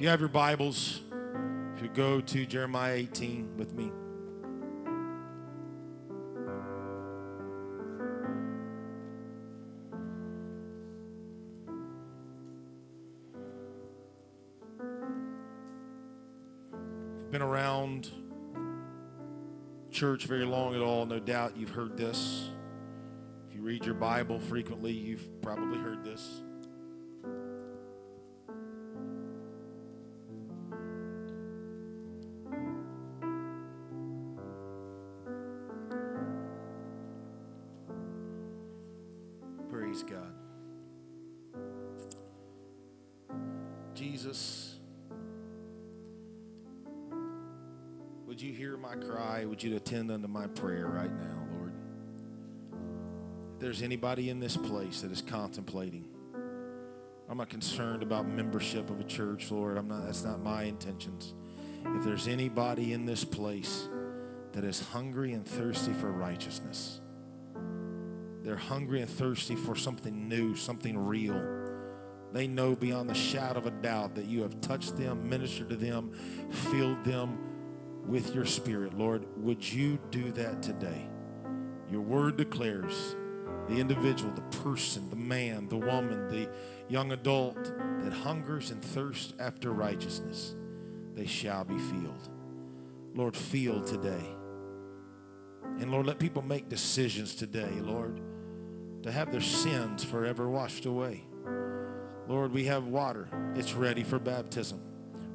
If 0.00 0.04
you 0.04 0.08
have 0.08 0.20
your 0.20 0.30
Bibles, 0.30 1.02
if 1.76 1.82
you 1.82 1.90
go 1.90 2.22
to 2.22 2.46
Jeremiah 2.46 2.94
18 2.94 3.58
with 3.58 3.74
me. 3.74 3.92
been 17.30 17.42
around 17.42 18.10
church 19.90 20.24
very 20.24 20.46
long 20.46 20.74
at 20.74 20.80
all, 20.80 21.04
no 21.04 21.18
doubt 21.18 21.58
you've 21.58 21.68
heard 21.68 21.98
this. 21.98 22.48
If 23.50 23.54
you 23.54 23.60
read 23.60 23.84
your 23.84 23.96
Bible 23.96 24.40
frequently, 24.40 24.92
you've 24.92 25.42
probably 25.42 25.78
heard 25.78 26.02
this. 26.02 26.40
You 49.62 49.76
attend 49.76 50.10
unto 50.10 50.28
my 50.28 50.46
prayer 50.46 50.86
right 50.86 51.12
now, 51.12 51.46
Lord? 51.58 51.72
If 53.54 53.60
there's 53.60 53.82
anybody 53.82 54.30
in 54.30 54.40
this 54.40 54.56
place 54.56 55.02
that 55.02 55.12
is 55.12 55.22
contemplating, 55.22 56.08
I'm 57.28 57.38
not 57.38 57.48
concerned 57.48 58.02
about 58.02 58.26
membership 58.26 58.90
of 58.90 59.00
a 59.00 59.04
church, 59.04 59.50
Lord. 59.50 59.78
I'm 59.78 59.88
not 59.88 60.04
that's 60.04 60.24
not 60.24 60.40
my 60.42 60.64
intentions. 60.64 61.34
If 61.84 62.04
there's 62.04 62.26
anybody 62.26 62.92
in 62.92 63.06
this 63.06 63.24
place 63.24 63.88
that 64.52 64.64
is 64.64 64.80
hungry 64.80 65.32
and 65.32 65.46
thirsty 65.46 65.92
for 65.92 66.10
righteousness, 66.10 67.00
they're 68.42 68.56
hungry 68.56 69.00
and 69.00 69.10
thirsty 69.10 69.54
for 69.54 69.76
something 69.76 70.28
new, 70.28 70.56
something 70.56 70.98
real. 70.98 71.40
They 72.32 72.46
know 72.46 72.74
beyond 72.74 73.10
the 73.10 73.14
shadow 73.14 73.58
of 73.58 73.66
a 73.66 73.70
doubt 73.70 74.14
that 74.14 74.26
you 74.26 74.42
have 74.42 74.60
touched 74.60 74.96
them, 74.96 75.28
ministered 75.28 75.68
to 75.70 75.76
them, 75.76 76.12
filled 76.50 77.04
them 77.04 77.38
with 78.10 78.34
your 78.34 78.44
spirit. 78.44 78.98
Lord, 78.98 79.24
would 79.36 79.72
you 79.72 79.98
do 80.10 80.32
that 80.32 80.62
today? 80.62 81.08
Your 81.90 82.00
word 82.00 82.36
declares 82.36 83.14
the 83.68 83.76
individual, 83.76 84.32
the 84.32 84.58
person, 84.58 85.08
the 85.10 85.16
man, 85.16 85.68
the 85.68 85.76
woman, 85.76 86.28
the 86.28 86.50
young 86.88 87.12
adult 87.12 87.62
that 88.02 88.12
hungers 88.12 88.72
and 88.72 88.82
thirsts 88.82 89.32
after 89.38 89.72
righteousness, 89.72 90.56
they 91.14 91.26
shall 91.26 91.64
be 91.64 91.78
filled. 91.78 92.28
Lord, 93.14 93.36
feel 93.36 93.80
today. 93.82 94.24
And 95.78 95.92
Lord, 95.92 96.06
let 96.06 96.18
people 96.18 96.42
make 96.42 96.68
decisions 96.68 97.36
today, 97.36 97.70
Lord, 97.80 98.20
to 99.04 99.12
have 99.12 99.30
their 99.30 99.40
sins 99.40 100.02
forever 100.02 100.48
washed 100.50 100.84
away. 100.84 101.24
Lord, 102.26 102.52
we 102.52 102.64
have 102.64 102.86
water. 102.86 103.28
It's 103.54 103.74
ready 103.74 104.02
for 104.02 104.18
baptism. 104.18 104.80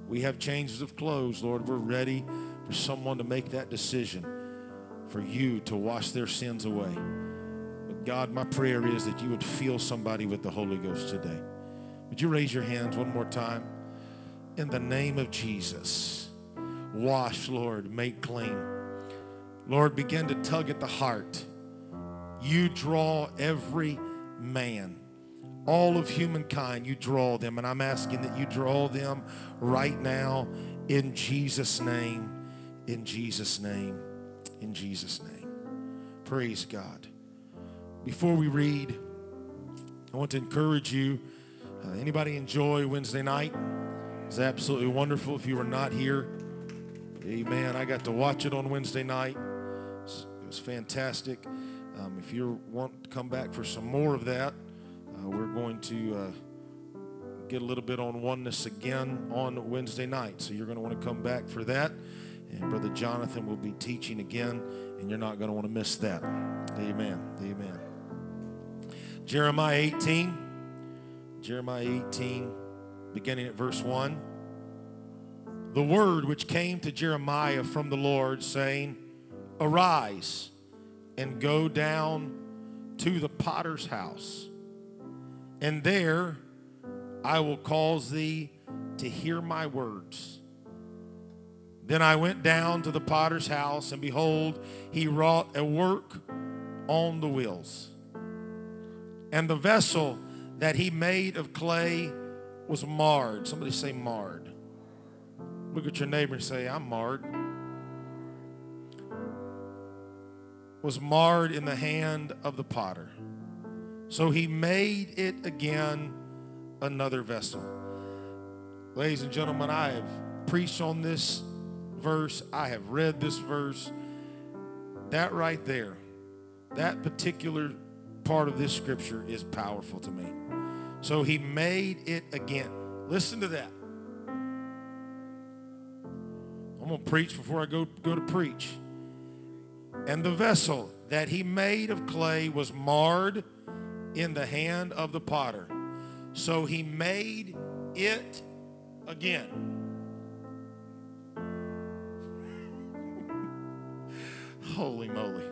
We 0.08 0.22
have 0.22 0.40
changes 0.40 0.82
of 0.82 0.96
clothes, 0.96 1.42
Lord. 1.42 1.68
We're 1.68 1.78
ready 1.78 2.26
for 2.66 2.74
someone 2.74 3.18
to 3.18 3.24
make 3.24 3.50
that 3.50 3.70
decision 3.70 4.26
for 5.08 5.22
you 5.22 5.60
to 5.62 5.76
wash 5.76 6.12
their 6.12 6.28
sins 6.28 6.66
away. 6.66 6.94
But 7.88 8.06
God, 8.06 8.32
my 8.32 8.44
prayer 8.44 8.86
is 8.88 9.06
that 9.06 9.22
you 9.22 9.30
would 9.30 9.44
fill 9.44 9.80
somebody 9.80 10.26
with 10.26 10.42
the 10.42 10.50
Holy 10.50 10.78
Ghost 10.78 11.10
today. 11.10 11.40
Would 12.10 12.22
you 12.22 12.28
raise 12.28 12.54
your 12.54 12.64
hands 12.64 12.98
one 12.98 13.14
more 13.14 13.26
time? 13.26 13.64
In 14.58 14.70
the 14.70 14.80
name 14.80 15.20
of 15.20 15.32
Jesus, 15.32 16.30
wash, 16.94 17.50
Lord, 17.50 17.92
make 17.92 18.22
clean. 18.22 18.58
Lord, 19.68 19.96
begin 19.96 20.28
to 20.28 20.36
tug 20.36 20.70
at 20.70 20.80
the 20.80 20.88
heart. 20.88 21.44
You 22.42 22.70
draw 22.70 23.30
every 23.38 24.00
man 24.40 25.00
all 25.66 25.98
of 25.98 26.10
humankind, 26.10 26.86
you 26.86 26.96
draw 26.96 27.38
them. 27.38 27.58
And 27.58 27.66
I'm 27.66 27.82
asking 27.82 28.22
that 28.22 28.38
you 28.38 28.46
draw 28.46 28.88
them 28.88 29.24
right 29.60 30.00
now 30.00 30.48
in 30.88 31.16
Jesus' 31.16 31.82
name 31.82 32.35
in 32.88 33.06
Jesus' 33.06 33.60
name. 33.60 34.00
In 34.62 34.74
Jesus' 34.74 35.22
name. 35.22 35.50
Praise 36.24 36.66
God. 36.66 37.08
Before 38.04 38.36
we 38.36 38.48
read, 38.48 38.98
I 40.14 40.18
want 40.18 40.32
to 40.32 40.38
encourage 40.38 40.94
you. 40.94 41.20
Uh, 41.84 41.92
anybody 42.00 42.38
enjoy 42.38 42.88
Wednesday 42.88 43.22
night? 43.22 43.54
It's 44.28 44.40
absolutely 44.40 44.88
wonderful. 44.88 45.36
If 45.36 45.46
you 45.46 45.56
were 45.56 45.64
not 45.64 45.92
here, 45.92 46.28
amen. 47.24 47.76
I 47.76 47.86
got 47.86 48.04
to 48.06 48.12
watch 48.12 48.46
it 48.46 48.54
on 48.54 48.70
Wednesday 48.70 49.04
night. 49.04 49.36
It 49.36 50.48
was, 50.48 50.60
fantastic. 50.60 51.46
Um, 52.00 52.18
if 52.20 52.34
you 52.34 52.60
want 52.72 53.04
to 53.04 53.10
come 53.10 53.28
back 53.28 53.54
for 53.54 53.64
some 53.64 53.86
more 53.86 54.16
of 54.16 54.26
that, 54.26 54.54
uh, 54.54 55.28
we're 55.28 55.48
going 55.48 55.80
to 55.82 56.16
uh, 56.16 56.32
get 57.48 57.62
a 57.62 57.66
little 57.66 57.84
bit 57.84 58.00
on 58.00 58.22
oneness 58.22 58.66
again 58.66 59.30
on 59.34 59.70
Wednesday 59.70 60.06
night. 60.06 60.42
So 60.42 60.54
you're 60.54 60.66
going 60.66 60.78
to 60.78 60.82
want 60.82 61.00
to 61.00 61.06
come 61.06 61.22
back 61.22 61.48
for 61.48 61.64
that. 61.66 61.92
And 62.52 62.70
Brother 62.70 62.90
Jonathan 62.90 63.46
will 63.46 63.58
be 63.58 63.74
teaching 63.74 64.20
again, 64.20 64.62
and 65.00 65.10
you're 65.10 65.20
not 65.20 65.40
going 65.40 65.50
to 65.50 65.54
want 65.54 65.66
to 65.66 65.72
miss 65.72 65.96
that. 65.98 66.24
Amen. 66.24 67.22
Amen. 67.42 67.80
Jeremiah 69.26 69.78
18. 69.78 70.46
Jeremiah 71.46 72.02
18, 72.10 72.52
beginning 73.14 73.46
at 73.46 73.54
verse 73.54 73.84
1. 73.84 74.20
The 75.74 75.84
word 75.84 76.26
which 76.26 76.48
came 76.48 76.80
to 76.80 76.92
Jeremiah 76.92 77.64
from 77.64 77.92
the 77.92 77.98
Lord, 77.98 78.42
saying, 78.42 78.98
Arise 79.60 80.50
and 81.20 81.40
go 81.40 81.70
down 81.70 82.34
to 82.98 83.20
the 83.20 83.30
potter's 83.30 83.86
house, 83.86 84.48
and 85.62 85.84
there 85.84 86.38
I 87.24 87.42
will 87.42 87.58
cause 87.58 88.10
thee 88.10 88.50
to 88.98 89.08
hear 89.08 89.40
my 89.40 89.68
words. 89.68 90.35
Then 91.88 92.02
I 92.02 92.16
went 92.16 92.42
down 92.42 92.82
to 92.84 92.92
the 92.92 93.00
potter's 93.00 93.48
house, 93.48 93.92
and 93.92 94.02
behold, 94.02 94.64
he 94.92 95.08
wrought 95.08 95.56
a 95.56 95.64
work 95.64 96.20
on 96.88 97.22
the 97.22 97.28
wheels. 97.28 97.90
And 99.32 99.50
the 99.50 99.56
vessel 99.56 100.18
that 100.60 100.76
he 100.76 100.90
made 100.90 101.38
of 101.38 101.54
clay 101.54 102.12
was 102.68 102.86
marred. 102.86 103.48
Somebody 103.48 103.72
say, 103.72 103.92
marred. 103.92 104.50
Look 105.74 105.86
at 105.86 106.00
your 106.00 106.08
neighbor 106.08 106.36
and 106.36 106.44
say, 106.44 106.68
I'm 106.68 106.88
marred. 106.88 107.24
Was 110.82 111.00
marred 111.00 111.52
in 111.52 111.66
the 111.66 111.76
hand 111.76 112.34
of 112.44 112.58
the 112.58 112.64
potter. 112.64 113.10
So 114.08 114.32
he 114.32 114.48
made 114.48 115.20
it 115.20 115.46
again 115.46 116.14
another 116.82 117.22
vessel. 117.22 117.64
Ladies 118.96 119.24
and 119.24 119.32
gentlemen, 119.32 119.70
I 119.70 119.92
have 119.92 120.06
preached 120.48 120.80
on 120.80 121.02
this 121.02 121.42
verse. 122.06 122.44
I 122.54 122.68
have 122.68 122.90
read 122.90 123.20
this 123.20 123.40
verse. 123.40 123.92
That 125.10 125.34
right 125.34 125.66
there, 125.66 125.98
that 126.76 127.02
particular 127.02 127.72
part 128.24 128.48
of 128.48 128.60
this 128.60 128.72
scripture 128.72 129.26
is 129.28 129.44
powerful 129.44 130.00
to 130.02 130.12
me. 130.12 130.32
So 131.02 131.24
he 131.24 131.40
made 131.40 132.08
it 132.08 132.24
again. 132.32 132.70
Listen 133.10 133.42
to 133.42 133.48
that. 133.50 133.72
I'm 136.80 136.88
going 136.88 137.04
to 137.04 137.10
preach 137.10 137.36
before 137.36 137.62
I 137.64 137.66
go, 137.66 137.86
go 138.04 138.14
to 138.14 138.22
preach. 138.22 138.70
And 140.06 140.24
the 140.24 140.32
vessel 140.32 140.92
that 141.10 141.30
he 141.30 141.42
made 141.42 141.90
of 141.90 142.06
clay 142.06 142.50
was 142.50 142.72
marred 142.72 143.44
in 144.14 144.36
the 144.36 144.46
hand 144.46 144.94
of 144.94 145.12
the 145.12 145.20
potter. 145.20 145.68
So 146.34 146.68
he 146.68 146.84
made 146.84 147.58
it 147.96 148.44
again. 149.08 149.75
Holy 154.74 155.10
moly. 155.10 155.46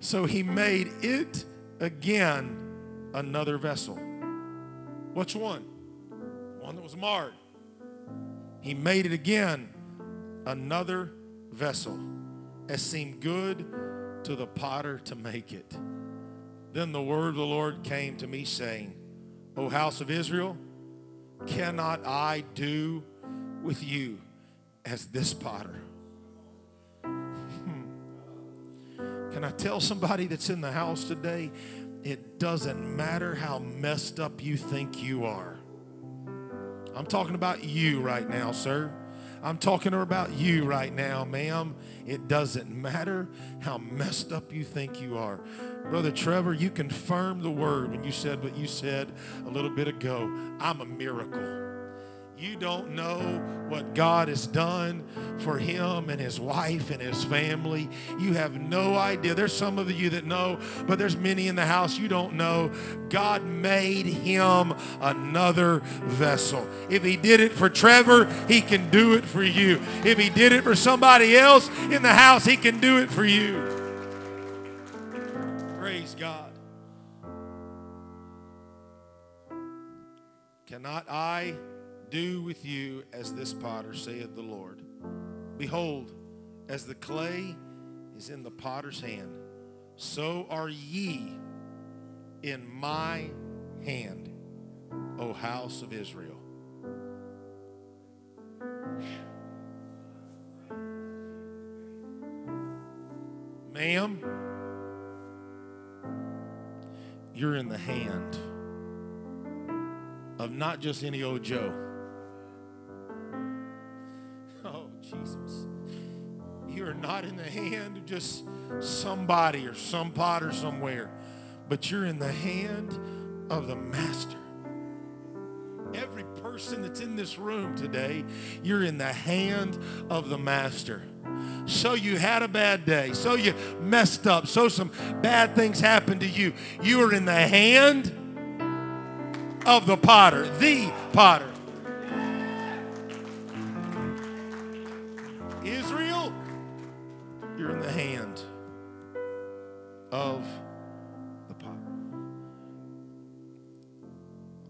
So 0.00 0.26
he 0.26 0.42
made 0.42 0.92
it 1.02 1.44
again 1.80 3.10
another 3.14 3.58
vessel. 3.58 3.98
Which 5.14 5.34
one? 5.34 5.64
One 6.60 6.76
that 6.76 6.82
was 6.82 6.96
marred. 6.96 7.34
He 8.60 8.74
made 8.74 9.06
it 9.06 9.12
again 9.12 9.68
another 10.46 11.12
vessel 11.50 11.98
as 12.68 12.82
seemed 12.82 13.20
good 13.20 13.66
to 14.24 14.36
the 14.36 14.46
potter 14.46 14.98
to 15.04 15.14
make 15.14 15.52
it. 15.52 15.76
Then 16.72 16.92
the 16.92 17.02
word 17.02 17.28
of 17.28 17.34
the 17.36 17.46
Lord 17.46 17.82
came 17.84 18.16
to 18.16 18.26
me 18.26 18.44
saying, 18.44 18.94
O 19.56 19.68
house 19.68 20.00
of 20.00 20.10
Israel, 20.10 20.56
cannot 21.46 22.04
I 22.06 22.44
do 22.54 23.04
with 23.62 23.84
you 23.84 24.18
as 24.84 25.06
this 25.06 25.32
potter? 25.32 25.80
Can 29.34 29.42
I 29.42 29.50
tell 29.50 29.80
somebody 29.80 30.28
that's 30.28 30.48
in 30.48 30.60
the 30.60 30.70
house 30.70 31.02
today? 31.02 31.50
It 32.04 32.38
doesn't 32.38 32.96
matter 32.96 33.34
how 33.34 33.58
messed 33.58 34.20
up 34.20 34.40
you 34.40 34.56
think 34.56 35.02
you 35.02 35.24
are. 35.24 35.58
I'm 36.94 37.04
talking 37.04 37.34
about 37.34 37.64
you 37.64 38.00
right 38.00 38.30
now, 38.30 38.52
sir. 38.52 38.92
I'm 39.42 39.58
talking 39.58 39.92
about 39.92 40.32
you 40.34 40.64
right 40.64 40.94
now, 40.94 41.24
ma'am. 41.24 41.74
It 42.06 42.28
doesn't 42.28 42.70
matter 42.70 43.28
how 43.58 43.78
messed 43.78 44.30
up 44.30 44.52
you 44.52 44.62
think 44.62 45.02
you 45.02 45.18
are. 45.18 45.40
Brother 45.90 46.12
Trevor, 46.12 46.54
you 46.54 46.70
confirmed 46.70 47.42
the 47.42 47.50
word 47.50 47.90
when 47.90 48.04
you 48.04 48.12
said 48.12 48.40
what 48.40 48.56
you 48.56 48.68
said 48.68 49.10
a 49.46 49.50
little 49.50 49.68
bit 49.68 49.88
ago. 49.88 50.32
I'm 50.60 50.80
a 50.80 50.86
miracle. 50.86 51.63
You 52.44 52.56
don't 52.56 52.90
know 52.90 53.20
what 53.70 53.94
God 53.94 54.28
has 54.28 54.46
done 54.46 55.02
for 55.38 55.56
him 55.56 56.10
and 56.10 56.20
his 56.20 56.38
wife 56.38 56.90
and 56.90 57.00
his 57.00 57.24
family. 57.24 57.88
You 58.20 58.34
have 58.34 58.60
no 58.60 58.96
idea. 58.96 59.34
There's 59.34 59.56
some 59.56 59.78
of 59.78 59.90
you 59.90 60.10
that 60.10 60.26
know, 60.26 60.60
but 60.86 60.98
there's 60.98 61.16
many 61.16 61.48
in 61.48 61.56
the 61.56 61.64
house 61.64 61.98
you 61.98 62.06
don't 62.06 62.34
know. 62.34 62.70
God 63.08 63.42
made 63.46 64.04
him 64.04 64.74
another 65.00 65.78
vessel. 66.04 66.68
If 66.90 67.02
he 67.02 67.16
did 67.16 67.40
it 67.40 67.50
for 67.50 67.70
Trevor, 67.70 68.26
he 68.46 68.60
can 68.60 68.90
do 68.90 69.14
it 69.14 69.24
for 69.24 69.42
you. 69.42 69.80
If 70.04 70.18
he 70.18 70.28
did 70.28 70.52
it 70.52 70.64
for 70.64 70.74
somebody 70.74 71.38
else 71.38 71.66
in 71.90 72.02
the 72.02 72.12
house, 72.12 72.44
he 72.44 72.58
can 72.58 72.78
do 72.78 72.98
it 72.98 73.10
for 73.10 73.24
you. 73.24 73.70
Praise 75.78 76.14
God. 76.14 76.52
Cannot 80.66 81.08
I? 81.08 81.54
Do 82.14 82.40
with 82.42 82.64
you 82.64 83.02
as 83.12 83.34
this 83.34 83.52
potter, 83.52 83.92
saith 83.92 84.36
the 84.36 84.40
Lord. 84.40 84.80
Behold, 85.58 86.12
as 86.68 86.86
the 86.86 86.94
clay 86.94 87.56
is 88.16 88.30
in 88.30 88.44
the 88.44 88.52
potter's 88.52 89.00
hand, 89.00 89.36
so 89.96 90.46
are 90.48 90.68
ye 90.68 91.32
in 92.44 92.72
my 92.72 93.28
hand, 93.84 94.30
O 95.18 95.32
house 95.32 95.82
of 95.82 95.92
Israel. 95.92 96.38
Ma'am, 103.72 104.20
you're 107.34 107.56
in 107.56 107.68
the 107.68 107.76
hand 107.76 108.38
of 110.38 110.52
not 110.52 110.78
just 110.78 111.02
any 111.02 111.24
old 111.24 111.42
Joe. 111.42 111.80
Jesus. 115.20 115.66
You 116.68 116.86
are 116.86 116.94
not 116.94 117.24
in 117.24 117.36
the 117.36 117.42
hand 117.42 117.96
of 117.96 118.06
just 118.06 118.44
somebody 118.80 119.66
or 119.66 119.74
some 119.74 120.10
potter 120.10 120.52
somewhere, 120.52 121.10
but 121.68 121.90
you're 121.90 122.06
in 122.06 122.18
the 122.18 122.32
hand 122.32 122.98
of 123.50 123.68
the 123.68 123.76
master. 123.76 124.38
Every 125.94 126.24
person 126.42 126.82
that's 126.82 127.00
in 127.00 127.14
this 127.14 127.38
room 127.38 127.76
today, 127.76 128.24
you're 128.62 128.82
in 128.82 128.98
the 128.98 129.12
hand 129.12 129.78
of 130.10 130.28
the 130.28 130.38
master. 130.38 131.02
So 131.66 131.94
you 131.94 132.18
had 132.18 132.42
a 132.42 132.48
bad 132.48 132.84
day. 132.84 133.12
So 133.12 133.34
you 133.34 133.54
messed 133.80 134.26
up. 134.26 134.46
So 134.48 134.68
some 134.68 134.90
bad 135.22 135.54
things 135.54 135.80
happened 135.80 136.20
to 136.22 136.28
you. 136.28 136.52
You 136.82 137.02
are 137.02 137.14
in 137.14 137.24
the 137.24 137.32
hand 137.32 138.12
of 139.66 139.86
the 139.86 139.96
potter, 139.96 140.48
the 140.58 140.92
potter. 141.12 141.53
The 150.32 151.54
potter. 151.54 151.92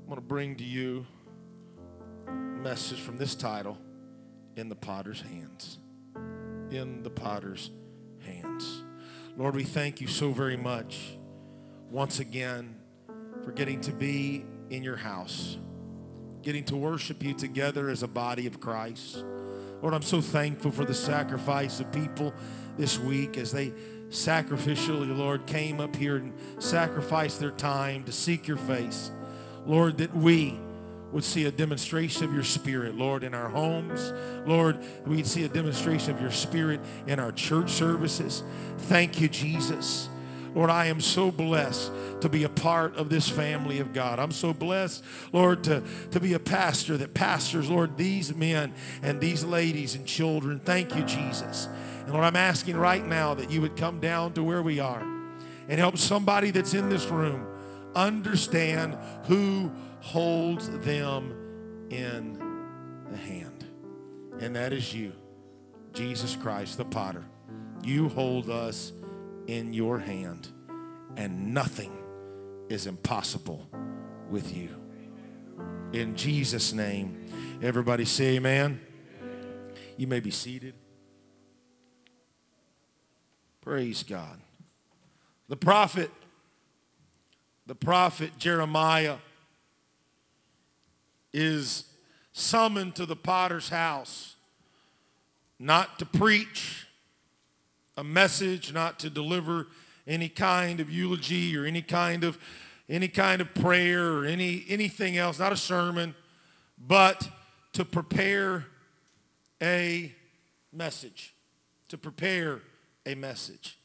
I'm 0.00 0.06
going 0.08 0.16
to 0.16 0.20
bring 0.20 0.56
to 0.56 0.64
you 0.64 1.06
a 2.26 2.30
message 2.32 3.00
from 3.00 3.16
this 3.16 3.36
title 3.36 3.78
in 4.56 4.68
the 4.68 4.74
potter's 4.74 5.20
hands. 5.20 5.78
In 6.70 7.04
the 7.04 7.10
potter's 7.10 7.70
hands. 8.26 8.82
Lord, 9.36 9.54
we 9.54 9.62
thank 9.62 10.00
you 10.00 10.08
so 10.08 10.32
very 10.32 10.56
much 10.56 11.16
once 11.88 12.18
again 12.18 12.74
for 13.44 13.52
getting 13.52 13.80
to 13.82 13.92
be 13.92 14.44
in 14.70 14.82
your 14.82 14.96
house, 14.96 15.56
getting 16.42 16.64
to 16.64 16.74
worship 16.74 17.22
you 17.22 17.32
together 17.32 17.90
as 17.90 18.02
a 18.02 18.08
body 18.08 18.48
of 18.48 18.58
Christ. 18.58 19.24
Lord, 19.82 19.94
I'm 19.94 20.02
so 20.02 20.20
thankful 20.20 20.72
for 20.72 20.84
the 20.84 20.94
sacrifice 20.94 21.78
of 21.78 21.92
people 21.92 22.34
this 22.76 22.98
week 22.98 23.38
as 23.38 23.52
they 23.52 23.72
sacrificially, 24.10 25.16
Lord, 25.16 25.46
came 25.46 25.80
up 25.80 25.96
here 25.96 26.16
and 26.16 26.32
sacrificed 26.58 27.40
their 27.40 27.50
time 27.50 28.04
to 28.04 28.12
seek 28.12 28.46
your 28.46 28.56
face. 28.56 29.10
Lord, 29.66 29.98
that 29.98 30.14
we 30.14 30.58
would 31.12 31.24
see 31.24 31.44
a 31.44 31.50
demonstration 31.50 32.24
of 32.24 32.34
your 32.34 32.42
spirit, 32.42 32.96
Lord, 32.96 33.22
in 33.22 33.34
our 33.34 33.48
homes. 33.48 34.12
Lord, 34.46 34.78
we'd 35.06 35.26
see 35.26 35.44
a 35.44 35.48
demonstration 35.48 36.12
of 36.12 36.20
your 36.20 36.32
spirit 36.32 36.80
in 37.06 37.20
our 37.20 37.30
church 37.30 37.70
services. 37.70 38.42
Thank 38.78 39.20
you, 39.20 39.28
Jesus. 39.28 40.08
Lord, 40.54 40.70
I 40.70 40.86
am 40.86 41.00
so 41.00 41.30
blessed 41.30 41.92
to 42.20 42.28
be 42.28 42.44
a 42.44 42.48
part 42.48 42.96
of 42.96 43.10
this 43.10 43.28
family 43.28 43.80
of 43.80 43.92
God. 43.92 44.18
I'm 44.18 44.30
so 44.30 44.52
blessed, 44.52 45.04
Lord, 45.32 45.64
to, 45.64 45.82
to 46.12 46.20
be 46.20 46.32
a 46.34 46.38
pastor 46.38 46.96
that 46.96 47.12
pastors, 47.12 47.68
Lord, 47.68 47.96
these 47.96 48.34
men 48.34 48.72
and 49.02 49.20
these 49.20 49.44
ladies 49.44 49.94
and 49.94 50.06
children. 50.06 50.60
Thank 50.60 50.94
you, 50.96 51.02
Jesus. 51.04 51.68
And 52.04 52.12
Lord, 52.12 52.24
I'm 52.24 52.36
asking 52.36 52.76
right 52.76 53.04
now 53.04 53.32
that 53.34 53.50
you 53.50 53.62
would 53.62 53.76
come 53.76 53.98
down 53.98 54.34
to 54.34 54.44
where 54.44 54.62
we 54.62 54.78
are 54.78 55.00
and 55.68 55.78
help 55.78 55.96
somebody 55.96 56.50
that's 56.50 56.74
in 56.74 56.90
this 56.90 57.06
room 57.06 57.46
understand 57.94 58.98
who 59.24 59.72
holds 60.00 60.68
them 60.80 61.88
in 61.90 62.38
the 63.10 63.16
hand. 63.16 63.64
And 64.38 64.54
that 64.54 64.72
is 64.74 64.92
you, 64.92 65.12
Jesus 65.94 66.36
Christ, 66.36 66.76
the 66.76 66.84
potter. 66.84 67.24
You 67.82 68.10
hold 68.10 68.50
us 68.50 68.92
in 69.46 69.72
your 69.72 69.98
hand, 69.98 70.48
and 71.16 71.54
nothing 71.54 71.92
is 72.68 72.86
impossible 72.86 73.66
with 74.28 74.54
you. 74.54 74.68
In 75.92 76.16
Jesus' 76.16 76.72
name, 76.72 77.26
everybody 77.62 78.04
say 78.04 78.36
amen. 78.36 78.80
You 79.96 80.06
may 80.06 80.20
be 80.20 80.30
seated. 80.30 80.74
Praise 83.64 84.02
God. 84.02 84.38
The 85.48 85.56
prophet, 85.56 86.10
the 87.66 87.74
prophet 87.74 88.36
Jeremiah 88.36 89.16
is 91.32 91.84
summoned 92.34 92.94
to 92.96 93.06
the 93.06 93.16
potter's 93.16 93.70
house 93.70 94.36
not 95.58 95.98
to 95.98 96.04
preach 96.04 96.86
a 97.96 98.04
message, 98.04 98.70
not 98.74 98.98
to 98.98 99.08
deliver 99.08 99.68
any 100.06 100.28
kind 100.28 100.78
of 100.78 100.90
eulogy 100.90 101.56
or 101.56 101.64
any 101.64 101.80
kind 101.80 102.22
of 102.22 102.36
any 102.90 103.08
kind 103.08 103.40
of 103.40 103.54
prayer 103.54 104.12
or 104.12 104.26
any 104.26 104.66
anything 104.68 105.16
else, 105.16 105.38
not 105.38 105.52
a 105.52 105.56
sermon, 105.56 106.14
but 106.76 107.30
to 107.72 107.82
prepare 107.82 108.66
a 109.62 110.14
message, 110.70 111.32
to 111.88 111.96
prepare 111.96 112.60
a 113.06 113.14
message. 113.14 113.78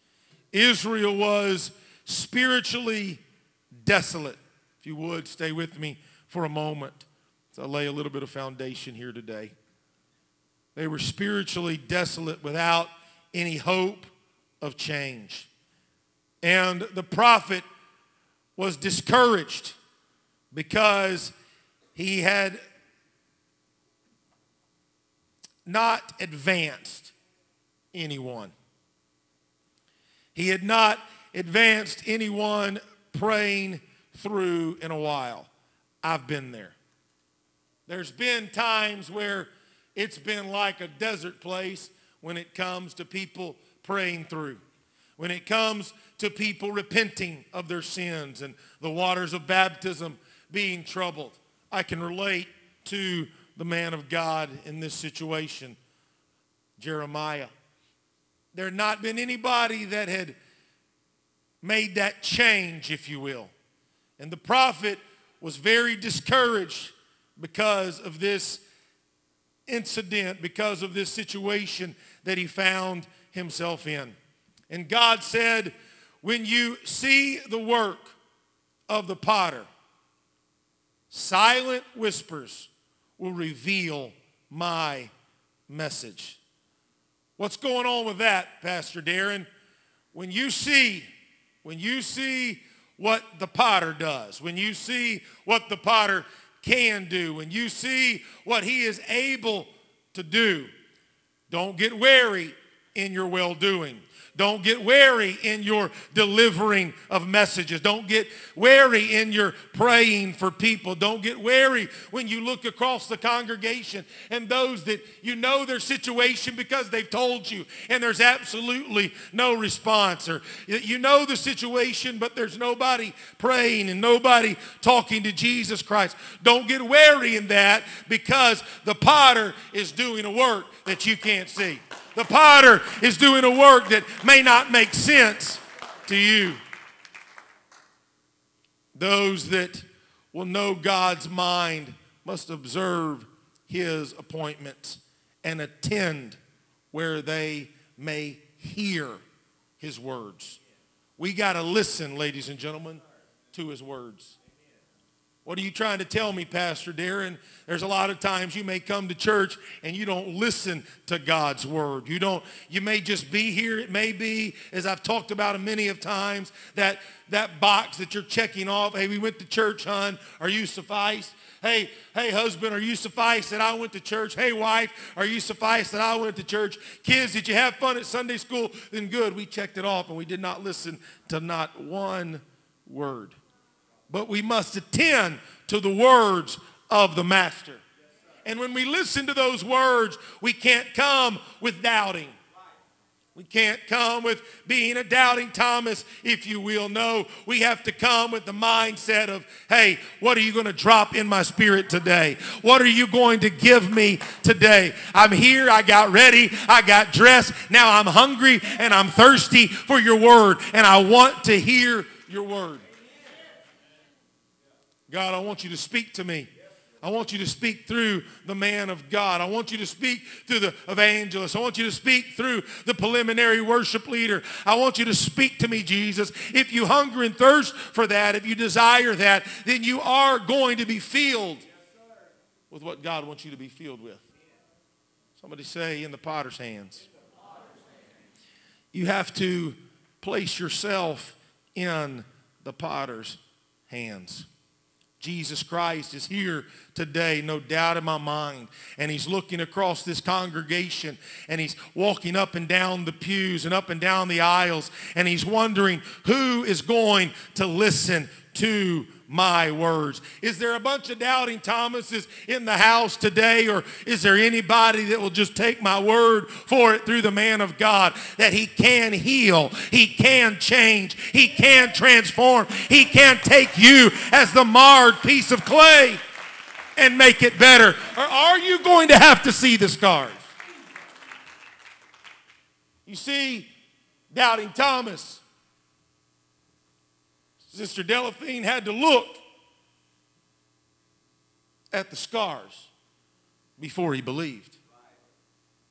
Israel 0.51 1.15
was 1.15 1.71
spiritually 2.05 3.19
desolate. 3.85 4.37
If 4.79 4.87
you 4.87 4.95
would, 4.95 5.27
stay 5.27 5.51
with 5.51 5.79
me 5.79 5.99
for 6.27 6.45
a 6.45 6.49
moment. 6.49 7.05
So 7.51 7.63
I 7.63 7.65
lay 7.65 7.85
a 7.87 7.91
little 7.91 8.11
bit 8.11 8.23
of 8.23 8.29
foundation 8.29 8.95
here 8.95 9.11
today. 9.11 9.51
They 10.75 10.87
were 10.87 10.99
spiritually 10.99 11.77
desolate 11.77 12.43
without 12.43 12.87
any 13.33 13.57
hope 13.57 14.05
of 14.61 14.77
change. 14.77 15.49
And 16.41 16.81
the 16.93 17.03
prophet 17.03 17.63
was 18.55 18.77
discouraged 18.77 19.73
because 20.53 21.33
he 21.93 22.21
had 22.21 22.59
not 25.65 26.13
advanced 26.19 27.11
anyone. 27.93 28.51
He 30.39 30.47
had 30.47 30.63
not 30.63 30.99
advanced 31.33 32.03
anyone 32.07 32.79
praying 33.11 33.81
through 34.15 34.77
in 34.81 34.89
a 34.89 34.97
while. 34.97 35.45
I've 36.01 36.27
been 36.27 36.53
there. 36.53 36.71
There's 37.87 38.13
been 38.13 38.47
times 38.47 39.11
where 39.11 39.49
it's 39.97 40.17
been 40.17 40.47
like 40.47 40.79
a 40.79 40.87
desert 40.87 41.41
place 41.41 41.89
when 42.21 42.37
it 42.37 42.55
comes 42.55 42.93
to 42.93 43.03
people 43.03 43.57
praying 43.83 44.27
through. 44.29 44.59
When 45.17 45.29
it 45.29 45.45
comes 45.45 45.91
to 46.19 46.29
people 46.29 46.71
repenting 46.71 47.43
of 47.51 47.67
their 47.67 47.81
sins 47.81 48.41
and 48.41 48.55
the 48.79 48.89
waters 48.89 49.33
of 49.33 49.45
baptism 49.45 50.17
being 50.51 50.85
troubled. 50.85 51.37
I 51.69 51.83
can 51.83 52.01
relate 52.01 52.47
to 52.85 53.27
the 53.57 53.65
man 53.65 53.93
of 53.93 54.07
God 54.07 54.49
in 54.63 54.79
this 54.79 54.93
situation, 54.93 55.75
Jeremiah. 56.79 57.49
There 58.53 58.65
had 58.65 58.73
not 58.73 59.01
been 59.01 59.19
anybody 59.19 59.85
that 59.85 60.09
had 60.09 60.35
made 61.61 61.95
that 61.95 62.23
change, 62.23 62.91
if 62.91 63.09
you 63.09 63.19
will. 63.19 63.49
And 64.19 64.31
the 64.31 64.37
prophet 64.37 64.99
was 65.41 65.55
very 65.57 65.95
discouraged 65.95 66.91
because 67.39 67.99
of 67.99 68.19
this 68.19 68.59
incident, 69.67 70.41
because 70.41 70.81
of 70.83 70.93
this 70.93 71.09
situation 71.09 71.95
that 72.23 72.37
he 72.37 72.47
found 72.47 73.07
himself 73.31 73.87
in. 73.87 74.15
And 74.69 74.89
God 74.89 75.23
said, 75.23 75.73
when 76.21 76.45
you 76.45 76.77
see 76.83 77.39
the 77.39 77.59
work 77.59 77.99
of 78.89 79.07
the 79.07 79.15
potter, 79.15 79.65
silent 81.09 81.83
whispers 81.95 82.67
will 83.17 83.31
reveal 83.31 84.11
my 84.49 85.09
message. 85.67 86.38
What's 87.39 87.55
going 87.55 87.85
on 87.85 88.03
with 88.05 88.17
that, 88.17 88.61
Pastor 88.61 89.01
Darren? 89.01 89.47
When 90.11 90.29
you 90.29 90.51
see, 90.51 91.05
when 91.63 91.79
you 91.79 92.01
see 92.01 92.59
what 92.97 93.23
the 93.39 93.47
potter 93.47 93.95
does, 93.97 94.41
when 94.41 94.57
you 94.57 94.73
see 94.73 95.23
what 95.45 95.69
the 95.69 95.77
potter 95.77 96.25
can 96.63 97.07
do, 97.07 97.35
when 97.35 97.49
you 97.49 97.69
see 97.69 98.23
what 98.43 98.65
he 98.65 98.83
is 98.83 98.99
able 99.07 99.67
to 100.15 100.21
do, 100.21 100.67
don't 101.49 101.77
get 101.77 101.97
weary 101.97 102.53
in 102.95 103.13
your 103.13 103.27
well-doing. 103.27 104.01
Don't 104.39 104.63
get 104.63 104.81
weary 104.81 105.37
in 105.43 105.63
your 105.63 105.91
delivering 106.13 106.93
of 107.09 107.27
messages. 107.27 107.81
Don't 107.81 108.07
get 108.07 108.25
weary 108.55 109.15
in 109.15 109.33
your 109.33 109.53
praying 109.73 110.31
for 110.31 110.49
people. 110.49 110.95
Don't 110.95 111.21
get 111.21 111.37
weary 111.37 111.89
when 112.11 112.29
you 112.29 112.39
look 112.45 112.63
across 112.63 113.09
the 113.09 113.17
congregation 113.17 114.05
and 114.31 114.47
those 114.47 114.85
that 114.85 115.05
you 115.21 115.35
know 115.35 115.65
their 115.65 115.81
situation 115.81 116.55
because 116.55 116.89
they've 116.89 117.09
told 117.09 117.51
you 117.51 117.65
and 117.89 118.01
there's 118.01 118.21
absolutely 118.21 119.13
no 119.33 119.55
response. 119.55 120.29
Or 120.29 120.41
you 120.67 120.99
know 120.99 121.25
the 121.25 121.35
situation, 121.35 122.17
but 122.17 122.33
there's 122.33 122.57
nobody 122.57 123.13
praying 123.39 123.89
and 123.89 123.99
nobody 123.99 124.55
talking 124.79 125.21
to 125.23 125.33
Jesus 125.33 125.81
Christ. 125.81 126.15
Don't 126.43 126.65
get 126.65 126.81
weary 126.81 127.35
in 127.35 127.49
that 127.49 127.83
because 128.07 128.63
the 128.85 128.95
potter 128.95 129.53
is 129.73 129.91
doing 129.91 130.23
a 130.23 130.31
work 130.31 130.63
that 130.85 131.05
you 131.05 131.17
can't 131.17 131.49
see. 131.49 131.81
The 132.19 132.25
potter 132.25 132.81
is 133.01 133.15
doing 133.15 133.45
a 133.45 133.49
work 133.49 133.87
that 133.91 134.03
may 134.25 134.41
not 134.41 134.69
make 134.69 134.93
sense 134.93 135.57
to 136.07 136.17
you. 136.17 136.53
Those 138.93 139.47
that 139.51 139.81
will 140.33 140.43
know 140.43 140.75
God's 140.75 141.29
mind 141.29 141.93
must 142.25 142.49
observe 142.49 143.25
his 143.67 144.11
appointments 144.19 144.97
and 145.45 145.61
attend 145.61 146.35
where 146.91 147.21
they 147.21 147.69
may 147.97 148.39
hear 148.57 149.07
his 149.77 149.97
words. 149.97 150.59
We 151.17 151.31
got 151.31 151.53
to 151.53 151.61
listen, 151.61 152.17
ladies 152.17 152.49
and 152.49 152.59
gentlemen, 152.59 152.99
to 153.53 153.69
his 153.69 153.81
words. 153.81 154.38
What 155.49 155.57
are 155.57 155.63
you 155.63 155.71
trying 155.71 155.97
to 155.97 156.05
tell 156.05 156.31
me, 156.31 156.45
Pastor 156.45 156.93
Darren? 156.93 157.35
There's 157.65 157.81
a 157.81 157.87
lot 157.87 158.11
of 158.11 158.19
times 158.19 158.55
you 158.55 158.63
may 158.63 158.79
come 158.79 159.07
to 159.07 159.15
church 159.15 159.57
and 159.81 159.95
you 159.95 160.05
don't 160.05 160.35
listen 160.35 160.83
to 161.07 161.17
God's 161.17 161.65
word. 161.65 162.07
You 162.07 162.19
don't, 162.19 162.43
you 162.69 162.81
may 162.81 163.01
just 163.01 163.31
be 163.31 163.49
here. 163.49 163.79
It 163.79 163.89
may 163.89 164.11
be, 164.11 164.53
as 164.71 164.85
I've 164.85 165.01
talked 165.01 165.31
about 165.31 165.59
many 165.59 165.87
of 165.87 165.99
times, 165.99 166.51
that, 166.75 166.99
that 167.29 167.59
box 167.59 167.97
that 167.97 168.13
you're 168.13 168.21
checking 168.21 168.69
off. 168.69 168.93
Hey, 168.93 169.07
we 169.07 169.17
went 169.17 169.39
to 169.39 169.45
church, 169.45 169.85
hon. 169.85 170.19
Are 170.39 170.49
you 170.49 170.67
sufficed? 170.67 171.33
Hey, 171.63 171.89
hey, 172.13 172.29
husband, 172.29 172.75
are 172.75 172.79
you 172.79 172.95
sufficed 172.95 173.49
that 173.49 173.59
I 173.59 173.73
went 173.73 173.93
to 173.93 173.99
church? 173.99 174.35
Hey, 174.35 174.53
wife, 174.53 175.13
are 175.17 175.25
you 175.25 175.39
sufficed 175.39 175.93
that 175.93 176.01
I 176.01 176.15
went 176.15 176.35
to 176.35 176.43
church? 176.43 176.77
Kids, 177.01 177.33
did 177.33 177.47
you 177.47 177.55
have 177.55 177.73
fun 177.77 177.97
at 177.97 178.05
Sunday 178.05 178.37
school? 178.37 178.69
Then 178.91 179.07
good, 179.07 179.35
we 179.35 179.47
checked 179.47 179.79
it 179.79 179.85
off 179.85 180.09
and 180.09 180.15
we 180.15 180.25
did 180.25 180.41
not 180.41 180.63
listen 180.63 180.99
to 181.29 181.39
not 181.39 181.81
one 181.81 182.39
word 182.87 183.33
but 184.11 184.27
we 184.27 184.41
must 184.41 184.75
attend 184.75 185.39
to 185.67 185.79
the 185.79 185.93
words 185.93 186.59
of 186.89 187.15
the 187.15 187.23
master. 187.23 187.75
And 188.45 188.59
when 188.59 188.73
we 188.73 188.85
listen 188.85 189.27
to 189.27 189.33
those 189.33 189.63
words, 189.63 190.17
we 190.41 190.53
can't 190.53 190.87
come 190.93 191.39
with 191.61 191.83
doubting. 191.83 192.29
We 193.35 193.45
can't 193.45 193.79
come 193.87 194.23
with 194.23 194.41
being 194.67 194.97
a 194.97 195.03
doubting 195.03 195.51
Thomas, 195.51 196.03
if 196.25 196.45
you 196.45 196.59
will. 196.59 196.89
No, 196.89 197.25
we 197.45 197.61
have 197.61 197.83
to 197.83 197.93
come 197.93 198.31
with 198.31 198.43
the 198.43 198.51
mindset 198.51 199.29
of, 199.29 199.45
hey, 199.69 199.97
what 200.19 200.37
are 200.37 200.41
you 200.41 200.51
going 200.51 200.65
to 200.65 200.73
drop 200.73 201.15
in 201.15 201.25
my 201.25 201.43
spirit 201.43 201.89
today? 201.89 202.35
What 202.63 202.81
are 202.81 202.87
you 202.87 203.07
going 203.07 203.39
to 203.41 203.49
give 203.49 203.89
me 203.89 204.19
today? 204.43 204.93
I'm 205.15 205.31
here, 205.31 205.69
I 205.69 205.83
got 205.83 206.11
ready, 206.11 206.51
I 206.67 206.81
got 206.81 207.13
dressed. 207.13 207.53
Now 207.69 207.97
I'm 207.97 208.07
hungry 208.07 208.59
and 208.77 208.93
I'm 208.93 209.07
thirsty 209.07 209.67
for 209.67 209.99
your 210.01 210.17
word, 210.17 210.57
and 210.73 210.85
I 210.85 211.01
want 211.01 211.45
to 211.45 211.57
hear 211.57 212.05
your 212.27 212.43
word. 212.43 212.81
God, 215.11 215.33
I 215.33 215.39
want 215.39 215.63
you 215.63 215.69
to 215.71 215.77
speak 215.77 216.13
to 216.13 216.23
me. 216.23 216.47
I 217.01 217.09
want 217.09 217.31
you 217.31 217.39
to 217.39 217.47
speak 217.47 217.87
through 217.87 218.23
the 218.45 218.55
man 218.55 218.89
of 218.89 219.09
God. 219.09 219.39
I 219.39 219.45
want 219.45 219.71
you 219.71 219.77
to 219.77 219.85
speak 219.85 220.21
through 220.45 220.59
the 220.59 220.73
evangelist. 220.89 221.55
I 221.55 221.59
want 221.59 221.77
you 221.77 221.85
to 221.85 221.91
speak 221.91 222.33
through 222.35 222.63
the 222.85 222.93
preliminary 222.93 223.61
worship 223.61 224.07
leader. 224.07 224.43
I 224.65 224.75
want 224.75 224.99
you 224.99 225.05
to 225.05 225.15
speak 225.15 225.59
to 225.59 225.69
me, 225.69 225.81
Jesus. 225.81 226.31
If 226.53 226.73
you 226.73 226.85
hunger 226.85 227.23
and 227.23 227.33
thirst 227.33 227.73
for 227.73 228.05
that, 228.07 228.35
if 228.35 228.45
you 228.45 228.53
desire 228.53 229.15
that, 229.15 229.45
then 229.65 229.81
you 229.83 230.01
are 230.01 230.39
going 230.39 230.77
to 230.79 230.85
be 230.85 230.99
filled 230.99 231.59
with 232.69 232.83
what 232.83 233.01
God 233.01 233.25
wants 233.25 233.45
you 233.45 233.51
to 233.51 233.57
be 233.57 233.69
filled 233.69 234.03
with. 234.03 234.19
Somebody 235.39 235.63
say, 235.63 236.03
in 236.03 236.11
the 236.11 236.17
potter's 236.17 236.57
hands. 236.57 237.07
You 238.91 239.05
have 239.05 239.33
to 239.35 239.73
place 240.19 240.59
yourself 240.59 241.37
in 241.75 242.25
the 242.65 242.73
potter's 242.73 243.37
hands. 243.87 244.45
Jesus 245.19 245.63
Christ 245.63 246.13
is 246.13 246.27
here 246.27 246.65
today, 246.93 247.41
no 247.41 247.59
doubt 247.59 247.97
in 247.97 248.05
my 248.05 248.17
mind. 248.17 248.69
And 248.97 249.11
he's 249.11 249.27
looking 249.27 249.59
across 249.59 250.03
this 250.03 250.21
congregation 250.21 251.17
and 251.49 251.59
he's 251.59 251.75
walking 251.93 252.37
up 252.37 252.55
and 252.55 252.67
down 252.67 253.03
the 253.03 253.11
pews 253.11 253.65
and 253.65 253.73
up 253.73 253.89
and 253.89 253.99
down 253.99 254.29
the 254.29 254.39
aisles 254.39 254.91
and 255.15 255.27
he's 255.27 255.45
wondering 255.45 256.01
who 256.25 256.63
is 256.63 256.81
going 256.81 257.31
to 257.55 257.65
listen 257.65 258.29
to 258.55 259.05
my 259.29 259.71
words. 259.71 260.21
Is 260.41 260.57
there 260.57 260.73
a 260.73 260.79
bunch 260.79 261.11
of 261.11 261.19
doubting 261.19 261.59
Thomases 261.59 262.27
in 262.47 262.65
the 262.65 262.75
house 262.75 263.15
today, 263.15 263.67
or 263.67 263.83
is 264.07 264.23
there 264.23 264.35
anybody 264.35 265.05
that 265.05 265.21
will 265.21 265.29
just 265.29 265.55
take 265.55 265.83
my 265.83 265.99
word 265.99 266.49
for 266.49 266.95
it 266.95 267.05
through 267.05 267.21
the 267.21 267.31
man 267.31 267.61
of 267.61 267.77
God 267.77 268.15
that 268.37 268.53
he 268.53 268.65
can 268.65 269.13
heal, 269.13 269.69
he 269.91 270.07
can 270.07 270.57
change, 270.59 271.13
he 271.31 271.47
can 271.47 271.93
transform, 271.93 272.65
he 272.89 273.05
can 273.05 273.37
take 273.37 273.77
you 273.77 274.09
as 274.31 274.51
the 274.51 274.65
marred 274.65 275.15
piece 275.21 275.51
of 275.51 275.63
clay 275.63 276.17
and 276.97 277.15
make 277.15 277.43
it 277.43 277.59
better? 277.59 277.95
Or 278.17 278.23
are 278.23 278.57
you 278.57 278.83
going 278.83 279.09
to 279.09 279.17
have 279.19 279.43
to 279.43 279.51
see 279.51 279.77
the 279.77 279.87
scars? 279.87 280.31
You 283.05 283.15
see, 283.15 283.67
doubting 284.33 284.71
Thomas 284.71 285.38
Sister 287.79 288.03
Delphine 288.03 288.63
had 288.63 288.83
to 288.83 288.91
look 288.91 289.25
at 291.93 292.09
the 292.09 292.17
scars 292.17 292.89
before 293.79 294.13
he 294.13 294.19
believed. 294.19 294.75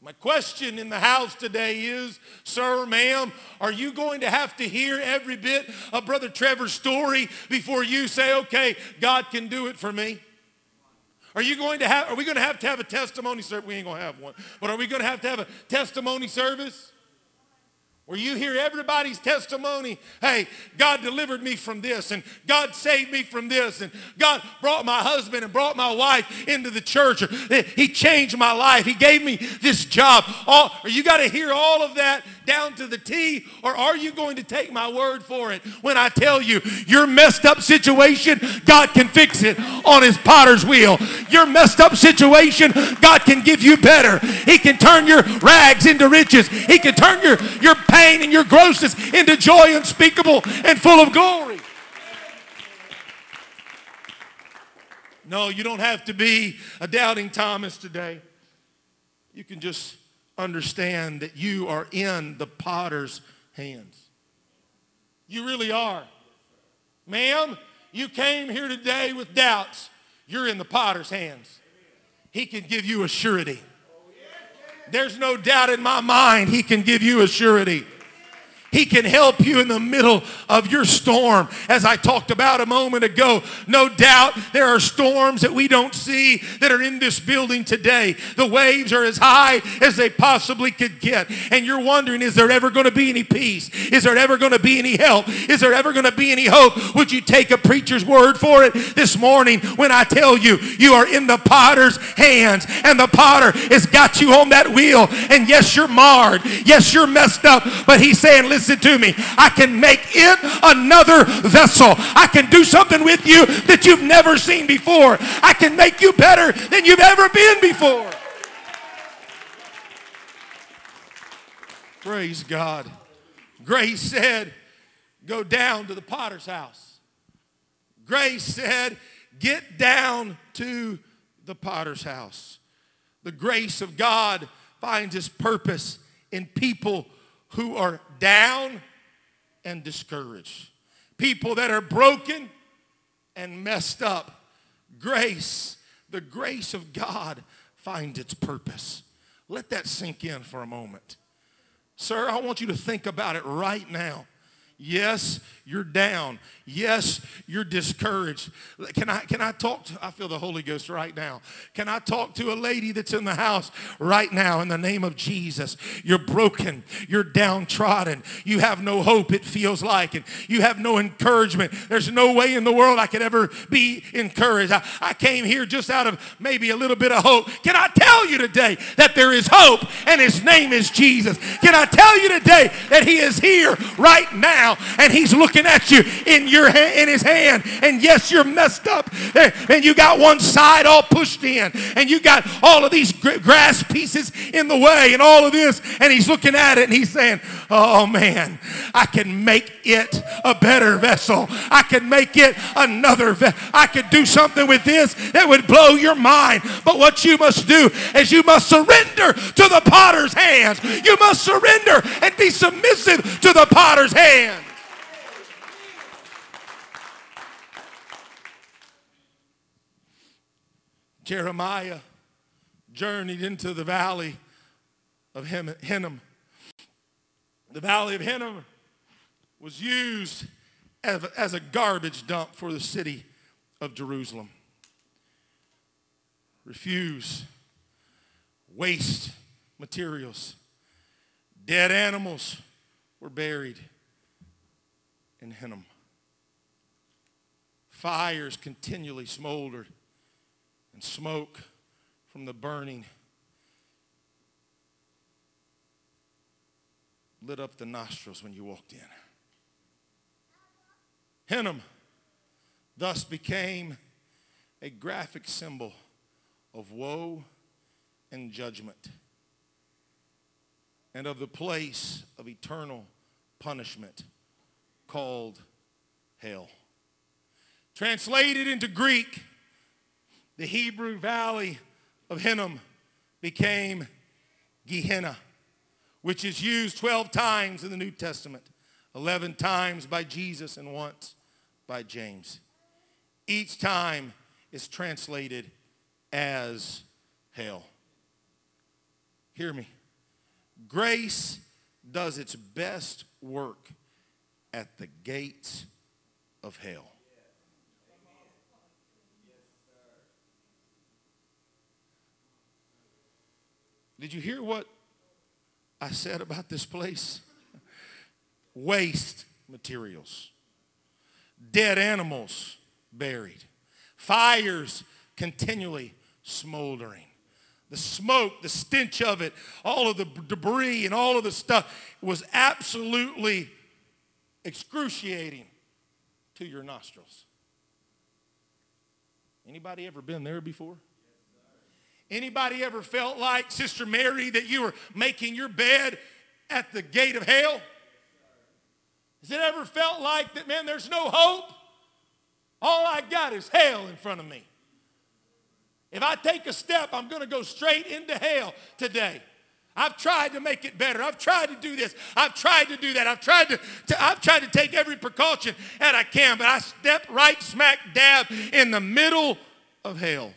My 0.02 0.12
question 0.12 0.78
in 0.78 0.90
the 0.90 0.98
house 0.98 1.34
today 1.34 1.80
is, 1.80 2.20
sir, 2.44 2.84
ma'am, 2.84 3.32
are 3.58 3.72
you 3.72 3.94
going 3.94 4.20
to 4.20 4.28
have 4.28 4.54
to 4.58 4.68
hear 4.68 5.00
every 5.02 5.38
bit 5.38 5.64
of 5.90 6.04
Brother 6.04 6.28
Trevor's 6.28 6.74
story 6.74 7.30
before 7.48 7.82
you 7.82 8.06
say, 8.06 8.36
okay, 8.36 8.76
God 9.00 9.24
can 9.30 9.48
do 9.48 9.68
it 9.68 9.78
for 9.78 9.90
me? 9.90 10.20
Are 11.34 11.42
you 11.42 11.56
going 11.56 11.78
to 11.78 11.88
have, 11.88 12.10
are 12.10 12.16
we 12.16 12.26
going 12.26 12.36
to 12.36 12.42
have 12.42 12.58
to 12.58 12.66
have 12.66 12.80
a 12.80 12.84
testimony 12.84 13.40
service? 13.40 13.66
We 13.66 13.76
ain't 13.76 13.86
going 13.86 13.96
to 13.96 14.04
have 14.04 14.20
one. 14.20 14.34
But 14.60 14.68
are 14.68 14.76
we 14.76 14.86
going 14.86 15.00
to 15.00 15.08
have 15.08 15.22
to 15.22 15.28
have 15.30 15.38
a 15.38 15.46
testimony 15.70 16.28
service? 16.28 16.92
Where 18.08 18.18
you 18.18 18.36
hear 18.36 18.56
everybody's 18.56 19.18
testimony 19.18 19.98
hey 20.22 20.48
god 20.78 21.02
delivered 21.02 21.42
me 21.42 21.54
from 21.54 21.82
this 21.82 22.10
and 22.10 22.22
god 22.46 22.74
saved 22.74 23.12
me 23.12 23.22
from 23.22 23.48
this 23.48 23.82
and 23.82 23.92
god 24.18 24.42
brought 24.62 24.86
my 24.86 25.00
husband 25.00 25.44
and 25.44 25.52
brought 25.52 25.76
my 25.76 25.94
wife 25.94 26.48
into 26.48 26.70
the 26.70 26.80
church. 26.80 27.22
He 27.74 27.88
changed 27.88 28.36
my 28.36 28.52
life. 28.52 28.84
He 28.84 28.94
gave 28.94 29.22
me 29.22 29.36
this 29.36 29.84
job. 29.84 30.24
All, 30.46 30.70
are 30.82 30.88
you 30.88 31.02
got 31.02 31.18
to 31.18 31.28
hear 31.28 31.52
all 31.52 31.82
of 31.82 31.94
that 31.96 32.24
down 32.46 32.72
to 32.74 32.86
the 32.86 32.96
t 32.96 33.44
or 33.62 33.76
are 33.76 33.96
you 33.96 34.10
going 34.10 34.36
to 34.36 34.42
take 34.42 34.72
my 34.72 34.90
word 34.90 35.22
for 35.22 35.52
it? 35.52 35.62
When 35.82 35.98
i 35.98 36.08
tell 36.08 36.40
you 36.40 36.62
your 36.86 37.06
messed 37.06 37.44
up 37.44 37.60
situation 37.60 38.40
god 38.64 38.90
can 38.90 39.08
fix 39.08 39.42
it 39.42 39.58
on 39.84 40.02
his 40.02 40.16
potter's 40.18 40.64
wheel. 40.64 40.98
Your 41.28 41.44
messed 41.44 41.80
up 41.80 41.94
situation 41.94 42.72
god 43.02 43.22
can 43.22 43.42
give 43.42 43.62
you 43.62 43.76
better. 43.76 44.18
He 44.50 44.58
can 44.58 44.78
turn 44.78 45.06
your 45.06 45.22
rags 45.40 45.84
into 45.84 46.08
riches. 46.08 46.48
He 46.48 46.78
can 46.78 46.94
turn 46.94 47.22
your 47.22 47.38
your 47.60 47.74
pain 47.98 48.22
and 48.22 48.32
your 48.32 48.44
grossness 48.44 48.94
into 49.12 49.36
joy 49.36 49.76
unspeakable 49.76 50.42
and 50.64 50.80
full 50.80 51.00
of 51.00 51.12
glory. 51.12 51.58
No, 55.26 55.48
you 55.48 55.62
don't 55.62 55.80
have 55.80 56.04
to 56.06 56.14
be 56.14 56.56
a 56.80 56.88
doubting 56.88 57.28
Thomas 57.28 57.76
today. 57.76 58.20
You 59.34 59.44
can 59.44 59.60
just 59.60 59.96
understand 60.38 61.20
that 61.20 61.36
you 61.36 61.68
are 61.68 61.86
in 61.90 62.38
the 62.38 62.46
potter's 62.46 63.20
hands. 63.52 64.08
You 65.26 65.44
really 65.44 65.70
are. 65.70 66.04
Ma'am, 67.06 67.58
you 67.92 68.08
came 68.08 68.48
here 68.48 68.68
today 68.68 69.12
with 69.12 69.34
doubts. 69.34 69.90
you're 70.26 70.46
in 70.46 70.58
the 70.58 70.64
potter's 70.64 71.10
hands. 71.10 71.58
He 72.30 72.46
can 72.46 72.64
give 72.64 72.84
you 72.84 73.02
a 73.02 73.08
surety. 73.08 73.60
There's 74.90 75.18
no 75.18 75.36
doubt 75.36 75.70
in 75.70 75.82
my 75.82 76.00
mind 76.00 76.50
he 76.50 76.62
can 76.62 76.82
give 76.82 77.02
you 77.02 77.22
a 77.22 77.26
surety. 77.26 77.86
He 78.70 78.84
can 78.84 79.06
help 79.06 79.40
you 79.40 79.60
in 79.60 79.68
the 79.68 79.80
middle 79.80 80.22
of 80.46 80.70
your 80.70 80.84
storm. 80.84 81.48
As 81.70 81.86
I 81.86 81.96
talked 81.96 82.30
about 82.30 82.60
a 82.60 82.66
moment 82.66 83.02
ago, 83.02 83.42
no 83.66 83.88
doubt 83.88 84.34
there 84.52 84.66
are 84.66 84.78
storms 84.78 85.40
that 85.40 85.52
we 85.52 85.68
don't 85.68 85.94
see 85.94 86.42
that 86.60 86.70
are 86.70 86.82
in 86.82 86.98
this 86.98 87.18
building 87.18 87.64
today. 87.64 88.14
The 88.36 88.46
waves 88.46 88.92
are 88.92 89.04
as 89.04 89.16
high 89.16 89.62
as 89.80 89.96
they 89.96 90.10
possibly 90.10 90.70
could 90.70 91.00
get. 91.00 91.30
And 91.50 91.64
you're 91.64 91.80
wondering, 91.80 92.20
is 92.20 92.34
there 92.34 92.50
ever 92.50 92.68
going 92.68 92.84
to 92.84 92.90
be 92.90 93.08
any 93.08 93.24
peace? 93.24 93.70
Is 93.90 94.04
there 94.04 94.18
ever 94.18 94.36
going 94.36 94.52
to 94.52 94.58
be 94.58 94.78
any 94.78 94.98
help? 94.98 95.28
Is 95.28 95.60
there 95.60 95.72
ever 95.72 95.94
going 95.94 96.04
to 96.04 96.12
be 96.12 96.30
any 96.30 96.46
hope? 96.46 96.94
Would 96.94 97.10
you 97.10 97.22
take 97.22 97.50
a 97.50 97.58
preacher's 97.58 98.04
word 98.04 98.36
for 98.36 98.64
it 98.64 98.74
this 98.94 99.16
morning 99.16 99.60
when 99.76 99.92
I 99.92 100.04
tell 100.04 100.36
you, 100.36 100.56
you 100.56 100.92
are 100.92 101.06
in 101.06 101.26
the 101.26 101.38
potter's 101.38 101.96
hands 102.18 102.66
and 102.84 103.00
the 103.00 103.08
potter 103.08 103.52
has 103.70 103.86
got 103.86 104.20
you 104.20 104.34
on 104.34 104.50
that 104.50 104.68
wheel. 104.68 105.08
And 105.30 105.48
yes, 105.48 105.74
you're 105.74 105.88
marred. 105.88 106.42
Yes, 106.66 106.92
you're 106.92 107.06
messed 107.06 107.46
up. 107.46 107.64
But 107.86 108.02
he's 108.02 108.20
saying, 108.20 108.44
listen 108.44 108.57
to 108.66 108.98
me. 108.98 109.14
I 109.36 109.50
can 109.50 109.78
make 109.78 110.00
it 110.14 110.38
another 110.62 111.24
vessel. 111.48 111.94
I 111.96 112.28
can 112.32 112.50
do 112.50 112.64
something 112.64 113.04
with 113.04 113.26
you 113.26 113.46
that 113.66 113.84
you've 113.84 114.02
never 114.02 114.36
seen 114.36 114.66
before. 114.66 115.16
I 115.42 115.54
can 115.54 115.76
make 115.76 116.00
you 116.00 116.12
better 116.12 116.52
than 116.68 116.84
you've 116.84 117.00
ever 117.00 117.28
been 117.28 117.60
before. 117.60 118.10
Praise 122.00 122.42
God. 122.42 122.90
Grace 123.64 124.00
said, 124.00 124.52
Go 125.26 125.42
down 125.42 125.86
to 125.88 125.94
the 125.94 126.00
potter's 126.00 126.46
house. 126.46 127.00
Grace 128.06 128.42
said, 128.42 128.96
Get 129.38 129.78
down 129.78 130.38
to 130.54 130.98
the 131.44 131.54
potter's 131.54 132.02
house. 132.02 132.58
The 133.24 133.32
grace 133.32 133.82
of 133.82 133.96
God 133.96 134.48
finds 134.80 135.14
its 135.14 135.28
purpose 135.28 135.98
in 136.32 136.46
people 136.46 137.06
who 137.50 137.76
are 137.76 138.00
down 138.18 138.80
and 139.64 139.84
discouraged, 139.84 140.70
people 141.16 141.54
that 141.56 141.70
are 141.70 141.80
broken 141.80 142.48
and 143.36 143.62
messed 143.62 144.02
up. 144.02 144.44
Grace, 144.98 145.76
the 146.10 146.20
grace 146.20 146.74
of 146.74 146.92
God 146.92 147.42
finds 147.76 148.18
its 148.18 148.34
purpose. 148.34 149.02
Let 149.48 149.70
that 149.70 149.86
sink 149.86 150.24
in 150.24 150.42
for 150.42 150.62
a 150.62 150.66
moment. 150.66 151.16
Sir, 151.96 152.28
I 152.28 152.40
want 152.40 152.60
you 152.60 152.66
to 152.68 152.76
think 152.76 153.06
about 153.06 153.36
it 153.36 153.44
right 153.44 153.90
now. 153.90 154.26
Yes, 154.78 155.40
you're 155.64 155.84
down. 155.84 156.38
Yes, 156.70 157.22
you're 157.46 157.64
discouraged. 157.64 158.50
Can 158.92 159.08
I, 159.08 159.20
can 159.20 159.40
I 159.40 159.52
talk 159.52 159.84
to, 159.84 159.98
I 160.02 160.10
feel 160.10 160.28
the 160.28 160.38
Holy 160.38 160.62
Ghost 160.62 160.90
right 160.90 161.16
now. 161.16 161.40
Can 161.72 161.88
I 161.88 161.98
talk 161.98 162.34
to 162.34 162.52
a 162.52 162.56
lady 162.56 162.92
that's 162.92 163.14
in 163.14 163.24
the 163.24 163.34
house 163.34 163.70
right 163.98 164.30
now 164.30 164.60
in 164.60 164.68
the 164.68 164.76
name 164.76 165.02
of 165.02 165.16
Jesus? 165.16 165.78
You're 166.04 166.18
broken. 166.18 166.84
You're 167.08 167.24
downtrodden. 167.24 168.22
You 168.44 168.58
have 168.58 168.82
no 168.82 169.02
hope, 169.02 169.32
it 169.32 169.46
feels 169.46 169.82
like, 169.82 170.14
and 170.14 170.26
you 170.46 170.60
have 170.60 170.78
no 170.78 170.98
encouragement. 170.98 171.72
There's 171.88 172.12
no 172.12 172.34
way 172.34 172.54
in 172.54 172.64
the 172.64 172.72
world 172.72 172.98
I 172.98 173.06
could 173.06 173.22
ever 173.22 173.48
be 173.70 174.04
encouraged. 174.12 174.70
I, 174.70 174.84
I 175.00 175.14
came 175.14 175.46
here 175.46 175.64
just 175.64 175.88
out 175.88 176.06
of 176.06 176.36
maybe 176.38 176.68
a 176.68 176.76
little 176.76 176.96
bit 176.96 177.12
of 177.12 177.24
hope. 177.24 177.46
Can 177.62 177.76
I 177.76 177.88
tell 177.94 178.28
you 178.28 178.36
today 178.36 178.76
that 178.96 179.14
there 179.14 179.32
is 179.32 179.48
hope 179.50 179.86
and 180.06 180.20
his 180.20 180.44
name 180.44 180.74
is 180.74 180.90
Jesus? 180.90 181.38
Can 181.60 181.74
I 181.74 181.86
tell 181.86 182.20
you 182.20 182.38
today 182.38 182.70
that 182.90 183.08
he 183.08 183.20
is 183.20 183.38
here 183.38 183.74
right 183.96 184.30
now 184.34 184.76
and 184.98 185.10
he's 185.10 185.32
looking 185.32 185.64
at 185.64 185.90
you 185.90 186.04
in 186.26 186.46
your 186.46 186.57
your 186.58 186.70
hand, 186.70 186.98
in 186.98 187.08
his 187.08 187.22
hand. 187.22 187.62
And 187.82 188.02
yes, 188.02 188.30
you're 188.30 188.44
messed 188.44 188.86
up. 188.86 189.08
Eh, 189.34 189.50
and 189.68 189.84
you 189.84 189.94
got 189.94 190.18
one 190.18 190.40
side 190.40 190.86
all 190.86 191.02
pushed 191.02 191.44
in. 191.44 191.72
And 191.96 192.10
you 192.10 192.20
got 192.20 192.46
all 192.62 192.84
of 192.84 192.90
these 192.90 193.12
grass 193.12 193.82
pieces 193.82 194.32
in 194.52 194.68
the 194.68 194.76
way 194.76 195.10
and 195.12 195.22
all 195.22 195.44
of 195.44 195.52
this. 195.52 195.80
And 196.00 196.12
he's 196.12 196.28
looking 196.28 196.54
at 196.54 196.78
it 196.78 196.84
and 196.84 196.92
he's 196.92 197.10
saying, 197.10 197.40
Oh 197.70 198.06
man, 198.06 198.58
I 198.94 199.06
can 199.06 199.44
make 199.44 199.72
it 199.84 200.22
a 200.44 200.54
better 200.54 200.96
vessel. 200.96 201.46
I 201.70 201.82
can 201.82 202.08
make 202.08 202.36
it 202.36 202.56
another. 202.76 203.36
I 203.72 203.86
could 203.86 204.10
do 204.10 204.26
something 204.26 204.66
with 204.66 204.84
this 204.84 205.14
that 205.32 205.48
would 205.48 205.66
blow 205.66 205.90
your 205.90 206.14
mind. 206.14 206.62
But 206.84 206.98
what 206.98 207.24
you 207.24 207.36
must 207.36 207.68
do 207.68 207.90
is 208.14 208.32
you 208.32 208.42
must 208.42 208.68
surrender 208.68 209.32
to 209.32 209.68
the 209.68 209.82
potter's 209.84 210.32
hands. 210.32 210.82
You 211.04 211.16
must 211.18 211.42
surrender 211.42 212.02
and 212.22 212.36
be 212.36 212.50
submissive 212.50 213.40
to 213.40 213.52
the 213.52 213.66
potter's 213.70 214.12
hands. 214.12 214.67
Jeremiah 221.28 221.98
journeyed 222.90 223.42
into 223.42 223.74
the 223.74 223.84
valley 223.84 224.38
of 225.34 225.46
Hinnom. 225.46 226.22
The 227.70 227.80
valley 227.82 228.14
of 228.14 228.22
Hinnom 228.22 228.64
was 229.60 229.78
used 229.78 230.46
as 231.04 231.52
a 231.52 231.60
garbage 231.60 232.26
dump 232.26 232.54
for 232.54 232.72
the 232.72 232.80
city 232.80 233.26
of 233.78 233.92
Jerusalem. 233.92 234.48
Refuse, 236.64 237.44
waste 238.74 239.30
materials, 239.78 240.56
dead 241.62 241.92
animals 241.92 242.56
were 243.20 243.28
buried 243.28 243.78
in 245.42 245.50
Hinnom. 245.50 245.84
Fires 247.90 248.56
continually 248.56 249.26
smoldered 249.26 249.88
and 250.98 251.04
smoke 251.04 251.60
from 252.26 252.44
the 252.44 252.52
burning 252.52 253.04
lit 257.40 257.60
up 257.60 257.76
the 257.76 257.86
nostrils 257.86 258.42
when 258.42 258.52
you 258.52 258.64
walked 258.64 258.92
in. 258.92 258.98
Hinnom 261.46 261.82
thus 262.96 263.22
became 263.22 263.96
a 264.82 264.90
graphic 264.90 265.46
symbol 265.46 265.92
of 266.74 266.90
woe 266.90 267.44
and 268.32 268.50
judgment 268.50 269.06
and 271.14 271.28
of 271.28 271.38
the 271.38 271.46
place 271.46 272.24
of 272.40 272.48
eternal 272.48 273.06
punishment 273.60 274.24
called 275.06 275.62
hell. 276.38 276.68
Translated 277.94 278.66
into 278.66 278.88
Greek, 278.88 279.44
the 280.58 280.66
Hebrew 280.66 281.16
valley 281.16 281.78
of 282.28 282.40
Hinnom 282.40 282.80
became 283.40 284.06
Gehenna, 284.86 285.36
which 286.22 286.44
is 286.44 286.60
used 286.60 286.98
12 286.98 287.30
times 287.30 287.84
in 287.84 287.90
the 287.90 287.96
New 287.96 288.10
Testament, 288.10 288.64
11 289.14 289.54
times 289.54 290.04
by 290.04 290.24
Jesus 290.24 290.76
and 290.76 290.92
once 290.92 291.36
by 291.86 292.02
James. 292.02 292.58
Each 293.46 293.78
time 293.78 294.34
is 294.72 294.88
translated 294.88 295.70
as 296.32 297.04
hell. 297.52 297.84
Hear 299.54 299.72
me. 299.72 299.88
Grace 300.88 301.60
does 302.10 302.36
its 302.36 302.56
best 302.56 303.24
work 303.40 303.90
at 304.74 304.98
the 304.98 305.08
gates 305.22 305.86
of 306.64 306.76
hell. 306.76 307.06
Did 314.20 314.32
you 314.32 314.40
hear 314.40 314.62
what 314.62 314.86
I 316.00 316.10
said 316.10 316.40
about 316.40 316.68
this 316.68 316.84
place? 316.84 317.40
Waste 318.74 319.44
materials, 319.68 320.50
dead 321.70 321.98
animals 321.98 322.76
buried, 323.12 323.64
fires 324.16 325.04
continually 325.36 326.14
smoldering. 326.42 327.24
The 327.90 327.96
smoke, 327.96 328.60
the 328.60 328.68
stench 328.68 329.22
of 329.22 329.40
it, 329.40 329.54
all 329.84 330.10
of 330.10 330.16
the 330.18 330.26
debris 330.26 331.06
and 331.06 331.14
all 331.14 331.38
of 331.38 331.44
the 331.44 331.52
stuff 331.52 332.16
was 332.20 332.42
absolutely 332.52 333.70
excruciating 334.64 335.64
to 336.56 336.66
your 336.66 336.82
nostrils. 336.82 337.46
Anybody 339.66 340.06
ever 340.06 340.20
been 340.20 340.44
there 340.44 340.60
before? 340.60 340.98
Anybody 342.30 342.84
ever 342.84 343.00
felt 343.02 343.38
like, 343.38 343.70
Sister 343.70 344.04
Mary, 344.04 344.50
that 344.50 344.68
you 344.68 344.82
were 344.82 344.94
making 345.14 345.54
your 345.54 345.68
bed 345.68 346.18
at 346.68 346.92
the 346.92 347.00
gate 347.00 347.36
of 347.36 347.42
hell? 347.44 347.80
Has 349.40 349.50
it 349.50 349.60
ever 349.60 349.84
felt 349.84 350.20
like 350.20 350.54
that, 350.54 350.68
man, 350.68 350.84
there's 350.84 351.08
no 351.08 351.30
hope? 351.30 351.70
All 352.82 353.06
I 353.06 353.22
got 353.22 353.52
is 353.52 353.68
hell 353.68 354.06
in 354.08 354.16
front 354.16 354.40
of 354.40 354.46
me. 354.46 354.64
If 356.10 356.22
I 356.22 356.34
take 356.36 356.66
a 356.66 356.72
step, 356.72 357.10
I'm 357.12 357.28
going 357.28 357.42
to 357.42 357.46
go 357.46 357.62
straight 357.62 358.06
into 358.06 358.36
hell 358.36 358.74
today. 358.96 359.42
I've 359.96 360.16
tried 360.16 360.52
to 360.52 360.60
make 360.60 360.84
it 360.84 360.96
better. 360.96 361.22
I've 361.22 361.38
tried 361.38 361.66
to 361.66 361.76
do 361.76 361.96
this. 361.96 362.14
I've 362.36 362.54
tried 362.54 362.88
to 362.88 362.96
do 362.96 363.14
that. 363.14 363.26
I've 363.26 363.40
tried 363.40 363.68
to, 363.70 363.80
to, 364.06 364.22
I've 364.22 364.40
tried 364.40 364.60
to 364.60 364.70
take 364.70 364.94
every 364.94 365.16
precaution 365.16 365.74
that 365.98 366.14
I 366.14 366.22
can, 366.22 366.56
but 366.56 366.66
I 366.66 366.78
step 366.78 367.26
right 367.30 367.60
smack 367.62 367.98
dab 368.14 368.46
in 368.72 368.90
the 368.90 369.00
middle 369.00 369.58
of 370.04 370.18
hell. 370.18 370.52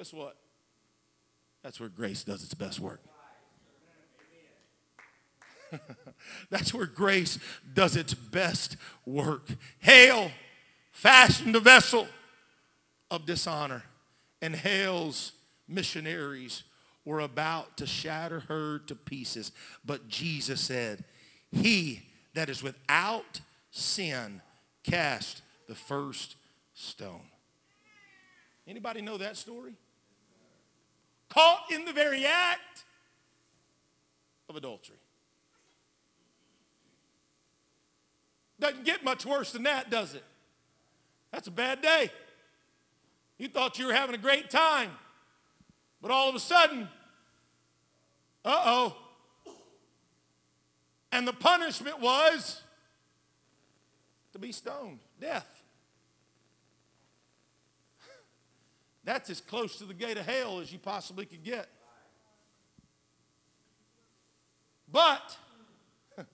Guess 0.00 0.14
what? 0.14 0.34
That's 1.62 1.78
where 1.78 1.90
grace 1.90 2.24
does 2.24 2.42
its 2.42 2.54
best 2.54 2.80
work. 2.80 3.02
That's 6.50 6.72
where 6.72 6.86
grace 6.86 7.38
does 7.74 7.96
its 7.96 8.14
best 8.14 8.78
work. 9.04 9.46
Hail 9.80 10.30
fashioned 10.90 11.54
a 11.54 11.60
vessel 11.60 12.08
of 13.10 13.26
dishonor, 13.26 13.82
and 14.40 14.56
Hail's 14.56 15.32
missionaries 15.68 16.62
were 17.04 17.20
about 17.20 17.76
to 17.76 17.86
shatter 17.86 18.40
her 18.48 18.78
to 18.78 18.94
pieces. 18.94 19.52
But 19.84 20.08
Jesus 20.08 20.62
said, 20.62 21.04
He 21.52 22.04
that 22.32 22.48
is 22.48 22.62
without 22.62 23.42
sin 23.70 24.40
cast 24.82 25.42
the 25.68 25.74
first 25.74 26.36
stone. 26.72 27.28
Anybody 28.66 29.02
know 29.02 29.18
that 29.18 29.36
story? 29.36 29.74
Caught 31.30 31.70
in 31.72 31.84
the 31.84 31.92
very 31.92 32.26
act 32.26 32.84
of 34.48 34.56
adultery. 34.56 34.96
Doesn't 38.58 38.84
get 38.84 39.02
much 39.02 39.24
worse 39.24 39.52
than 39.52 39.62
that, 39.62 39.90
does 39.90 40.14
it? 40.14 40.24
That's 41.32 41.48
a 41.48 41.52
bad 41.52 41.80
day. 41.80 42.10
You 43.38 43.48
thought 43.48 43.78
you 43.78 43.86
were 43.86 43.94
having 43.94 44.14
a 44.14 44.18
great 44.18 44.50
time, 44.50 44.90
but 46.02 46.10
all 46.10 46.28
of 46.28 46.34
a 46.34 46.40
sudden, 46.40 46.88
uh 48.44 48.62
oh. 48.66 48.96
And 51.12 51.26
the 51.26 51.32
punishment 51.32 52.00
was 52.00 52.62
to 54.32 54.38
be 54.38 54.52
stoned, 54.52 55.00
death. 55.20 55.59
That's 59.04 59.30
as 59.30 59.40
close 59.40 59.76
to 59.78 59.84
the 59.84 59.94
gate 59.94 60.18
of 60.18 60.26
hell 60.26 60.60
as 60.60 60.72
you 60.72 60.78
possibly 60.78 61.24
could 61.24 61.42
get. 61.42 61.68
But 64.90 65.36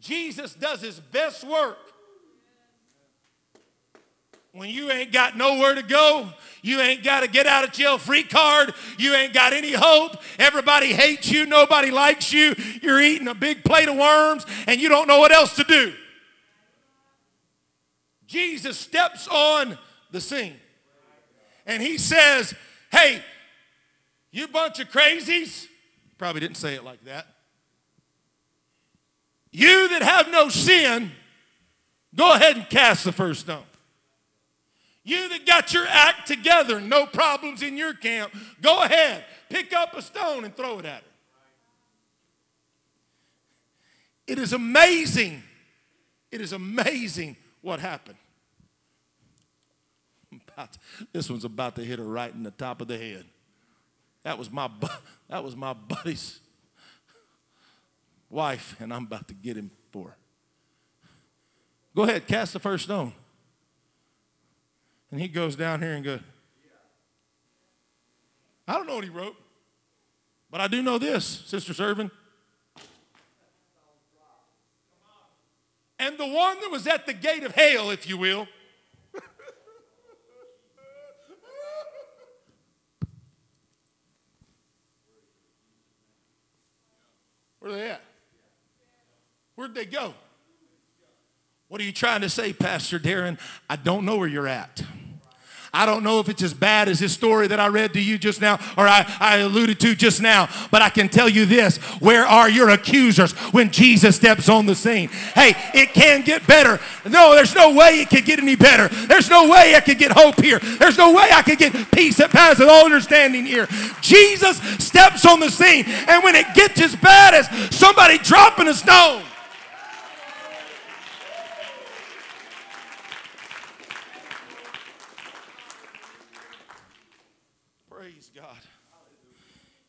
Jesus 0.00 0.54
does 0.54 0.80
his 0.80 1.00
best 1.00 1.44
work 1.44 1.78
when 4.56 4.70
you 4.70 4.90
ain't 4.90 5.12
got 5.12 5.36
nowhere 5.36 5.74
to 5.74 5.82
go, 5.82 6.30
you 6.62 6.80
ain't 6.80 7.04
got 7.04 7.22
a 7.22 7.28
get 7.28 7.46
out 7.46 7.62
of 7.62 7.72
jail 7.72 7.98
free 7.98 8.22
card, 8.22 8.72
you 8.96 9.14
ain't 9.14 9.34
got 9.34 9.52
any 9.52 9.72
hope, 9.72 10.16
everybody 10.38 10.94
hates 10.94 11.30
you, 11.30 11.44
nobody 11.44 11.90
likes 11.90 12.32
you, 12.32 12.54
you're 12.80 13.00
eating 13.00 13.28
a 13.28 13.34
big 13.34 13.62
plate 13.62 13.86
of 13.86 13.96
worms, 13.96 14.46
and 14.66 14.80
you 14.80 14.88
don't 14.88 15.06
know 15.08 15.18
what 15.18 15.30
else 15.30 15.54
to 15.56 15.64
do. 15.64 15.92
Jesus 18.26 18.78
steps 18.78 19.28
on 19.28 19.76
the 20.10 20.22
scene 20.22 20.56
and 21.66 21.82
he 21.82 21.98
says, 21.98 22.54
Hey, 22.90 23.20
you 24.30 24.48
bunch 24.48 24.80
of 24.80 24.90
crazies. 24.90 25.66
Probably 26.18 26.40
didn't 26.40 26.56
say 26.56 26.74
it 26.74 26.84
like 26.84 27.04
that. 27.04 27.26
You 29.50 29.88
that 29.88 30.02
have 30.02 30.30
no 30.30 30.48
sin, 30.48 31.10
go 32.14 32.34
ahead 32.34 32.56
and 32.56 32.68
cast 32.68 33.04
the 33.04 33.12
first 33.12 33.40
stone. 33.40 33.64
You 35.02 35.28
that 35.28 35.46
got 35.46 35.72
your 35.72 35.86
act 35.88 36.26
together, 36.26 36.80
no 36.80 37.06
problems 37.06 37.62
in 37.62 37.76
your 37.76 37.94
camp, 37.94 38.34
go 38.60 38.82
ahead, 38.82 39.24
pick 39.48 39.72
up 39.72 39.94
a 39.94 40.02
stone 40.02 40.44
and 40.44 40.54
throw 40.54 40.78
it 40.78 40.84
at 40.84 41.02
her. 41.02 41.08
It 44.26 44.38
is 44.38 44.52
amazing. 44.52 45.42
It 46.30 46.40
is 46.40 46.52
amazing 46.52 47.36
what 47.62 47.80
happened. 47.80 48.18
This 51.12 51.28
one's 51.28 51.44
about 51.44 51.76
to 51.76 51.84
hit 51.84 51.98
her 51.98 52.04
right 52.04 52.32
in 52.32 52.42
the 52.42 52.50
top 52.50 52.80
of 52.80 52.88
the 52.88 52.96
head. 52.96 53.24
That 54.22 54.38
was 54.38 54.50
my, 54.50 54.70
that 55.28 55.44
was 55.44 55.54
my 55.54 55.72
buddy's 55.72 56.40
wife, 58.30 58.76
and 58.80 58.92
I'm 58.92 59.04
about 59.04 59.28
to 59.28 59.34
get 59.34 59.56
him 59.56 59.70
for 59.92 60.08
her. 60.08 60.16
Go 61.94 62.02
ahead, 62.02 62.26
cast 62.26 62.52
the 62.52 62.58
first 62.58 62.84
stone. 62.84 63.12
And 65.10 65.20
he 65.20 65.28
goes 65.28 65.56
down 65.56 65.80
here 65.80 65.92
and 65.92 66.04
goes, 66.04 66.20
I 68.68 68.74
don't 68.74 68.86
know 68.86 68.96
what 68.96 69.04
he 69.04 69.10
wrote, 69.10 69.36
but 70.50 70.60
I 70.60 70.66
do 70.66 70.82
know 70.82 70.98
this, 70.98 71.24
Sister 71.24 71.72
Servin. 71.72 72.10
And 75.98 76.18
the 76.18 76.26
one 76.26 76.60
that 76.60 76.70
was 76.70 76.86
at 76.86 77.06
the 77.06 77.14
gate 77.14 77.44
of 77.44 77.54
hell, 77.54 77.90
if 77.90 78.08
you 78.08 78.18
will, 78.18 78.46
Where 87.66 87.74
they 87.74 87.90
at? 87.90 88.00
Where'd 89.56 89.74
they 89.74 89.86
go? 89.86 90.14
What 91.66 91.80
are 91.80 91.84
you 91.84 91.90
trying 91.90 92.20
to 92.20 92.30
say, 92.30 92.52
Pastor 92.52 93.00
Darren? 93.00 93.40
I 93.68 93.74
don't 93.74 94.04
know 94.04 94.18
where 94.18 94.28
you're 94.28 94.46
at. 94.46 94.84
I 95.76 95.84
don't 95.84 96.02
know 96.02 96.20
if 96.20 96.28
it's 96.30 96.42
as 96.42 96.54
bad 96.54 96.88
as 96.88 97.00
this 97.00 97.12
story 97.12 97.48
that 97.48 97.60
I 97.60 97.68
read 97.68 97.92
to 97.92 98.00
you 98.00 98.16
just 98.16 98.40
now 98.40 98.54
or 98.78 98.88
I, 98.88 99.04
I 99.20 99.36
alluded 99.38 99.78
to 99.80 99.94
just 99.94 100.22
now, 100.22 100.48
but 100.70 100.80
I 100.80 100.88
can 100.88 101.08
tell 101.10 101.28
you 101.28 101.44
this 101.44 101.76
where 102.00 102.24
are 102.24 102.48
your 102.48 102.70
accusers 102.70 103.32
when 103.52 103.70
Jesus 103.70 104.16
steps 104.16 104.48
on 104.48 104.64
the 104.64 104.74
scene? 104.74 105.08
Hey, 105.08 105.52
it 105.74 105.92
can 105.92 106.22
get 106.22 106.46
better. 106.46 106.80
No, 107.04 107.34
there's 107.34 107.54
no 107.54 107.74
way 107.74 108.00
it 108.00 108.08
could 108.08 108.24
get 108.24 108.38
any 108.38 108.56
better. 108.56 108.88
There's 109.06 109.28
no 109.28 109.50
way 109.50 109.74
I 109.76 109.80
could 109.80 109.98
get 109.98 110.12
hope 110.12 110.40
here. 110.40 110.58
There's 110.58 110.96
no 110.96 111.12
way 111.12 111.28
I 111.30 111.42
could 111.42 111.58
get 111.58 111.72
peace 111.92 112.16
that 112.16 112.30
passes 112.30 112.66
all 112.66 112.86
understanding 112.86 113.44
here. 113.44 113.68
Jesus 114.00 114.58
steps 114.82 115.26
on 115.26 115.40
the 115.40 115.50
scene, 115.50 115.84
and 115.86 116.24
when 116.24 116.34
it 116.34 116.46
gets 116.54 116.80
as 116.80 116.96
bad 116.96 117.34
as 117.34 117.48
somebody 117.74 118.18
dropping 118.18 118.68
a 118.68 118.74
stone, 118.74 119.22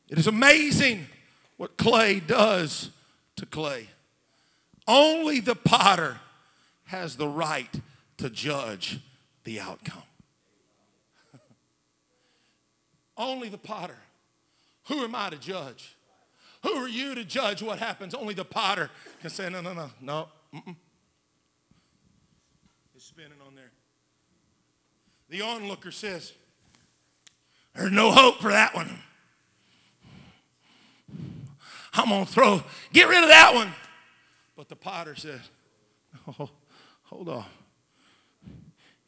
It 0.09 0.17
is 0.17 0.27
amazing 0.27 1.07
what 1.57 1.77
clay 1.77 2.19
does 2.19 2.91
to 3.35 3.45
clay. 3.45 3.89
Only 4.87 5.39
the 5.39 5.55
potter 5.55 6.19
has 6.85 7.17
the 7.17 7.27
right 7.27 7.73
to 8.17 8.29
judge 8.29 8.99
the 9.43 9.59
outcome. 9.59 10.03
Only 13.17 13.49
the 13.49 13.57
potter. 13.57 13.97
Who 14.87 15.03
am 15.03 15.13
I 15.13 15.29
to 15.29 15.37
judge? 15.37 15.95
Who 16.63 16.73
are 16.73 16.87
you 16.87 17.15
to 17.15 17.25
judge 17.25 17.61
what 17.61 17.79
happens? 17.79 18.13
Only 18.13 18.33
the 18.33 18.45
potter 18.45 18.89
can 19.21 19.29
say, 19.29 19.49
no, 19.49 19.61
no, 19.61 19.73
no, 19.73 19.91
no. 20.01 20.27
Mm-mm. 20.53 20.75
It's 22.95 23.05
spinning 23.05 23.39
on 23.45 23.55
there. 23.55 23.71
The 25.29 25.41
onlooker 25.41 25.91
says, 25.91 26.31
there's 27.75 27.91
no 27.91 28.11
hope 28.11 28.39
for 28.39 28.49
that 28.49 28.73
one. 28.73 28.89
I'm 31.97 32.09
going 32.09 32.25
to 32.25 32.31
throw, 32.31 32.63
get 32.93 33.09
rid 33.09 33.23
of 33.23 33.29
that 33.29 33.53
one. 33.53 33.73
But 34.55 34.69
the 34.69 34.75
potter 34.75 35.15
says, 35.15 35.41
oh, 36.39 36.49
hold 37.03 37.29
on. 37.29 37.45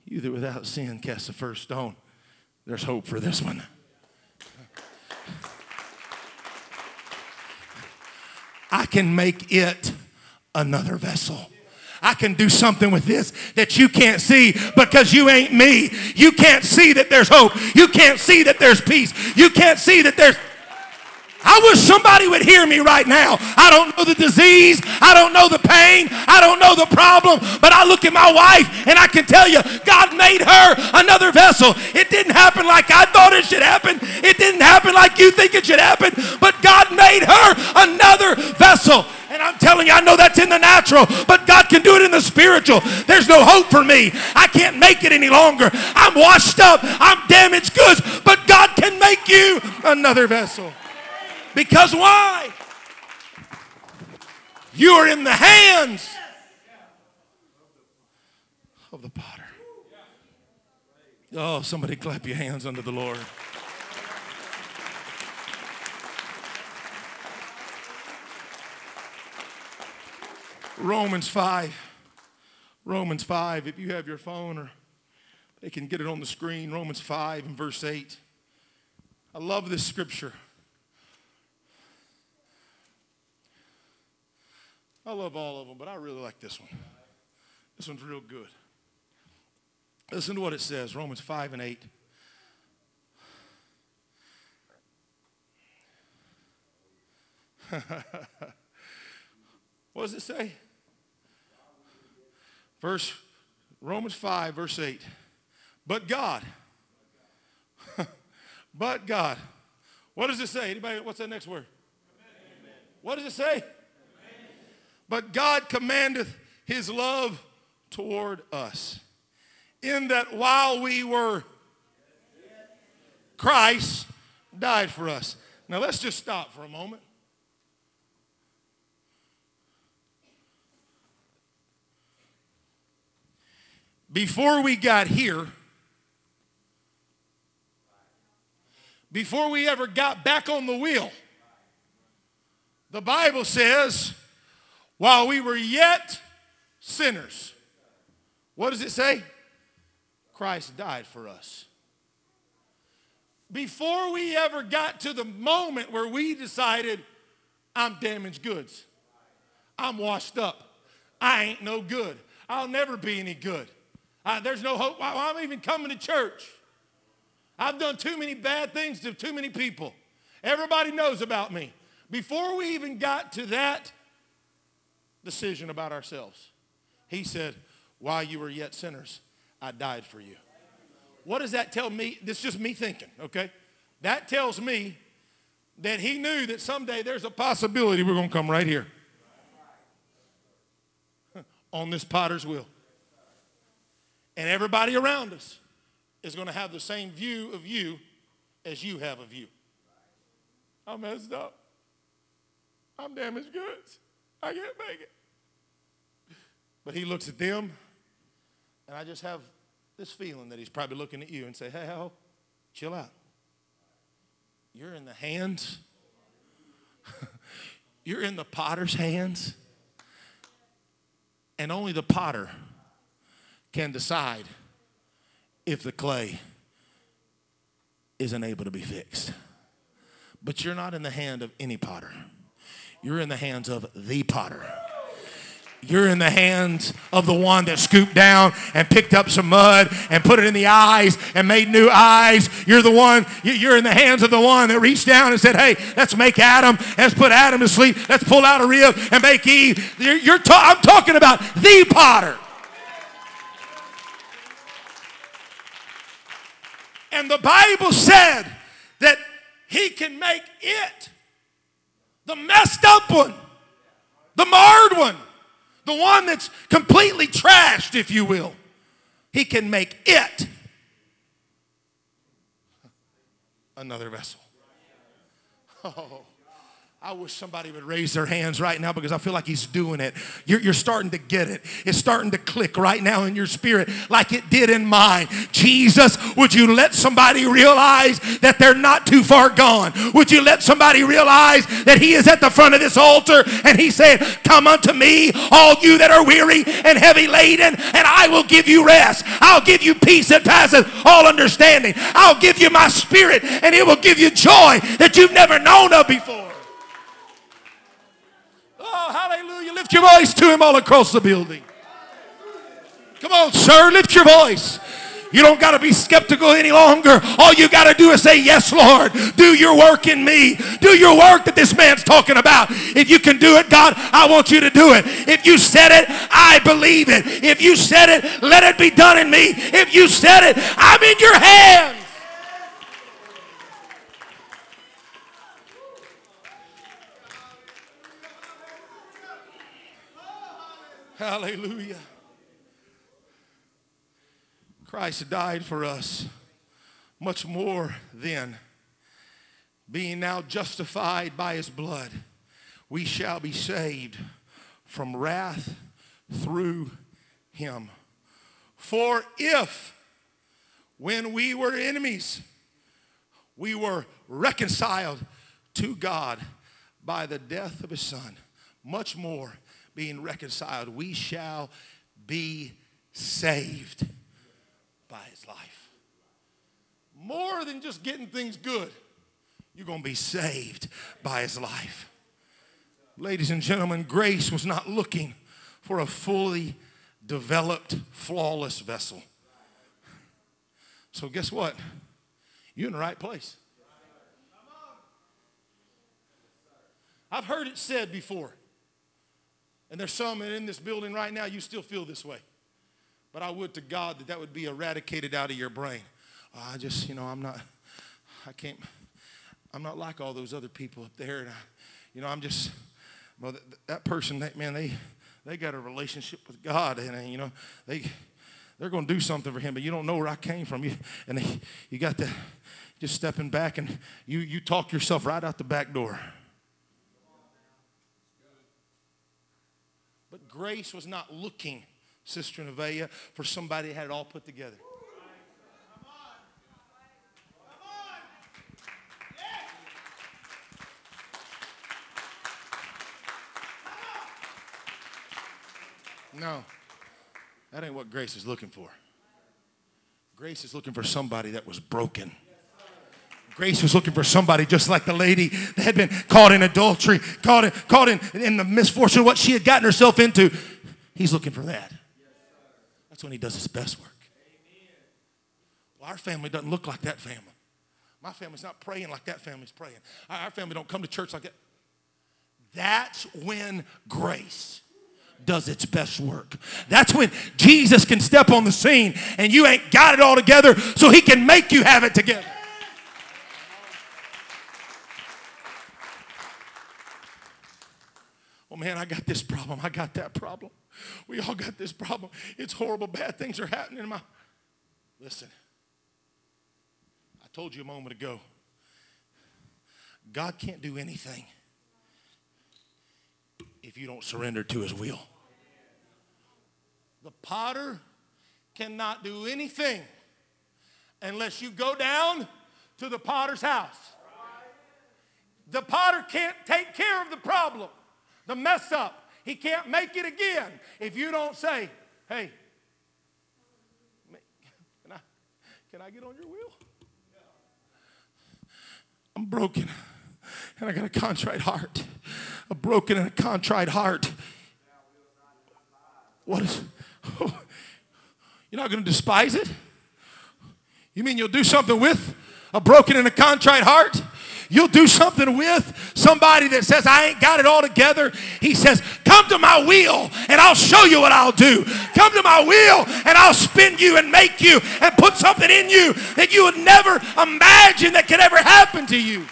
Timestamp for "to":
90.36-90.42, 155.00-155.14, 165.90-165.98, 169.02-169.14, 173.34-173.46, 188.30-188.34, 196.48-196.54, 228.66-228.72, 247.62-247.70, 281.12-281.18, 282.32-282.38, 310.34-310.52, 315.72-315.80, 317.84-317.94, 324.60-324.72, 365.74-365.98, 380.00-380.04, 403.76-403.82, 419.08-419.14, 471.02-471.08, 504.64-504.80, 512.98-513.10, 539.04-539.10, 549.50-549.58, 552.34-552.44, 559.08-559.20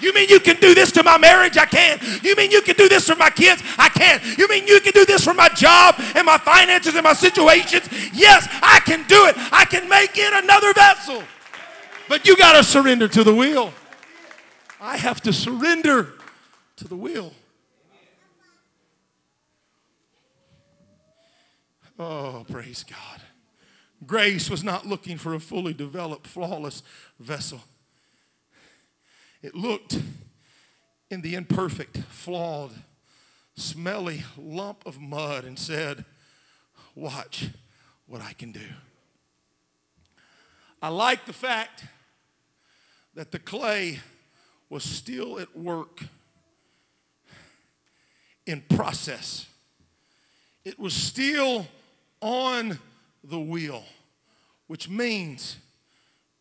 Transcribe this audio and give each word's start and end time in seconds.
You 0.00 0.14
mean 0.14 0.28
you 0.28 0.40
can 0.40 0.56
do 0.60 0.74
this 0.74 0.92
to 0.92 1.02
my 1.02 1.18
marriage? 1.18 1.58
I 1.58 1.66
can. 1.66 1.98
You 2.22 2.34
mean 2.36 2.50
you 2.50 2.62
can 2.62 2.76
do 2.76 2.88
this 2.88 3.06
for 3.06 3.16
my 3.16 3.30
kids? 3.30 3.62
I 3.78 3.90
can. 3.90 4.20
You 4.38 4.48
mean 4.48 4.66
you 4.66 4.80
can 4.80 4.92
do 4.92 5.04
this 5.04 5.24
for 5.24 5.34
my 5.34 5.48
job 5.50 5.96
and 6.14 6.24
my 6.24 6.38
finances 6.38 6.94
and 6.94 7.04
my 7.04 7.14
situations? 7.14 7.88
Yes, 8.12 8.48
I 8.62 8.80
can 8.80 9.06
do 9.08 9.26
it. 9.26 9.36
I 9.52 9.64
can 9.66 9.88
make 9.88 10.12
it 10.16 10.32
another 10.32 10.72
vessel. 10.72 11.22
But 12.08 12.26
you 12.26 12.36
got 12.36 12.52
to 12.52 12.64
surrender 12.64 13.08
to 13.08 13.24
the 13.24 13.34
will. 13.34 13.72
I 14.80 14.96
have 14.96 15.20
to 15.22 15.32
surrender 15.32 16.12
to 16.76 16.88
the 16.88 16.96
will. 16.96 17.32
Oh, 21.98 22.44
praise 22.50 22.84
God. 22.84 23.22
Grace 24.06 24.50
was 24.50 24.62
not 24.62 24.86
looking 24.86 25.16
for 25.16 25.34
a 25.34 25.40
fully 25.40 25.72
developed, 25.72 26.26
flawless 26.26 26.82
vessel. 27.18 27.62
It 29.42 29.54
looked 29.54 30.00
in 31.10 31.22
the 31.22 31.34
imperfect, 31.34 31.98
flawed, 32.10 32.72
smelly 33.54 34.24
lump 34.36 34.84
of 34.84 35.00
mud 35.00 35.44
and 35.44 35.58
said, 35.58 36.04
Watch 36.94 37.48
what 38.06 38.20
I 38.20 38.32
can 38.32 38.52
do. 38.52 38.68
I 40.82 40.88
like 40.88 41.24
the 41.24 41.32
fact 41.32 41.84
that 43.14 43.32
the 43.32 43.38
clay 43.38 44.00
was 44.68 44.82
still 44.82 45.38
at 45.38 45.56
work 45.56 46.02
in 48.46 48.62
process, 48.68 49.46
it 50.64 50.78
was 50.78 50.94
still 50.94 51.66
on 52.20 52.78
the 53.22 53.38
wheel, 53.38 53.84
which 54.66 54.88
means 54.88 55.56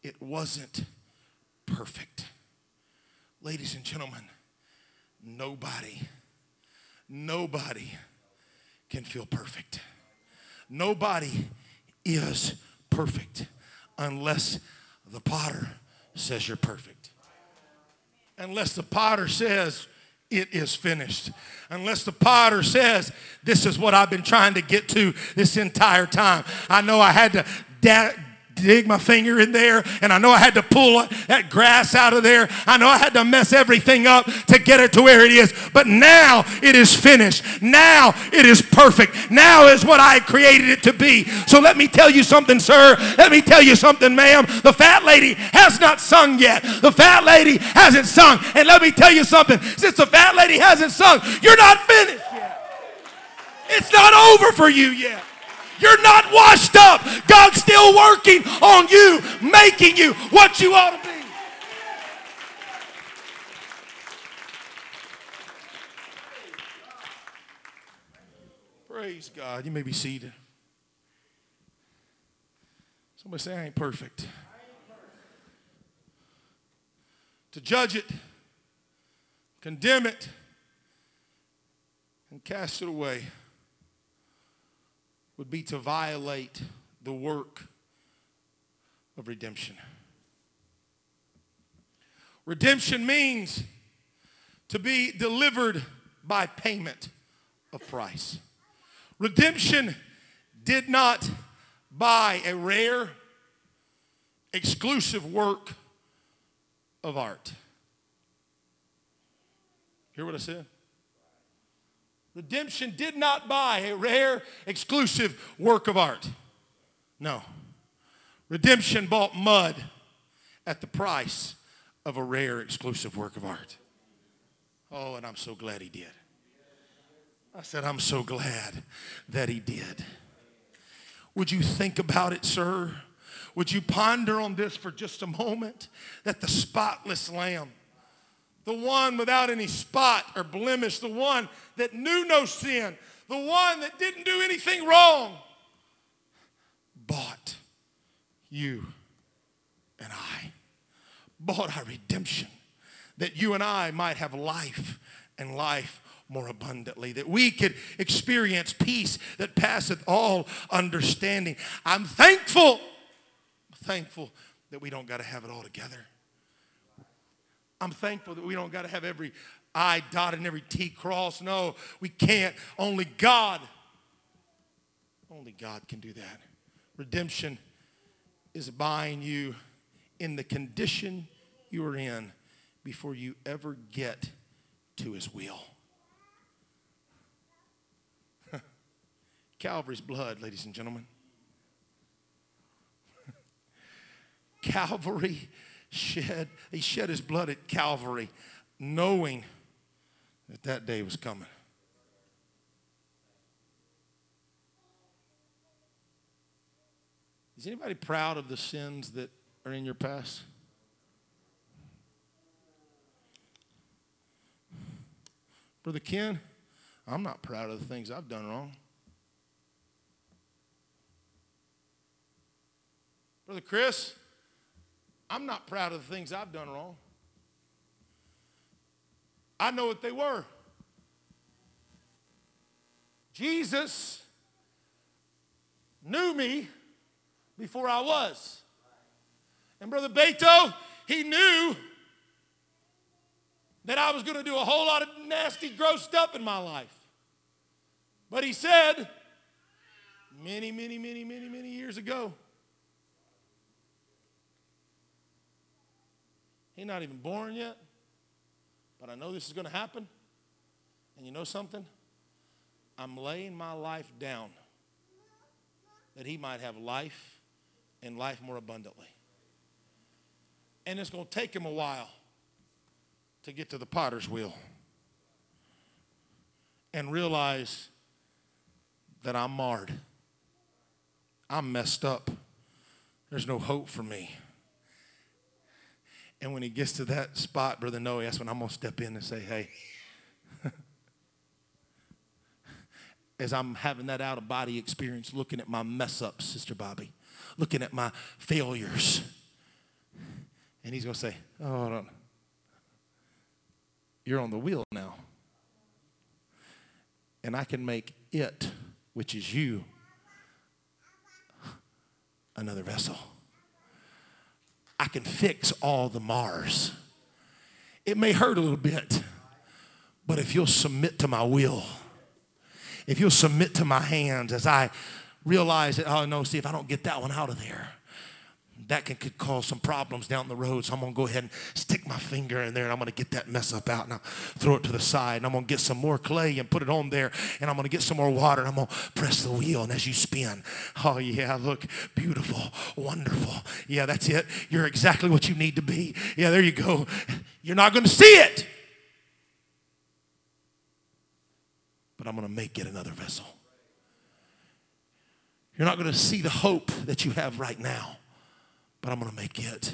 it 0.04 0.22
wasn't 0.22 0.86
perfect. 1.66 2.26
Ladies 3.42 3.76
and 3.76 3.84
gentlemen, 3.84 4.24
nobody, 5.24 6.02
nobody 7.10 7.92
can 8.90 9.04
feel 9.04 9.26
perfect. 9.26 9.80
Nobody 10.70 11.48
is 12.04 12.56
perfect 12.90 13.48
unless 13.98 14.60
the 15.12 15.20
potter 15.20 15.70
says 16.16 16.48
you're 16.48 16.58
perfect. 16.58 17.05
Unless 18.38 18.74
the 18.74 18.84
potter 18.84 19.28
says 19.28 19.88
it 20.30 20.54
is 20.54 20.76
finished. 20.76 21.32
Unless 21.70 22.04
the 22.04 22.12
potter 22.12 22.64
says, 22.64 23.12
This 23.44 23.66
is 23.66 23.80
what 23.80 23.94
I've 23.94 24.10
been 24.10 24.24
trying 24.24 24.56
to 24.56 24.62
get 24.62 24.90
to 24.90 25.14
this 25.36 25.58
entire 25.58 26.06
time. 26.06 26.44
I 26.70 26.82
know 26.82 27.00
I 27.00 27.12
had 27.12 27.34
to 27.34 27.46
da- 27.82 28.12
dig 28.56 28.88
my 28.88 28.98
finger 28.98 29.40
in 29.40 29.52
there, 29.52 29.84
and 30.02 30.12
I 30.12 30.18
know 30.18 30.32
I 30.32 30.38
had 30.38 30.56
to 30.56 30.64
pull 30.64 31.06
that 31.28 31.50
grass 31.50 31.94
out 31.94 32.14
of 32.14 32.24
there. 32.24 32.50
I 32.66 32.78
know 32.78 32.88
I 32.88 32.98
had 32.98 33.14
to 33.14 33.24
mess 33.24 33.54
everything 33.54 34.08
up 34.08 34.26
to 34.48 34.60
get 34.60 34.80
it 34.80 34.94
to 34.94 35.02
where 35.02 35.26
it 35.26 35.32
is. 35.32 35.54
But 35.74 35.88
now 35.88 36.46
it 36.64 36.76
is 36.76 36.96
finished. 36.96 37.44
Now 37.62 38.14
it 38.34 38.46
is 38.46 38.62
perfect. 38.62 39.30
Now 39.30 39.68
is 39.68 39.86
what 39.86 40.00
I 40.00 40.20
created 40.20 40.70
it 40.70 40.84
to 40.84 40.94
be. 40.94 41.26
So 41.48 41.60
let 41.60 41.78
me 41.78 41.88
tell 41.88 42.10
you 42.10 42.24
something, 42.24 42.60
sir. 42.60 42.96
Let 43.18 43.32
me 43.32 43.42
tell 43.42 43.62
you 43.62 43.76
something, 43.76 44.16
ma'am. 44.16 44.46
The 44.64 44.74
fat 44.74 45.04
lady 45.04 45.36
has 45.36 45.80
not 45.80 46.00
sung 46.00 46.40
yet. 46.40 46.64
The 46.82 46.92
fat 46.92 47.24
lady 47.24 47.58
hasn't 47.58 48.08
sung. 48.08 48.40
And 48.56 48.68
let 48.68 48.82
me 48.82 48.92
tell 48.92 49.12
you 49.12 49.24
something. 49.24 49.60
Since 49.78 49.98
the 49.98 50.08
fat 50.08 50.36
lady 50.36 50.58
hasn't 50.58 50.92
sung, 50.92 51.20
you're 51.42 51.58
not 51.58 51.80
finished 51.80 52.24
yet. 52.34 52.56
It's 53.70 53.92
not 53.92 54.14
over 54.14 54.52
for 54.52 54.70
you 54.70 54.88
yet. 54.88 55.24
You're 55.80 56.02
not 56.02 56.26
washed 56.32 56.76
up. 56.76 57.02
God's 57.28 57.58
still 57.58 57.96
working 57.96 58.44
on 58.62 58.88
you, 58.88 59.22
making 59.42 59.98
you 59.98 60.14
what 60.32 60.60
you 60.60 60.74
ought 60.74 61.02
to 61.02 61.08
be. 61.08 61.16
Praise 68.90 69.30
God. 69.36 69.66
You 69.66 69.72
may 69.72 69.82
be 69.82 69.92
seated. 69.92 70.32
Somebody 73.18 73.44
say, 73.44 73.58
I 73.58 73.66
ain't 73.66 73.76
perfect. 73.76 74.28
To 77.52 77.62
judge 77.62 77.96
it, 77.96 78.06
condemn 79.62 80.06
it, 80.06 80.30
and 82.32 82.44
cast 82.44 82.82
it 82.82 82.88
away 82.88 83.24
would 85.38 85.50
be 85.50 85.62
to 85.64 85.78
violate 85.78 86.62
the 87.04 87.14
work 87.14 87.68
of 89.18 89.28
redemption. 89.28 89.76
Redemption 92.46 93.06
means 93.06 93.64
to 94.70 94.80
be 94.80 95.12
delivered 95.12 95.84
by 96.24 96.46
payment 96.46 97.10
of 97.74 97.86
price. 97.88 98.40
Redemption 99.20 99.96
did 100.64 100.90
not 100.90 101.30
buy 101.92 102.42
a 102.46 102.56
rare, 102.56 103.10
exclusive 104.54 105.32
work 105.32 105.74
of 107.04 107.18
art. 107.18 107.54
Hear 110.14 110.26
what 110.26 110.36
I 110.36 110.40
said? 110.40 110.66
Redemption 112.36 112.94
did 112.98 113.16
not 113.16 113.48
buy 113.48 113.80
a 113.80 113.96
rare, 113.96 114.44
exclusive 114.68 115.42
work 115.58 115.88
of 115.88 115.98
art. 115.98 116.28
No. 117.20 117.42
Redemption 118.50 119.08
bought 119.08 119.36
mud 119.36 119.76
at 120.68 120.82
the 120.82 120.88
price 120.88 121.56
of 122.06 122.18
a 122.18 122.24
rare, 122.24 122.60
exclusive 122.60 123.16
work 123.16 123.38
of 123.38 123.46
art. 123.46 123.78
Oh, 124.92 125.16
and 125.16 125.26
I'm 125.26 125.38
so 125.38 125.56
glad 125.56 125.82
he 125.82 125.90
did. 125.90 126.12
I 127.58 127.62
said, 127.62 127.86
I'm 127.86 128.02
so 128.02 128.22
glad 128.22 128.84
that 129.30 129.48
he 129.48 129.62
did. 129.62 130.04
Would 131.36 131.52
you 131.52 131.62
think 131.62 132.00
about 132.00 132.34
it, 132.34 132.44
sir? 132.44 132.94
Would 133.56 133.72
you 133.72 133.82
ponder 133.82 134.42
on 134.42 134.56
this 134.56 134.76
for 134.76 134.92
just 134.92 135.22
a 135.22 135.28
moment? 135.28 135.88
That 136.26 136.42
the 136.42 136.50
spotless 136.50 137.32
lamb 137.32 137.72
the 138.66 138.74
one 138.74 139.18
without 139.18 139.50
any 139.50 139.68
spot 139.68 140.26
or 140.36 140.44
blemish, 140.44 141.00
the 141.00 141.08
one 141.08 141.48
that 141.78 141.94
knew 141.94 142.26
no 142.26 142.46
sin, 142.46 142.98
the 143.30 143.38
one 143.38 143.80
that 143.80 143.98
didn't 143.98 144.26
do 144.26 144.42
anything 144.42 144.86
wrong, 144.86 145.38
bought 147.08 147.56
you 148.50 148.86
and 150.00 150.12
I. 150.12 150.52
Bought 151.40 151.78
our 151.78 151.84
redemption 151.84 152.48
that 153.18 153.40
you 153.40 153.54
and 153.54 153.64
I 153.64 153.92
might 153.92 154.18
have 154.18 154.34
life 154.34 155.00
and 155.38 155.56
life 155.56 156.02
more 156.28 156.48
abundantly, 156.48 157.12
that 157.14 157.30
we 157.30 157.52
could 157.52 157.76
experience 158.00 158.74
peace 158.74 159.20
that 159.38 159.56
passeth 159.56 160.04
all 160.08 160.48
understanding. 160.72 161.56
I'm 161.86 162.06
thankful, 162.06 162.80
thankful 163.84 164.32
that 164.72 164.82
we 164.82 164.90
don't 164.90 165.06
got 165.06 165.18
to 165.18 165.24
have 165.24 165.44
it 165.44 165.52
all 165.52 165.62
together. 165.62 166.08
I'm 167.82 167.92
thankful 167.92 168.36
that 168.36 168.46
we 168.46 168.56
don't 168.56 168.72
got 168.72 168.84
to 168.84 168.88
have 168.88 169.04
every 169.04 169.34
I 169.74 170.02
dotted 170.10 170.40
and 170.40 170.48
every 170.48 170.62
T 170.62 170.90
crossed. 170.90 171.42
No, 171.42 171.76
we 172.00 172.08
can't. 172.08 172.56
Only 172.80 173.06
God, 173.06 173.60
only 175.30 175.52
God 175.52 175.86
can 175.88 176.00
do 176.00 176.14
that. 176.14 176.42
Redemption 176.96 177.58
is 178.54 178.70
buying 178.70 179.22
you 179.22 179.56
in 180.18 180.38
the 180.38 180.44
condition 180.46 181.28
you 181.70 181.86
are 181.86 181.98
in 181.98 182.32
before 182.86 183.14
you 183.16 183.36
ever 183.46 183.76
get 183.92 184.30
to 184.96 185.12
his 185.12 185.34
will. 185.34 185.60
Calvary's 189.60 190.00
blood, 190.00 190.42
ladies 190.42 190.64
and 190.64 190.74
gentlemen. 190.74 191.06
Calvary 194.62 195.50
shed, 195.90 196.50
he 196.72 196.80
shed 196.80 197.10
his 197.10 197.22
blood 197.22 197.50
at 197.50 197.68
Calvary, 197.68 198.30
knowing 198.80 199.44
that 200.50 200.64
that 200.64 200.86
day 200.86 201.02
was 201.02 201.16
coming. 201.16 201.48
Is 207.58 207.68
anybody 207.68 207.94
proud 207.96 208.38
of 208.38 208.48
the 208.50 208.58
sins 208.58 209.12
that 209.12 209.30
are 209.66 209.72
in 209.72 209.86
your 209.86 209.94
past? 209.94 210.42
Brother 215.82 216.00
Ken, 216.00 216.40
I'm 217.08 217.24
not 217.24 217.42
proud 217.42 217.70
of 217.70 217.80
the 217.80 217.86
things 217.86 218.12
I've 218.12 218.28
done 218.28 218.48
wrong. 218.50 218.72
Brother 223.46 223.62
Chris, 223.62 224.16
I'm 225.30 225.46
not 225.46 225.68
proud 225.68 225.92
of 225.92 226.08
the 226.08 226.14
things 226.14 226.32
I've 226.32 226.52
done 226.52 226.70
wrong. 226.70 226.96
I 229.60 229.72
know 229.72 229.88
what 229.88 230.02
they 230.02 230.12
were. 230.12 230.44
Jesus 233.34 234.24
knew 236.04 236.34
me 236.34 236.68
before 237.58 237.90
I 237.90 238.02
was. 238.02 238.62
And 239.82 239.90
Brother 239.90 240.10
Beto, 240.10 240.74
he 241.08 241.24
knew 241.24 241.76
that 243.86 243.98
I 243.98 244.12
was 244.12 244.24
going 244.24 244.38
to 244.38 244.44
do 244.44 244.56
a 244.56 244.64
whole 244.64 244.88
lot 244.88 245.02
of 245.02 245.10
nasty, 245.28 245.70
gross 245.70 246.02
stuff 246.04 246.36
in 246.36 246.44
my 246.44 246.58
life. 246.58 246.96
But 248.32 248.44
he 248.44 248.54
said, 248.54 249.08
many, 250.44 250.72
many, 250.72 250.98
many, 250.98 251.24
many, 251.24 251.50
many 251.50 251.70
years 251.70 251.98
ago, 251.98 252.34
He's 256.76 256.86
not 256.86 257.04
even 257.04 257.18
born 257.18 257.54
yet. 257.54 257.78
But 259.00 259.10
I 259.10 259.16
know 259.16 259.32
this 259.32 259.48
is 259.48 259.54
going 259.54 259.66
to 259.66 259.74
happen. 259.74 260.08
And 261.18 261.26
you 261.26 261.32
know 261.32 261.44
something? 261.44 261.86
I'm 262.98 263.18
laying 263.18 263.56
my 263.56 263.74
life 263.74 264.12
down 264.20 264.50
that 266.16 266.26
he 266.26 266.38
might 266.38 266.62
have 266.62 266.78
life 266.78 267.40
and 268.02 268.18
life 268.18 268.42
more 268.42 268.58
abundantly. 268.58 269.08
And 270.86 271.00
it's 271.00 271.10
going 271.10 271.26
to 271.26 271.30
take 271.30 271.56
him 271.56 271.66
a 271.66 271.72
while 271.72 272.10
to 273.44 273.52
get 273.52 273.70
to 273.72 273.78
the 273.78 273.86
potter's 273.86 274.30
wheel 274.30 274.54
and 276.94 277.12
realize 277.12 277.90
that 279.24 279.36
I'm 279.36 279.52
marred. 279.52 279.92
I'm 281.50 281.72
messed 281.72 282.06
up. 282.06 282.32
There's 283.30 283.48
no 283.48 283.60
hope 283.60 283.90
for 283.90 284.04
me. 284.04 284.32
And 286.46 286.54
when 286.54 286.62
he 286.62 286.70
gets 286.70 286.92
to 286.92 287.06
that 287.06 287.36
spot, 287.40 287.82
Brother 287.82 288.00
Noe, 288.00 288.22
that's 288.22 288.38
when 288.38 288.48
I'm 288.48 288.60
going 288.60 288.68
to 288.68 288.74
step 288.76 289.02
in 289.02 289.16
and 289.16 289.24
say, 289.24 289.40
hey, 289.40 289.68
as 293.40 293.52
I'm 293.52 293.74
having 293.74 294.06
that 294.06 294.22
out 294.22 294.38
of 294.38 294.48
body 294.48 294.78
experience, 294.78 295.34
looking 295.34 295.60
at 295.60 295.68
my 295.68 295.82
mess 295.82 296.22
ups, 296.22 296.46
Sister 296.46 296.76
Bobby, 296.76 297.12
looking 297.58 297.82
at 297.82 297.94
my 297.94 298.12
failures. 298.38 299.24
And 300.84 300.94
he's 300.94 301.04
going 301.04 301.16
to 301.16 301.20
say, 301.20 301.36
oh, 301.60 301.66
on. 301.66 302.10
You're 304.24 304.40
on 304.40 304.52
the 304.52 304.60
wheel 304.60 304.84
now. 304.92 305.16
And 307.44 307.56
I 307.56 307.64
can 307.64 307.84
make 307.84 308.14
it, 308.32 308.70
which 309.16 309.34
is 309.34 309.52
you, 309.52 309.84
another 312.56 312.84
vessel. 312.84 313.18
I 315.00 315.08
can 315.08 315.24
fix 315.24 315.72
all 315.82 316.10
the 316.10 316.20
Mars. 316.20 316.92
It 318.06 318.18
may 318.18 318.32
hurt 318.32 318.58
a 318.58 318.62
little 318.62 318.78
bit, 318.78 319.24
but 320.28 320.40
if 320.40 320.56
you'll 320.56 320.68
submit 320.68 321.20
to 321.20 321.28
my 321.28 321.44
will, 321.44 321.84
if 323.08 323.20
you'll 323.20 323.32
submit 323.32 323.76
to 323.76 323.86
my 323.86 324.00
hands 324.00 324.54
as 324.54 324.66
I 324.66 324.90
realize 325.44 325.98
that, 325.98 326.08
oh 326.08 326.26
no, 326.26 326.44
see, 326.44 326.58
if 326.58 326.66
I 326.66 326.72
don't 326.72 326.88
get 326.88 327.04
that 327.04 327.22
one 327.22 327.32
out 327.32 327.50
of 327.50 327.60
there, 327.60 327.90
that 328.88 329.06
can 329.06 329.16
could 329.16 329.38
cause 329.38 329.66
some 329.66 329.80
problems 329.80 330.28
down 330.28 330.48
the 330.48 330.56
road. 330.56 330.86
So 330.86 330.94
I'm 330.94 331.00
gonna 331.00 331.14
go 331.14 331.26
ahead 331.26 331.44
and 331.44 331.52
stick 331.74 332.08
my 332.08 332.18
finger 332.18 332.62
in 332.62 332.74
there 332.74 332.84
and 332.84 332.92
I'm 332.92 333.00
gonna 333.00 333.12
get 333.12 333.32
that 333.32 333.48
mess 333.48 333.74
up 333.74 333.90
out 333.90 334.04
and 334.04 334.14
I'll 334.14 334.20
throw 334.20 334.76
it 334.76 334.84
to 334.84 334.92
the 334.92 335.00
side 335.00 335.38
and 335.38 335.46
I'm 335.46 335.54
gonna 335.54 335.66
get 335.66 335.80
some 335.80 335.98
more 335.98 336.18
clay 336.18 336.60
and 336.60 336.70
put 336.70 336.82
it 336.82 336.90
on 336.90 337.10
there 337.10 337.32
and 337.60 337.70
I'm 337.70 337.76
gonna 337.76 337.90
get 337.90 338.02
some 338.02 338.18
more 338.18 338.30
water 338.30 338.62
and 338.62 338.70
I'm 338.70 338.76
gonna 338.76 338.90
press 339.16 339.44
the 339.44 339.52
wheel 339.52 339.84
and 339.84 339.92
as 339.92 340.06
you 340.06 340.14
spin, 340.14 340.64
oh 341.04 341.18
yeah, 341.18 341.58
look, 341.60 341.86
beautiful, 342.14 342.62
wonderful. 342.96 343.54
Yeah, 343.88 344.06
that's 344.06 344.30
it. 344.30 344.46
You're 344.70 344.86
exactly 344.86 345.30
what 345.30 345.50
you 345.50 345.56
need 345.56 345.76
to 345.78 345.82
be. 345.82 346.14
Yeah, 346.38 346.52
there 346.52 346.62
you 346.62 346.72
go. 346.72 347.08
You're 347.62 347.76
not 347.76 347.94
gonna 347.94 348.08
see 348.08 348.26
it. 348.26 348.68
But 352.18 352.28
I'm 352.28 352.36
gonna 352.36 352.50
make 352.50 352.78
it 352.78 352.88
another 352.88 353.12
vessel. 353.12 353.46
You're 355.78 355.88
not 355.88 355.98
gonna 355.98 356.14
see 356.14 356.42
the 356.42 356.50
hope 356.50 356.92
that 357.06 357.26
you 357.26 357.32
have 357.32 357.60
right 357.60 357.80
now 357.80 358.18
but 359.06 359.12
I'm 359.12 359.20
going 359.20 359.30
to 359.30 359.38
make 359.38 359.60
it 359.60 359.94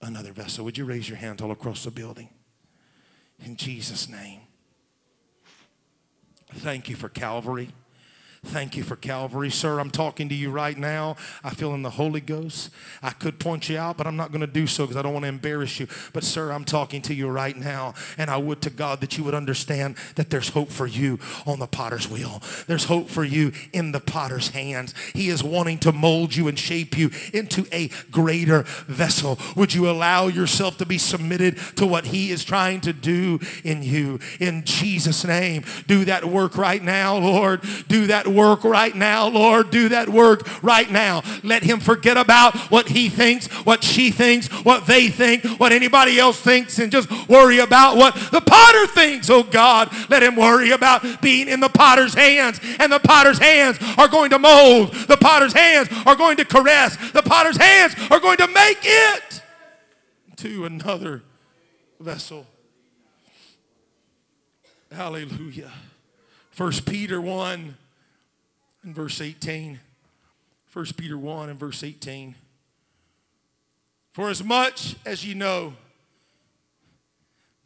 another 0.00 0.32
vessel. 0.32 0.64
Would 0.64 0.78
you 0.78 0.86
raise 0.86 1.06
your 1.06 1.18
hands 1.18 1.42
all 1.42 1.50
across 1.50 1.84
the 1.84 1.90
building? 1.90 2.30
In 3.44 3.56
Jesus' 3.56 4.08
name. 4.08 4.40
Thank 6.54 6.88
you 6.88 6.96
for 6.96 7.10
Calvary. 7.10 7.68
Thank 8.44 8.76
you 8.76 8.84
for 8.84 8.94
Calvary. 8.94 9.50
Sir, 9.50 9.80
I'm 9.80 9.90
talking 9.90 10.28
to 10.28 10.34
you 10.34 10.50
right 10.50 10.78
now. 10.78 11.16
I 11.42 11.50
feel 11.50 11.74
in 11.74 11.82
the 11.82 11.90
Holy 11.90 12.20
Ghost. 12.20 12.70
I 13.02 13.10
could 13.10 13.40
point 13.40 13.68
you 13.68 13.78
out, 13.78 13.96
but 13.96 14.06
I'm 14.06 14.16
not 14.16 14.30
going 14.30 14.42
to 14.42 14.46
do 14.46 14.66
so 14.66 14.84
because 14.84 14.96
I 14.96 15.02
don't 15.02 15.12
want 15.12 15.24
to 15.24 15.28
embarrass 15.28 15.80
you. 15.80 15.88
But, 16.12 16.22
sir, 16.22 16.52
I'm 16.52 16.64
talking 16.64 17.02
to 17.02 17.14
you 17.14 17.28
right 17.28 17.56
now. 17.56 17.94
And 18.16 18.30
I 18.30 18.36
would 18.36 18.62
to 18.62 18.70
God 18.70 19.00
that 19.00 19.18
you 19.18 19.24
would 19.24 19.34
understand 19.34 19.96
that 20.14 20.30
there's 20.30 20.50
hope 20.50 20.70
for 20.70 20.86
you 20.86 21.18
on 21.46 21.58
the 21.58 21.66
potter's 21.66 22.08
wheel. 22.08 22.40
There's 22.68 22.84
hope 22.84 23.08
for 23.08 23.24
you 23.24 23.52
in 23.72 23.90
the 23.90 24.00
potter's 24.00 24.50
hands. 24.50 24.94
He 25.14 25.28
is 25.28 25.42
wanting 25.42 25.78
to 25.80 25.92
mold 25.92 26.36
you 26.36 26.46
and 26.46 26.58
shape 26.58 26.96
you 26.96 27.10
into 27.32 27.66
a 27.72 27.88
greater 28.10 28.62
vessel. 28.86 29.38
Would 29.56 29.74
you 29.74 29.90
allow 29.90 30.28
yourself 30.28 30.76
to 30.78 30.86
be 30.86 30.98
submitted 30.98 31.58
to 31.76 31.86
what 31.86 32.06
he 32.06 32.30
is 32.30 32.44
trying 32.44 32.82
to 32.82 32.92
do 32.92 33.40
in 33.64 33.82
you? 33.82 34.20
In 34.38 34.64
Jesus' 34.64 35.24
name, 35.24 35.64
do 35.88 36.04
that 36.04 36.24
work 36.24 36.56
right 36.56 36.82
now, 36.82 37.16
Lord. 37.16 37.62
Do 37.88 38.06
that 38.06 38.27
work 38.28 38.64
right 38.64 38.94
now, 38.94 39.28
Lord. 39.28 39.70
Do 39.70 39.88
that 39.90 40.08
work 40.08 40.62
right 40.62 40.90
now. 40.90 41.22
Let 41.42 41.62
him 41.62 41.80
forget 41.80 42.16
about 42.16 42.56
what 42.70 42.88
he 42.88 43.08
thinks, 43.08 43.46
what 43.64 43.82
she 43.82 44.10
thinks, 44.10 44.48
what 44.64 44.86
they 44.86 45.08
think, 45.08 45.44
what 45.58 45.72
anybody 45.72 46.18
else 46.18 46.40
thinks, 46.40 46.78
and 46.78 46.92
just 46.92 47.10
worry 47.28 47.58
about 47.58 47.96
what 47.96 48.14
the 48.14 48.40
potter 48.40 48.86
thinks. 48.86 49.30
Oh 49.30 49.42
God, 49.42 49.92
let 50.08 50.22
him 50.22 50.36
worry 50.36 50.70
about 50.70 51.20
being 51.20 51.48
in 51.48 51.60
the 51.60 51.68
potter's 51.68 52.14
hands. 52.14 52.60
And 52.78 52.92
the 52.92 53.00
potter's 53.00 53.38
hands 53.38 53.78
are 53.96 54.08
going 54.08 54.30
to 54.30 54.38
mold. 54.38 54.92
The 54.92 55.16
potter's 55.16 55.52
hands 55.52 55.88
are 56.06 56.16
going 56.16 56.36
to 56.38 56.44
caress. 56.44 56.96
The 57.12 57.22
potter's 57.22 57.56
hands 57.56 57.94
are 58.10 58.20
going 58.20 58.38
to 58.38 58.48
make 58.48 58.78
it 58.82 59.42
to 60.36 60.66
another 60.66 61.22
vessel. 61.98 62.46
Hallelujah. 64.92 65.72
First 66.50 66.86
Peter 66.86 67.20
1 67.20 67.76
in 68.84 68.94
verse 68.94 69.20
18. 69.20 69.80
1 70.72 70.86
Peter 70.96 71.18
1 71.18 71.50
and 71.50 71.58
verse 71.58 71.82
18. 71.82 72.34
For 74.12 74.28
as 74.28 74.42
much 74.42 74.96
as 75.06 75.24
ye 75.24 75.34
know 75.34 75.74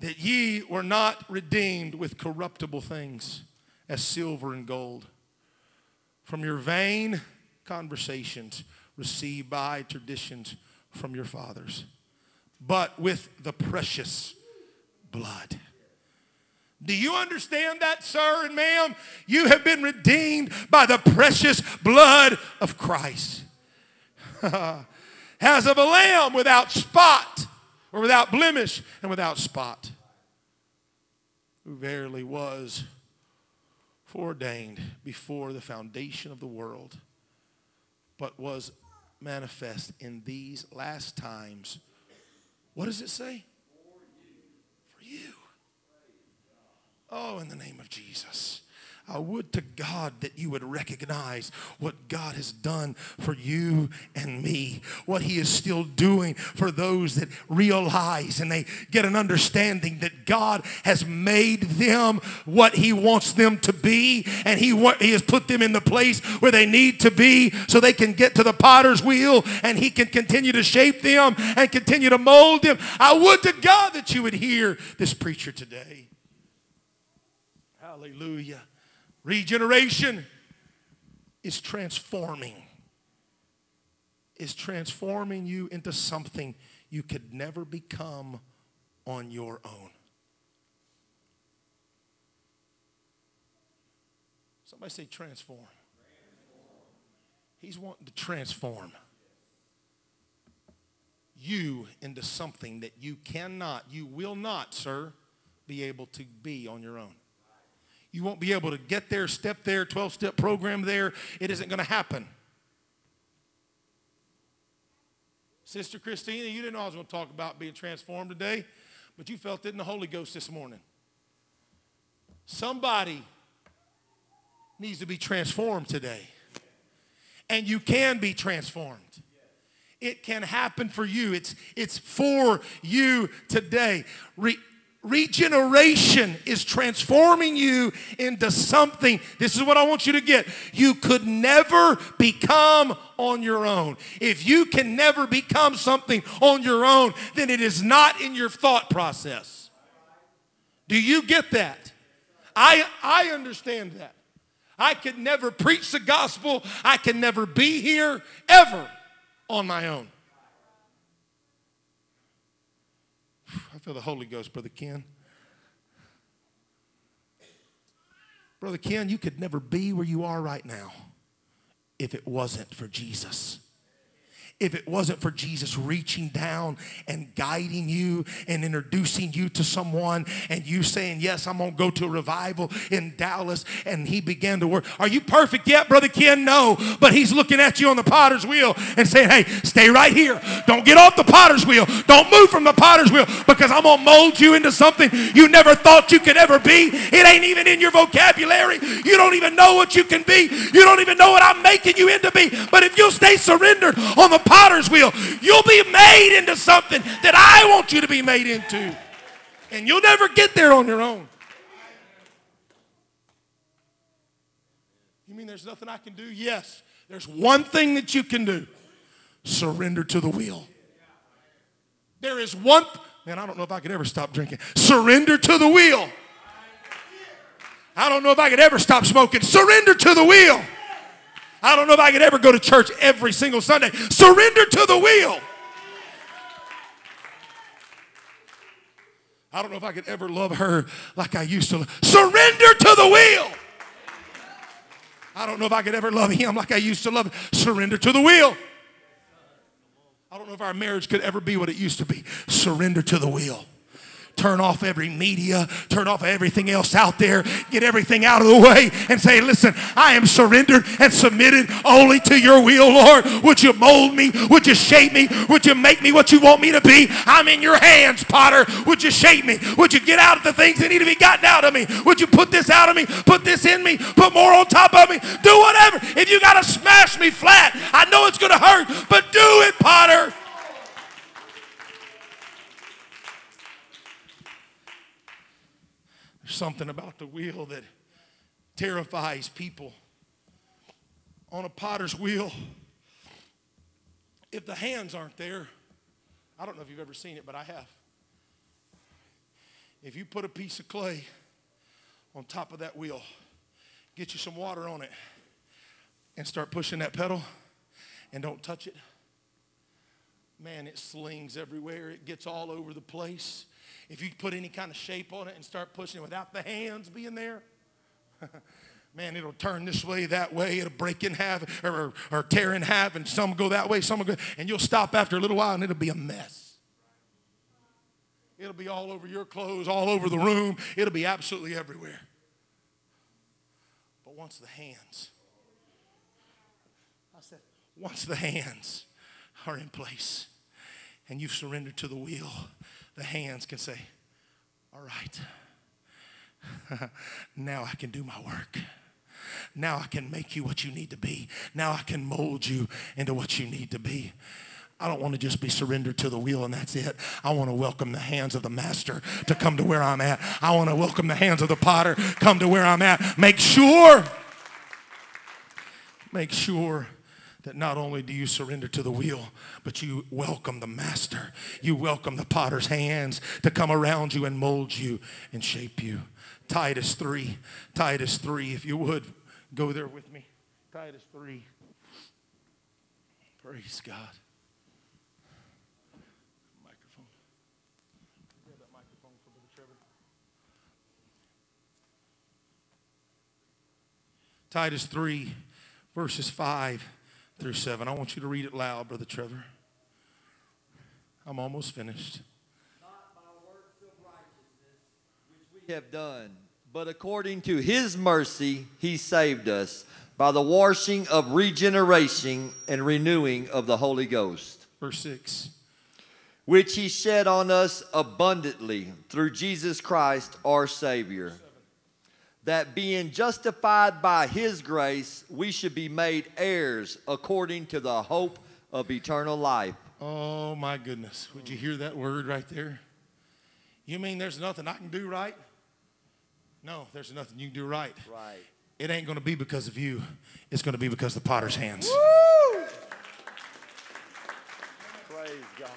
that 0.01 0.19
ye 0.19 0.63
were 0.63 0.83
not 0.83 1.25
redeemed 1.31 1.95
with 1.95 2.19
corruptible 2.19 2.81
things 2.81 3.43
as 3.89 4.03
silver 4.03 4.53
and 4.53 4.67
gold 4.67 5.07
from 6.25 6.43
your 6.43 6.57
vain 6.57 7.21
conversations 7.65 8.65
received 8.97 9.49
by 9.49 9.83
traditions 9.83 10.57
from 10.91 11.15
your 11.15 11.25
fathers, 11.25 11.85
but 12.61 12.99
with 12.99 13.29
the 13.43 13.53
precious 13.53 14.35
blood 15.11 15.59
do 16.85 16.97
you 16.97 17.15
understand 17.15 17.81
that, 17.81 18.03
sir 18.03 18.47
and 18.47 18.57
ma'am? 18.57 18.95
You 19.27 19.47
have 19.47 19.65
been 19.65 19.83
redeemed 19.83 20.53
by 20.71 20.87
the 20.87 20.99
precious 20.99 21.61
blood 21.83 22.39
of 22.61 22.77
Christ. 22.77 23.45
As 24.43 25.67
of 25.67 25.79
a 25.79 25.85
lamb 25.85 26.33
without 26.35 26.73
spot, 26.73 27.47
or 27.93 28.01
without 28.01 28.33
blemish, 28.33 28.83
and 29.01 29.11
without 29.11 29.39
spot, 29.39 29.91
who 31.65 31.77
verily 31.77 32.25
was 32.25 32.85
foreordained 34.05 34.81
before 35.05 35.53
the 35.53 35.61
foundation 35.61 36.33
of 36.33 36.41
the 36.41 36.47
world, 36.47 36.97
but 38.19 38.39
was 38.39 38.73
manifest 39.21 39.93
in 40.01 40.23
these 40.25 40.67
last 40.73 41.17
times. 41.17 41.79
What 42.75 42.87
does 42.87 43.01
it 43.01 43.09
say? 43.09 43.45
Oh, 47.15 47.41
in 47.41 47.49
the 47.49 47.57
name 47.57 47.79
of 47.79 47.91
Jesus. 47.91 48.63
I 49.07 49.19
would 49.19 49.53
to 49.53 49.61
God 49.61 50.15
that 50.21 50.39
you 50.39 50.49
would 50.49 50.63
recognize 50.65 51.51
what 51.79 52.09
God 52.09 52.37
has 52.37 52.53
done 52.53 52.95
for 52.95 53.35
you 53.35 53.91
and 54.15 54.43
me, 54.43 54.81
what 55.05 55.21
He 55.21 55.37
is 55.37 55.51
still 55.51 55.85
doing 55.85 56.35
for 56.35 56.71
those 56.71 57.17
that 57.17 57.29
realize 57.51 58.41
and 58.41 58.51
they 58.51 58.65
get 58.91 59.05
an 59.05 59.15
understanding 59.15 59.99
that 59.99 60.25
God 60.25 60.65
has 60.85 61.05
made 61.05 61.63
them 61.63 62.21
what 62.47 62.77
He 62.77 62.95
wants 62.95 63.33
them 63.33 63.59
to 63.59 63.75
be, 63.75 64.25
and 64.47 64.59
He, 64.59 64.75
he 65.01 65.11
has 65.11 65.21
put 65.21 65.49
them 65.49 65.61
in 65.61 65.73
the 65.73 65.81
place 65.83 66.21
where 66.41 66.53
they 66.53 66.65
need 66.65 67.01
to 67.01 67.11
be 67.11 67.51
so 67.69 67.79
they 67.79 67.93
can 67.93 68.15
get 68.15 68.37
to 68.37 68.43
the 68.43 68.55
potter's 68.55 69.03
wheel 69.03 69.45
and 69.63 69.79
He 69.79 69.91
can 69.91 70.07
continue 70.07 70.53
to 70.53 70.63
shape 70.63 71.03
them 71.03 71.35
and 71.39 71.71
continue 71.71 72.09
to 72.09 72.19
mold 72.19 72.63
them. 72.63 72.79
I 72.99 73.13
would 73.13 73.43
to 73.43 73.53
God 73.61 73.93
that 73.93 74.15
you 74.15 74.23
would 74.23 74.35
hear 74.35 74.79
this 74.97 75.13
preacher 75.13 75.53
today. 75.53 76.09
Hallelujah. 78.03 78.61
Regeneration 79.23 80.27
is 81.45 81.61
transforming. 81.61 82.57
Is 84.41 84.55
transforming 84.55 85.47
you 85.47 85.69
into 85.71 85.93
something 85.93 86.57
you 86.91 87.05
could 87.05 87.33
never 87.33 87.65
become 87.65 88.41
on 89.07 89.31
your 89.31 89.61
own. 89.65 89.91
Somebody 94.65 94.91
say 94.91 95.05
transform. 95.05 95.61
He's 97.61 97.79
wanting 97.79 98.07
to 98.07 98.15
transform 98.15 98.91
you 101.37 101.87
into 102.01 102.23
something 102.25 102.81
that 102.81 102.95
you 103.01 103.15
cannot, 103.15 103.85
you 103.93 104.07
will 104.07 104.35
not, 104.35 104.75
sir, 104.75 105.13
be 105.69 105.85
able 105.85 106.07
to 106.07 106.25
be 106.43 106.67
on 106.67 106.83
your 106.83 106.99
own. 106.99 107.15
You 108.13 108.23
won't 108.23 108.41
be 108.41 108.53
able 108.53 108.71
to 108.71 108.79
get 108.79 109.09
there, 109.09 109.27
step 109.27 109.65
there, 109.65 109.85
12 109.85 110.13
step 110.13 110.37
program 110.37 110.83
there. 110.83 111.15
It 111.41 111.51
isn't 111.51 111.69
going 111.69 111.79
to 111.79 111.85
happen. 111.85 112.29
Sister 115.65 115.99
Christina, 115.99 116.45
you 116.45 116.61
didn't 116.61 116.79
was 116.79 116.93
going 116.93 117.07
to 117.07 117.11
talk 117.11 117.31
about 117.31 117.59
being 117.59 117.73
transformed 117.73 118.29
today, 118.29 118.67
but 119.17 119.31
you 119.31 119.39
felt 119.39 119.65
it 119.65 119.71
in 119.71 119.79
the 119.79 119.85
Holy 119.85 120.07
Ghost 120.07 120.35
this 120.35 120.51
morning. 120.51 120.81
Somebody 122.45 123.25
needs 124.79 124.99
to 124.99 125.07
be 125.07 125.17
transformed 125.17 125.89
today. 125.89 126.21
And 127.49 127.67
you 127.67 127.81
can 127.81 128.19
be 128.19 128.35
transformed. 128.35 129.01
It 130.01 130.23
can 130.23 130.43
happen 130.43 130.89
for 130.89 131.05
you. 131.05 131.33
It's, 131.33 131.55
it's 131.77 131.97
for 131.97 132.61
you 132.83 133.31
today. 133.49 134.05
Re- 134.37 134.59
Regeneration 135.03 136.37
is 136.47 136.63
transforming 136.63 137.57
you 137.57 137.93
into 138.19 138.53
something. 138.53 139.21
This 139.39 139.57
is 139.57 139.63
what 139.63 139.77
I 139.77 139.83
want 139.85 140.07
you 140.07 140.13
to 140.13 140.21
get. 140.21 140.47
You 140.73 140.95
could 140.95 141.27
never 141.27 141.99
become 142.19 142.97
on 143.17 143.43
your 143.43 143.67
own. 143.67 143.97
If 144.21 144.47
you 144.47 144.67
can 144.67 144.95
never 144.95 145.27
become 145.27 145.75
something 145.75 146.23
on 146.41 146.63
your 146.63 146.85
own, 146.85 147.15
then 147.35 147.51
it 147.51 147.61
is 147.61 147.83
not 147.83 148.21
in 148.21 148.37
your 148.37 148.49
thought 148.49 148.91
process. 148.91 149.71
Do 150.87 151.01
you 151.01 151.23
get 151.23 151.51
that? 151.51 151.93
I, 152.55 152.87
I 153.03 153.31
understand 153.31 153.93
that. 153.93 154.15
I 154.79 154.95
could 154.95 155.19
never 155.19 155.51
preach 155.51 155.91
the 155.91 156.01
gospel. 156.01 156.63
I 156.85 156.97
can 156.97 157.19
never 157.19 157.45
be 157.45 157.81
here 157.81 158.23
ever 158.49 158.89
on 159.49 159.67
my 159.67 159.89
own. 159.89 160.09
Feel 163.83 163.95
the 163.95 164.01
Holy 164.01 164.27
Ghost, 164.27 164.53
Brother 164.53 164.69
Ken. 164.69 165.05
Brother 168.61 168.79
Ken, 168.79 169.09
you 169.09 169.19
could 169.19 169.41
never 169.41 169.59
be 169.59 169.93
where 169.93 170.07
you 170.07 170.23
are 170.23 170.41
right 170.41 170.65
now 170.65 170.93
if 171.99 172.15
it 172.15 172.27
wasn't 172.27 172.73
for 172.73 172.87
Jesus 172.87 173.59
if 174.63 174.75
it 174.75 174.87
wasn't 174.87 175.21
for 175.21 175.31
Jesus 175.31 175.77
reaching 175.77 176.29
down 176.29 176.77
and 177.09 177.35
guiding 177.35 177.89
you 177.89 178.25
and 178.47 178.65
introducing 178.65 179.33
you 179.33 179.49
to 179.51 179.65
someone 179.65 180.25
and 180.49 180.65
you 180.67 180.83
saying, 180.83 181.19
Yes, 181.21 181.47
I'm 181.47 181.59
going 181.59 181.73
to 181.73 181.77
go 181.77 181.91
to 181.91 182.05
a 182.05 182.09
revival 182.09 182.71
in 182.91 183.15
Dallas. 183.17 183.65
And 183.85 184.07
he 184.07 184.21
began 184.21 184.61
to 184.61 184.69
work. 184.69 184.85
Are 185.01 185.09
you 185.09 185.21
perfect 185.21 185.67
yet, 185.67 185.89
Brother 185.89 186.09
Ken? 186.09 186.45
No. 186.45 186.77
But 187.01 187.13
he's 187.13 187.33
looking 187.33 187.61
at 187.61 187.81
you 187.81 187.89
on 187.89 187.97
the 187.97 188.05
potter's 188.05 188.47
wheel 188.47 188.75
and 188.97 189.07
saying, 189.07 189.31
Hey, 189.31 189.45
stay 189.65 189.89
right 189.89 190.13
here. 190.13 190.41
Don't 190.67 190.85
get 190.85 190.97
off 190.97 191.17
the 191.17 191.25
potter's 191.25 191.67
wheel. 191.67 191.87
Don't 192.07 192.31
move 192.31 192.51
from 192.51 192.65
the 192.65 192.73
potter's 192.73 193.11
wheel 193.11 193.27
because 193.47 193.71
I'm 193.71 193.83
going 193.83 193.99
to 193.99 194.05
mold 194.05 194.41
you 194.41 194.55
into 194.55 194.71
something 194.71 195.11
you 195.35 195.49
never 195.49 195.75
thought 195.75 196.13
you 196.13 196.21
could 196.21 196.37
ever 196.37 196.59
be. 196.59 196.91
It 196.93 197.27
ain't 197.27 197.45
even 197.45 197.67
in 197.67 197.81
your 197.81 197.91
vocabulary. 197.91 198.79
You 199.05 199.17
don't 199.17 199.35
even 199.35 199.57
know 199.57 199.75
what 199.75 199.97
you 199.97 200.05
can 200.05 200.23
be. 200.23 200.49
You 200.73 200.85
don't 200.85 201.01
even 201.01 201.19
know 201.19 201.33
what 201.33 201.43
I'm 201.43 201.63
making 201.63 201.97
you 201.97 202.09
into 202.09 202.31
be. 202.31 202.51
But 202.71 202.83
if 202.83 202.97
you'll 202.97 203.11
stay 203.11 203.37
surrendered 203.37 203.99
on 203.99 204.31
the 204.31 204.39
potter's 204.53 204.91
wheel, 204.91 205.11
you'll 205.41 205.63
be 205.63 205.83
made 205.91 206.37
into 206.39 206.57
something 206.57 207.03
that 207.23 207.35
I 207.35 207.69
want 207.71 207.93
you 207.93 208.01
to 208.01 208.09
be 208.09 208.21
made 208.21 208.47
into. 208.47 208.95
And 209.71 209.89
you'll 209.89 210.03
never 210.03 210.29
get 210.29 210.55
there 210.55 210.73
on 210.73 210.87
your 210.87 211.01
own. 211.01 211.27
You 215.27 215.35
mean 215.35 215.47
there's 215.47 215.65
nothing 215.65 215.89
I 215.89 215.97
can 215.97 216.13
do? 216.13 216.25
Yes. 216.25 216.83
There's 217.09 217.27
one 217.27 217.65
thing 217.65 217.95
that 217.95 218.15
you 218.15 218.23
can 218.23 218.45
do 218.45 218.67
surrender 219.45 220.05
to 220.05 220.21
the 220.21 220.29
wheel. 220.29 220.69
There 222.21 222.39
is 222.39 222.55
one, 222.55 222.85
man, 223.27 223.39
I 223.39 223.47
don't 223.47 223.57
know 223.57 223.65
if 223.65 223.73
I 223.73 223.81
could 223.81 223.91
ever 223.91 224.05
stop 224.05 224.33
drinking. 224.33 224.59
Surrender 224.77 225.37
to 225.37 225.59
the 225.59 225.69
wheel. 225.69 226.09
I 227.97 228.09
don't 228.09 228.23
know 228.23 228.31
if 228.31 228.39
I 228.39 228.51
could 228.51 228.61
ever 228.61 228.79
stop 228.79 229.05
smoking. 229.05 229.41
Surrender 229.41 229.95
to 229.95 230.15
the 230.15 230.25
wheel. 230.25 230.63
I 231.63 231.77
don't 231.77 231.87
know 231.87 231.95
if 231.95 232.01
I 232.01 232.11
could 232.11 232.23
ever 232.23 232.39
go 232.39 232.51
to 232.51 232.59
church 232.59 232.91
every 233.01 233.33
single 233.33 233.61
Sunday. 233.61 233.91
Surrender 234.11 234.65
to 234.65 234.87
the 234.87 234.99
will. 234.99 235.39
I 239.53 239.61
don't 239.61 239.71
know 239.71 239.77
if 239.77 239.85
I 239.85 239.93
could 239.93 240.09
ever 240.09 240.29
love 240.29 240.57
her 240.57 240.87
like 241.15 241.37
I 241.37 241.43
used 241.43 241.71
to. 241.71 241.87
Surrender 242.03 242.75
to 242.75 242.95
the 242.97 243.09
will. 243.13 243.51
I 245.37 245.47
don't 245.47 245.61
know 245.61 245.67
if 245.67 245.73
I 245.73 245.83
could 245.83 245.95
ever 245.95 246.11
love 246.11 246.31
him 246.31 246.57
like 246.57 246.73
I 246.73 246.77
used 246.77 247.05
to 247.05 247.11
love. 247.11 247.51
Surrender 247.53 247.97
to 247.99 248.13
the 248.13 248.21
will. 248.21 248.57
I 250.31 250.39
don't 250.39 250.49
know 250.49 250.55
if 250.55 250.63
our 250.63 250.75
marriage 250.75 251.09
could 251.09 251.21
ever 251.21 251.41
be 251.41 251.57
what 251.57 251.69
it 251.69 251.77
used 251.77 251.99
to 251.99 252.07
be. 252.07 252.25
Surrender 252.49 253.03
to 253.03 253.19
the 253.19 253.29
wheel 253.29 253.67
turn 254.37 254.61
off 254.61 254.83
every 254.83 255.09
media, 255.09 255.69
turn 255.89 256.09
off 256.09 256.23
everything 256.23 256.71
else 256.71 256.95
out 256.95 257.19
there, 257.19 257.45
get 257.71 257.83
everything 257.83 258.25
out 258.25 258.41
of 258.41 258.49
the 258.49 258.59
way, 258.59 258.91
and 259.09 259.21
say, 259.21 259.41
Listen, 259.41 259.75
I 259.97 260.15
am 260.15 260.27
surrendered 260.27 260.85
and 260.99 261.13
submitted 261.13 261.69
only 261.85 262.21
to 262.21 262.39
your 262.39 262.63
will, 262.65 262.93
Lord. 262.93 263.25
Would 263.43 263.63
you 263.63 263.73
mold 263.73 264.15
me? 264.15 264.33
Would 264.51 264.67
you 264.67 264.75
shape 264.75 265.13
me? 265.13 265.29
Would 265.49 265.67
you 265.67 265.75
make 265.75 266.03
me 266.03 266.13
what 266.13 266.33
you 266.33 266.41
want 266.41 266.61
me 266.61 266.73
to 266.73 266.81
be? 266.81 267.09
I'm 267.27 267.49
in 267.49 267.63
your 267.63 267.79
hands, 267.79 268.25
Potter. 268.25 268.67
Would 268.87 269.03
you 269.03 269.11
shape 269.11 269.45
me? 269.45 269.59
Would 269.77 269.93
you 269.93 270.01
get 270.01 270.19
out 270.19 270.37
of 270.39 270.43
the 270.43 270.53
things 270.53 270.79
that 270.79 270.89
need 270.89 271.01
to 271.01 271.05
be 271.05 271.15
gotten 271.15 271.45
out 271.45 271.65
of 271.65 271.75
me? 271.75 271.87
Would 272.05 272.21
you 272.21 272.27
put 272.27 272.51
this 272.51 272.71
out 272.71 272.89
of 272.89 272.97
me? 272.97 273.07
Put 273.07 273.45
this 273.45 273.65
in 273.67 273.83
me? 273.83 273.99
Put 273.99 274.33
more 274.33 274.53
on 274.53 274.67
top 274.67 274.95
of 274.95 275.09
me? 275.09 275.19
Do 275.43 275.59
whatever. 275.59 275.99
If 276.19 276.31
you 276.31 276.41
got 276.41 276.63
to 276.63 276.69
smash 276.69 277.19
me 277.19 277.31
flat, 277.31 277.73
I 277.93 278.09
know 278.11 278.27
it's 278.27 278.39
going 278.39 278.53
to 278.53 278.59
hurt, 278.59 279.07
but 279.09 279.31
do 279.33 279.63
it, 279.63 279.75
Potter. 279.79 280.33
Something 286.53 286.89
about 286.89 287.19
the 287.19 287.27
wheel 287.27 287.67
that 287.67 287.83
terrifies 288.77 289.49
people. 289.49 289.93
On 291.51 291.65
a 291.65 291.69
potter's 291.69 292.19
wheel, 292.19 292.53
if 294.51 294.65
the 294.65 294.75
hands 294.75 295.15
aren't 295.15 295.37
there, 295.37 295.69
I 296.59 296.65
don't 296.65 296.77
know 296.77 296.83
if 296.83 296.91
you've 296.91 297.01
ever 297.01 297.15
seen 297.15 297.37
it, 297.37 297.45
but 297.45 297.55
I 297.55 297.63
have. 297.65 297.89
If 300.03 300.17
you 300.17 300.25
put 300.25 300.45
a 300.45 300.49
piece 300.49 300.81
of 300.81 300.89
clay 300.89 301.25
on 302.35 302.45
top 302.45 302.73
of 302.73 302.79
that 302.81 302.97
wheel, 302.97 303.23
get 304.17 304.33
you 304.33 304.39
some 304.39 304.57
water 304.57 304.89
on 304.89 305.03
it, 305.03 305.11
and 306.37 306.47
start 306.47 306.71
pushing 306.71 307.01
that 307.01 307.13
pedal, 307.13 307.43
and 308.33 308.43
don't 308.43 308.63
touch 308.63 308.87
it, 308.87 308.97
man, 310.59 310.87
it 310.87 310.99
slings 310.99 311.57
everywhere. 311.57 312.11
It 312.11 312.25
gets 312.25 312.47
all 312.47 312.71
over 312.71 312.95
the 312.95 313.01
place. 313.01 313.67
If 314.13 314.23
you 314.23 314.29
put 314.37 314.53
any 314.53 314.69
kind 314.69 314.91
of 314.91 314.97
shape 314.97 315.33
on 315.33 315.49
it 315.49 315.55
and 315.57 315.65
start 315.65 315.95
pushing 315.95 316.19
it 316.19 316.23
without 316.23 316.53
the 316.53 316.61
hands 316.61 317.09
being 317.09 317.35
there, 317.35 317.63
man, 319.15 319.37
it'll 319.37 319.55
turn 319.55 319.87
this 319.87 320.05
way, 320.05 320.27
that 320.27 320.53
way. 320.53 320.81
It'll 320.81 320.91
break 320.91 321.25
in 321.25 321.33
half 321.33 321.83
or, 321.83 322.13
or 322.31 322.43
tear 322.43 322.75
in 322.75 322.83
half, 322.83 323.17
and 323.17 323.27
some 323.27 323.55
go 323.55 323.71
that 323.71 323.89
way, 323.89 324.03
some 324.03 324.19
will 324.19 324.27
go, 324.27 324.37
and 324.59 324.69
you'll 324.69 324.79
stop 324.79 325.15
after 325.15 325.39
a 325.39 325.41
little 325.41 325.57
while, 325.57 325.73
and 325.73 325.83
it'll 325.83 325.97
be 325.97 326.11
a 326.11 326.15
mess. 326.15 326.75
It'll 328.59 328.75
be 328.75 328.89
all 328.89 329.11
over 329.11 329.27
your 329.27 329.47
clothes, 329.47 329.89
all 329.89 330.11
over 330.11 330.29
the 330.29 330.39
room. 330.39 330.77
It'll 330.95 331.15
be 331.15 331.25
absolutely 331.25 331.75
everywhere. 331.75 332.21
But 334.27 334.37
once 334.37 334.59
the 334.59 334.69
hands, 334.69 335.31
I 337.35 337.41
said, 337.41 337.61
once 337.97 338.27
the 338.27 338.37
hands 338.37 339.07
are 339.67 339.79
in 339.79 339.89
place 339.89 340.49
and 341.31 341.41
you've 341.41 341.55
surrendered 341.55 341.97
to 341.97 342.09
the 342.09 342.15
wheel, 342.15 342.51
the 343.17 343.25
hands 343.25 343.67
can 343.67 343.79
say, 343.79 343.99
All 344.95 345.01
right, 345.01 345.41
now 347.57 347.85
I 347.85 347.95
can 347.97 348.11
do 348.11 348.25
my 348.25 348.41
work. 348.45 348.79
Now 349.75 349.99
I 349.99 350.07
can 350.07 350.31
make 350.31 350.55
you 350.55 350.65
what 350.65 350.85
you 350.85 350.93
need 350.93 351.11
to 351.11 351.17
be. 351.17 351.49
Now 351.75 351.93
I 351.93 352.03
can 352.03 352.25
mold 352.25 352.67
you 352.67 352.89
into 353.17 353.35
what 353.35 353.59
you 353.59 353.67
need 353.67 353.91
to 353.91 353.99
be. 353.99 354.33
I 355.01 355.09
don't 355.09 355.21
want 355.21 355.35
to 355.35 355.39
just 355.39 355.61
be 355.61 355.69
surrendered 355.69 356.17
to 356.19 356.29
the 356.29 356.39
wheel 356.39 356.65
and 356.65 356.73
that's 356.73 356.95
it. 356.95 357.17
I 357.43 357.53
want 357.53 357.71
to 357.71 357.75
welcome 357.75 358.13
the 358.13 358.21
hands 358.21 358.55
of 358.55 358.63
the 358.63 358.71
master 358.71 359.21
to 359.49 359.55
come 359.55 359.77
to 359.79 359.85
where 359.85 360.03
I'm 360.03 360.21
at. 360.21 360.41
I 360.61 360.77
want 360.77 360.91
to 360.91 360.97
welcome 360.97 361.27
the 361.27 361.35
hands 361.35 361.61
of 361.61 361.69
the 361.69 361.77
potter 361.77 362.15
come 362.37 362.61
to 362.61 362.69
where 362.69 362.85
I'm 362.85 363.03
at. 363.03 363.37
Make 363.37 363.59
sure, 363.59 364.25
make 366.33 366.53
sure 366.53 367.09
that 367.63 367.77
not 367.77 367.97
only 367.97 368.23
do 368.23 368.33
you 368.33 368.47
surrender 368.47 368.89
to 368.89 369.03
the 369.03 369.11
wheel, 369.11 369.49
but 369.85 370.03
you 370.03 370.25
welcome 370.31 370.81
the 370.81 370.87
master. 370.87 371.53
You 371.81 371.95
welcome 371.95 372.37
the 372.37 372.45
potter's 372.45 372.89
hands 372.89 373.41
to 373.63 373.71
come 373.71 373.91
around 373.91 374.35
you 374.35 374.45
and 374.45 374.59
mold 374.59 374.97
you 374.97 375.21
and 375.53 375.63
shape 375.63 376.03
you. 376.03 376.23
Titus 376.69 377.15
3, 377.15 377.59
Titus 377.95 378.39
3, 378.39 378.73
if 378.73 378.85
you 378.85 378.97
would 378.97 379.25
go 379.75 379.93
there 379.93 380.09
with 380.09 380.31
me. 380.33 380.47
Titus 380.93 381.23
3. 381.33 381.65
Praise 383.63 384.03
God. 384.05 384.17
Microphone. 386.83 387.27
That 388.67 388.93
microphone 388.93 389.33
for 389.45 389.53
Trevor. 389.77 389.91
Titus 394.71 395.07
3, 395.07 395.55
verses 396.15 396.51
5 396.51 397.09
through 397.59 397.73
7. 397.75 398.09
I 398.09 398.13
want 398.13 398.35
you 398.37 398.43
to 398.43 398.49
read 398.49 398.65
it 398.65 398.75
loud, 398.75 399.09
Brother 399.09 399.25
Trevor. 399.25 399.65
I'm 401.47 401.59
almost 401.59 401.93
finished. 401.93 402.41
Not 403.01 403.35
by 403.35 403.41
works 403.67 404.01
of 404.03 404.25
righteousness 404.25 405.01
which 405.73 405.83
we 405.89 405.95
have 405.95 406.11
done, 406.11 406.57
but 406.93 407.09
according 407.09 407.63
to 407.63 407.77
his 407.79 408.17
mercy 408.17 408.87
he 408.99 409.17
saved 409.17 409.69
us 409.69 410.05
by 410.37 410.51
the 410.53 410.63
washing 410.63 411.27
of 411.29 411.53
regeneration 411.53 412.71
and 412.89 413.05
renewing 413.05 413.69
of 413.71 413.87
the 413.87 413.97
Holy 413.99 414.27
Ghost, 414.27 414.87
Verse 415.01 415.19
6. 415.21 415.71
which 416.65 416.95
he 416.95 417.09
shed 417.09 417.47
on 417.47 417.71
us 417.71 418.03
abundantly 418.15 419.09
through 419.29 419.51
Jesus 419.51 420.01
Christ 420.01 420.57
our 420.65 420.87
Savior. 420.87 421.55
That 422.65 422.95
being 422.95 423.33
justified 423.33 424.23
by 424.23 424.47
his 424.47 424.83
grace, 424.83 425.45
we 425.51 425.73
should 425.73 425.95
be 425.95 426.09
made 426.09 426.47
heirs 426.57 427.19
according 427.27 427.87
to 427.87 427.99
the 427.99 428.23
hope 428.23 428.59
of 428.93 429.11
eternal 429.11 429.57
life. 429.57 429.95
Oh 430.21 430.77
my 430.77 430.97
goodness. 430.97 431.49
Would 431.55 431.69
you 431.69 431.77
hear 431.77 431.97
that 431.97 432.17
word 432.17 432.47
right 432.47 432.69
there? 432.69 433.01
You 434.07 434.21
mean 434.21 434.39
there's 434.39 434.61
nothing 434.61 434.87
I 434.87 434.95
can 434.95 435.09
do 435.09 435.29
right? 435.29 435.57
No, 436.85 437.07
there's 437.13 437.33
nothing 437.33 437.59
you 437.59 437.69
can 437.69 437.75
do 437.75 437.87
right. 437.87 438.15
Right. 438.33 438.59
It 438.99 439.11
ain't 439.11 439.27
going 439.27 439.39
to 439.39 439.45
be 439.45 439.57
because 439.57 439.89
of 439.89 439.99
you. 439.99 440.23
It's 440.71 440.83
going 440.83 440.93
to 440.93 440.99
be 440.99 441.09
because 441.09 441.35
of 441.35 441.43
the 441.43 441.49
potter's 441.49 441.75
hands. 441.75 442.09
Praise 445.29 445.51
God. 445.79 445.89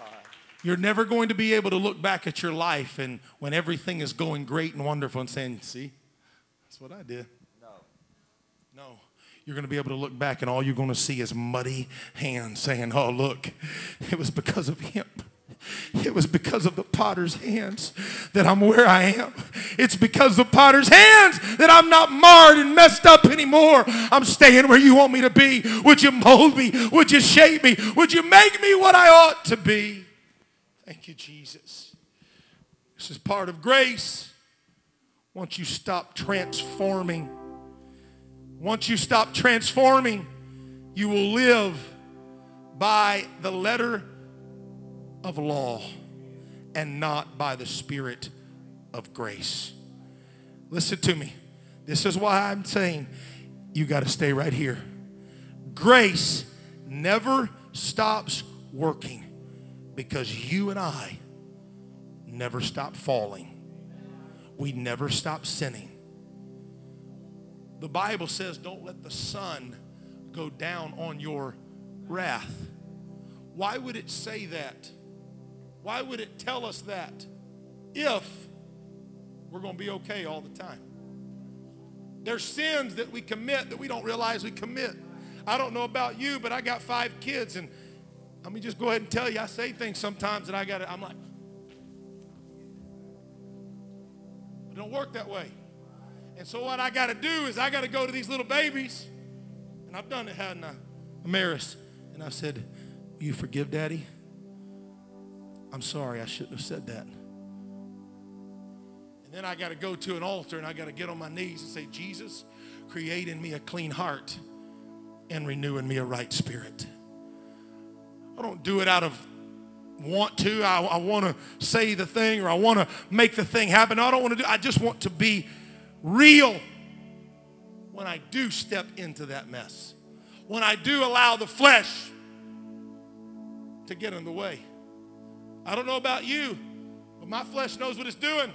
You're 0.64 0.78
never 0.78 1.06
going 1.06 1.30
to 1.30 1.36
be 1.36 1.54
able 1.54 1.70
to 1.70 1.76
look 1.76 2.02
back 2.02 2.26
at 2.26 2.42
your 2.42 2.54
life 2.54 2.98
and 2.98 3.20
when 3.38 3.54
everything 3.54 4.00
is 4.00 4.14
going 4.14 4.46
great 4.46 4.74
and 4.74 4.84
wonderful 4.84 5.22
and 5.22 5.30
saying, 5.30 5.60
see, 5.62 5.92
that's 6.76 6.92
what 6.92 7.00
I 7.00 7.04
did. 7.04 7.26
No. 7.62 7.68
No. 8.76 9.00
You're 9.46 9.56
going 9.56 9.64
to 9.64 9.70
be 9.70 9.78
able 9.78 9.92
to 9.92 9.96
look 9.96 10.18
back 10.20 10.42
and 10.42 10.50
all 10.50 10.62
you're 10.62 10.76
going 10.76 10.90
to 10.90 10.96
see 10.96 11.22
is 11.22 11.34
muddy 11.34 11.88
hands 12.16 12.60
saying, 12.60 12.92
oh, 12.94 13.12
look, 13.12 13.52
it 14.12 14.20
was 14.20 14.30
because 14.30 14.68
of 14.68 14.82
him. 14.82 15.06
It 15.94 16.14
was 16.14 16.28
because 16.28 16.66
of 16.66 16.76
the 16.76 16.84
potter's 16.84 17.36
hands 17.36 17.94
that 18.34 18.46
I'm 18.46 18.60
where 18.60 18.86
I 18.86 19.04
am. 19.04 19.34
It's 19.78 19.96
because 19.96 20.38
of 20.38 20.52
the 20.52 20.52
potter's 20.52 20.90
hands 20.90 21.40
that 21.58 21.70
I'm 21.70 21.90
not 21.90 22.12
marred 22.12 22.58
and 22.58 22.76
messed 22.76 23.06
up 23.06 23.24
anymore. 23.24 23.86
I'm 23.88 24.26
staying 24.26 24.68
where 24.68 24.78
you 24.78 24.96
want 24.96 25.14
me 25.14 25.22
to 25.22 25.30
be. 25.30 25.64
Would 25.86 26.04
you 26.04 26.12
mold 26.12 26.58
me? 26.58 26.74
Would 26.92 27.10
you 27.10 27.22
shape 27.22 27.64
me? 27.64 27.78
Would 27.96 28.12
you 28.12 28.22
make 28.22 28.62
me 28.62 28.76
what 28.76 28.96
I 28.96 29.08
ought 29.08 29.46
to 29.46 29.56
be? 29.56 30.04
Thank 30.86 31.08
you, 31.08 31.14
Jesus. 31.14 31.96
This 32.98 33.12
is 33.12 33.18
part 33.18 33.48
of 33.48 33.62
grace. 33.62 34.34
Once 35.36 35.60
you 35.60 35.66
stop 35.66 36.14
transforming, 36.14 37.30
once 38.58 38.88
you 38.88 38.96
stop 38.96 39.34
transforming, 39.34 40.26
you 40.96 41.10
will 41.10 41.34
live 41.34 41.78
by 42.78 43.26
the 43.42 43.52
letter 43.52 44.02
of 45.26 45.38
law 45.38 45.82
and 46.74 47.02
not 47.02 47.38
by 47.38 47.54
the 47.54 47.66
spirit 47.66 48.30
of 48.94 49.14
grace. 49.14 49.74
Listen 50.70 50.98
to 51.00 51.14
me. 51.14 51.34
This 51.86 52.06
is 52.06 52.18
why 52.18 52.50
I'm 52.50 52.64
saying 52.64 53.06
you 53.74 53.84
got 53.84 54.04
to 54.04 54.10
stay 54.10 54.32
right 54.32 54.54
here. 54.54 54.82
Grace 55.74 56.46
never 56.88 57.50
stops 57.74 58.42
working 58.72 59.26
because 59.96 60.50
you 60.50 60.70
and 60.70 60.80
I 60.80 61.20
never 62.26 62.62
stop 62.62 62.96
falling. 62.96 63.55
We 64.58 64.72
never 64.72 65.10
stop 65.10 65.46
sinning. 65.46 65.92
The 67.80 67.90
Bible 67.90 68.28
says, 68.28 68.58
don't 68.58 68.84
let 68.84 69.04
the 69.04 69.12
sun 69.12 69.76
go 70.32 70.50
down 70.50 70.94
on 70.98 71.20
your 71.20 71.56
wrath. 72.08 72.54
Why 73.54 73.78
would 73.78 73.96
it 73.96 74.10
say 74.10 74.46
that? 74.48 74.90
Why 75.82 76.02
would 76.02 76.20
it 76.20 76.40
tell 76.40 76.66
us 76.66 76.82
that 76.82 77.26
if 77.94 78.28
we're 79.50 79.60
going 79.60 79.78
to 79.78 79.84
be 79.84 79.90
okay 79.92 80.26
all 80.26 80.42
the 80.42 80.50
time? 80.50 80.82
There's 82.24 82.44
sins 82.44 82.96
that 82.96 83.12
we 83.12 83.22
commit 83.22 83.70
that 83.70 83.78
we 83.78 83.88
don't 83.88 84.04
realize 84.04 84.44
we 84.44 84.52
commit. 84.52 84.96
I 85.46 85.58
don't 85.58 85.74
know 85.74 85.84
about 85.84 86.20
you, 86.20 86.40
but 86.40 86.52
I 86.52 86.62
got 86.62 86.82
five 86.82 87.20
kids, 87.20 87.56
and 87.56 87.70
let 88.44 88.52
me 88.52 88.60
just 88.60 88.80
go 88.80 88.90
ahead 88.90 89.02
and 89.02 89.12
tell 89.12 89.30
you, 89.30 89.40
I 89.40 89.46
say 89.46 89.72
things 89.72 90.00
sometimes 90.00 90.48
that 90.48 90.56
I 90.56 90.66
got 90.66 90.82
I'm 90.90 91.02
like, 91.02 91.16
it 94.76 94.78
don't 94.78 94.92
work 94.92 95.14
that 95.14 95.30
way. 95.30 95.50
And 96.38 96.46
so 96.46 96.64
what 96.64 96.82
I 96.82 96.90
got 96.90 97.08
to 97.08 97.14
do 97.14 97.46
is 97.46 97.58
I 97.58 97.70
got 97.70 97.82
to 97.82 97.88
go 97.88 98.06
to 98.06 98.12
these 98.12 98.28
little 98.28 98.46
babies, 98.46 99.08
and 99.88 99.96
I've 99.96 100.10
done 100.10 100.28
it, 100.28 100.36
hadn't 100.36 100.66
I? 100.66 100.74
Amaris. 101.26 101.78
And 102.14 102.22
I 102.22 102.30
said, 102.30 102.66
You 103.20 103.34
forgive 103.34 103.72
daddy? 103.72 104.06
I'm 105.72 105.82
sorry, 105.82 106.22
I 106.22 106.26
shouldn't 106.26 106.52
have 106.52 106.66
said 106.66 106.88
that. 106.88 107.08
And 109.26 109.34
then 109.34 109.46
I 109.46 109.56
got 109.56 109.70
to 109.70 109.76
go 109.76 109.96
to 109.96 110.16
an 110.16 110.24
altar 110.24 110.58
and 110.58 110.66
I 110.66 110.74
got 110.74 110.86
to 110.86 110.94
get 110.94 111.10
on 111.10 111.18
my 111.18 111.28
knees 111.30 111.62
and 111.62 111.70
say, 111.70 111.88
Jesus, 111.92 112.46
create 112.88 113.28
in 113.28 113.42
me 113.42 113.54
a 113.54 113.60
clean 113.60 113.92
heart 113.92 114.38
and 115.30 115.46
renew 115.48 115.78
in 115.78 115.88
me 115.88 115.98
a 115.98 116.04
right 116.06 116.32
spirit. 116.32 116.86
I 118.38 118.42
don't 118.42 118.64
do 118.64 118.80
it 118.80 118.88
out 118.88 119.04
of 119.04 119.28
want 120.00 120.38
to. 120.40 120.64
I, 120.64 120.82
I 120.82 120.98
want 120.98 121.26
to 121.26 121.66
say 121.66 121.94
the 121.94 122.06
thing 122.06 122.42
or 122.42 122.50
I 122.50 122.54
want 122.54 122.80
to 122.80 122.88
make 123.10 123.36
the 123.36 123.46
thing 123.46 123.70
happen. 123.70 124.00
I 124.00 124.12
don't 124.12 124.22
want 124.22 124.38
to 124.38 124.44
do 124.44 124.48
I 124.48 124.58
just 124.58 124.82
want 124.82 125.02
to 125.02 125.10
be 125.10 125.48
real 126.04 126.60
when 127.92 128.08
I 128.08 128.20
do 128.32 128.50
step 128.50 128.86
into 128.98 129.28
that 129.28 129.50
mess. 129.50 129.94
When 130.48 130.64
I 130.64 130.76
do 130.76 131.04
allow 131.04 131.38
the 131.38 131.48
flesh 131.48 132.12
to 133.88 133.96
get 133.96 134.14
in 134.14 134.26
the 134.26 134.32
way. 134.32 134.60
I 135.66 135.76
don't 135.76 135.88
know 135.88 135.98
about 135.98 136.26
you, 136.26 136.58
but 137.20 137.28
my 137.28 137.44
flesh 137.44 137.78
knows 137.78 137.98
what 137.98 138.06
it's 138.06 138.16
doing. 138.16 138.52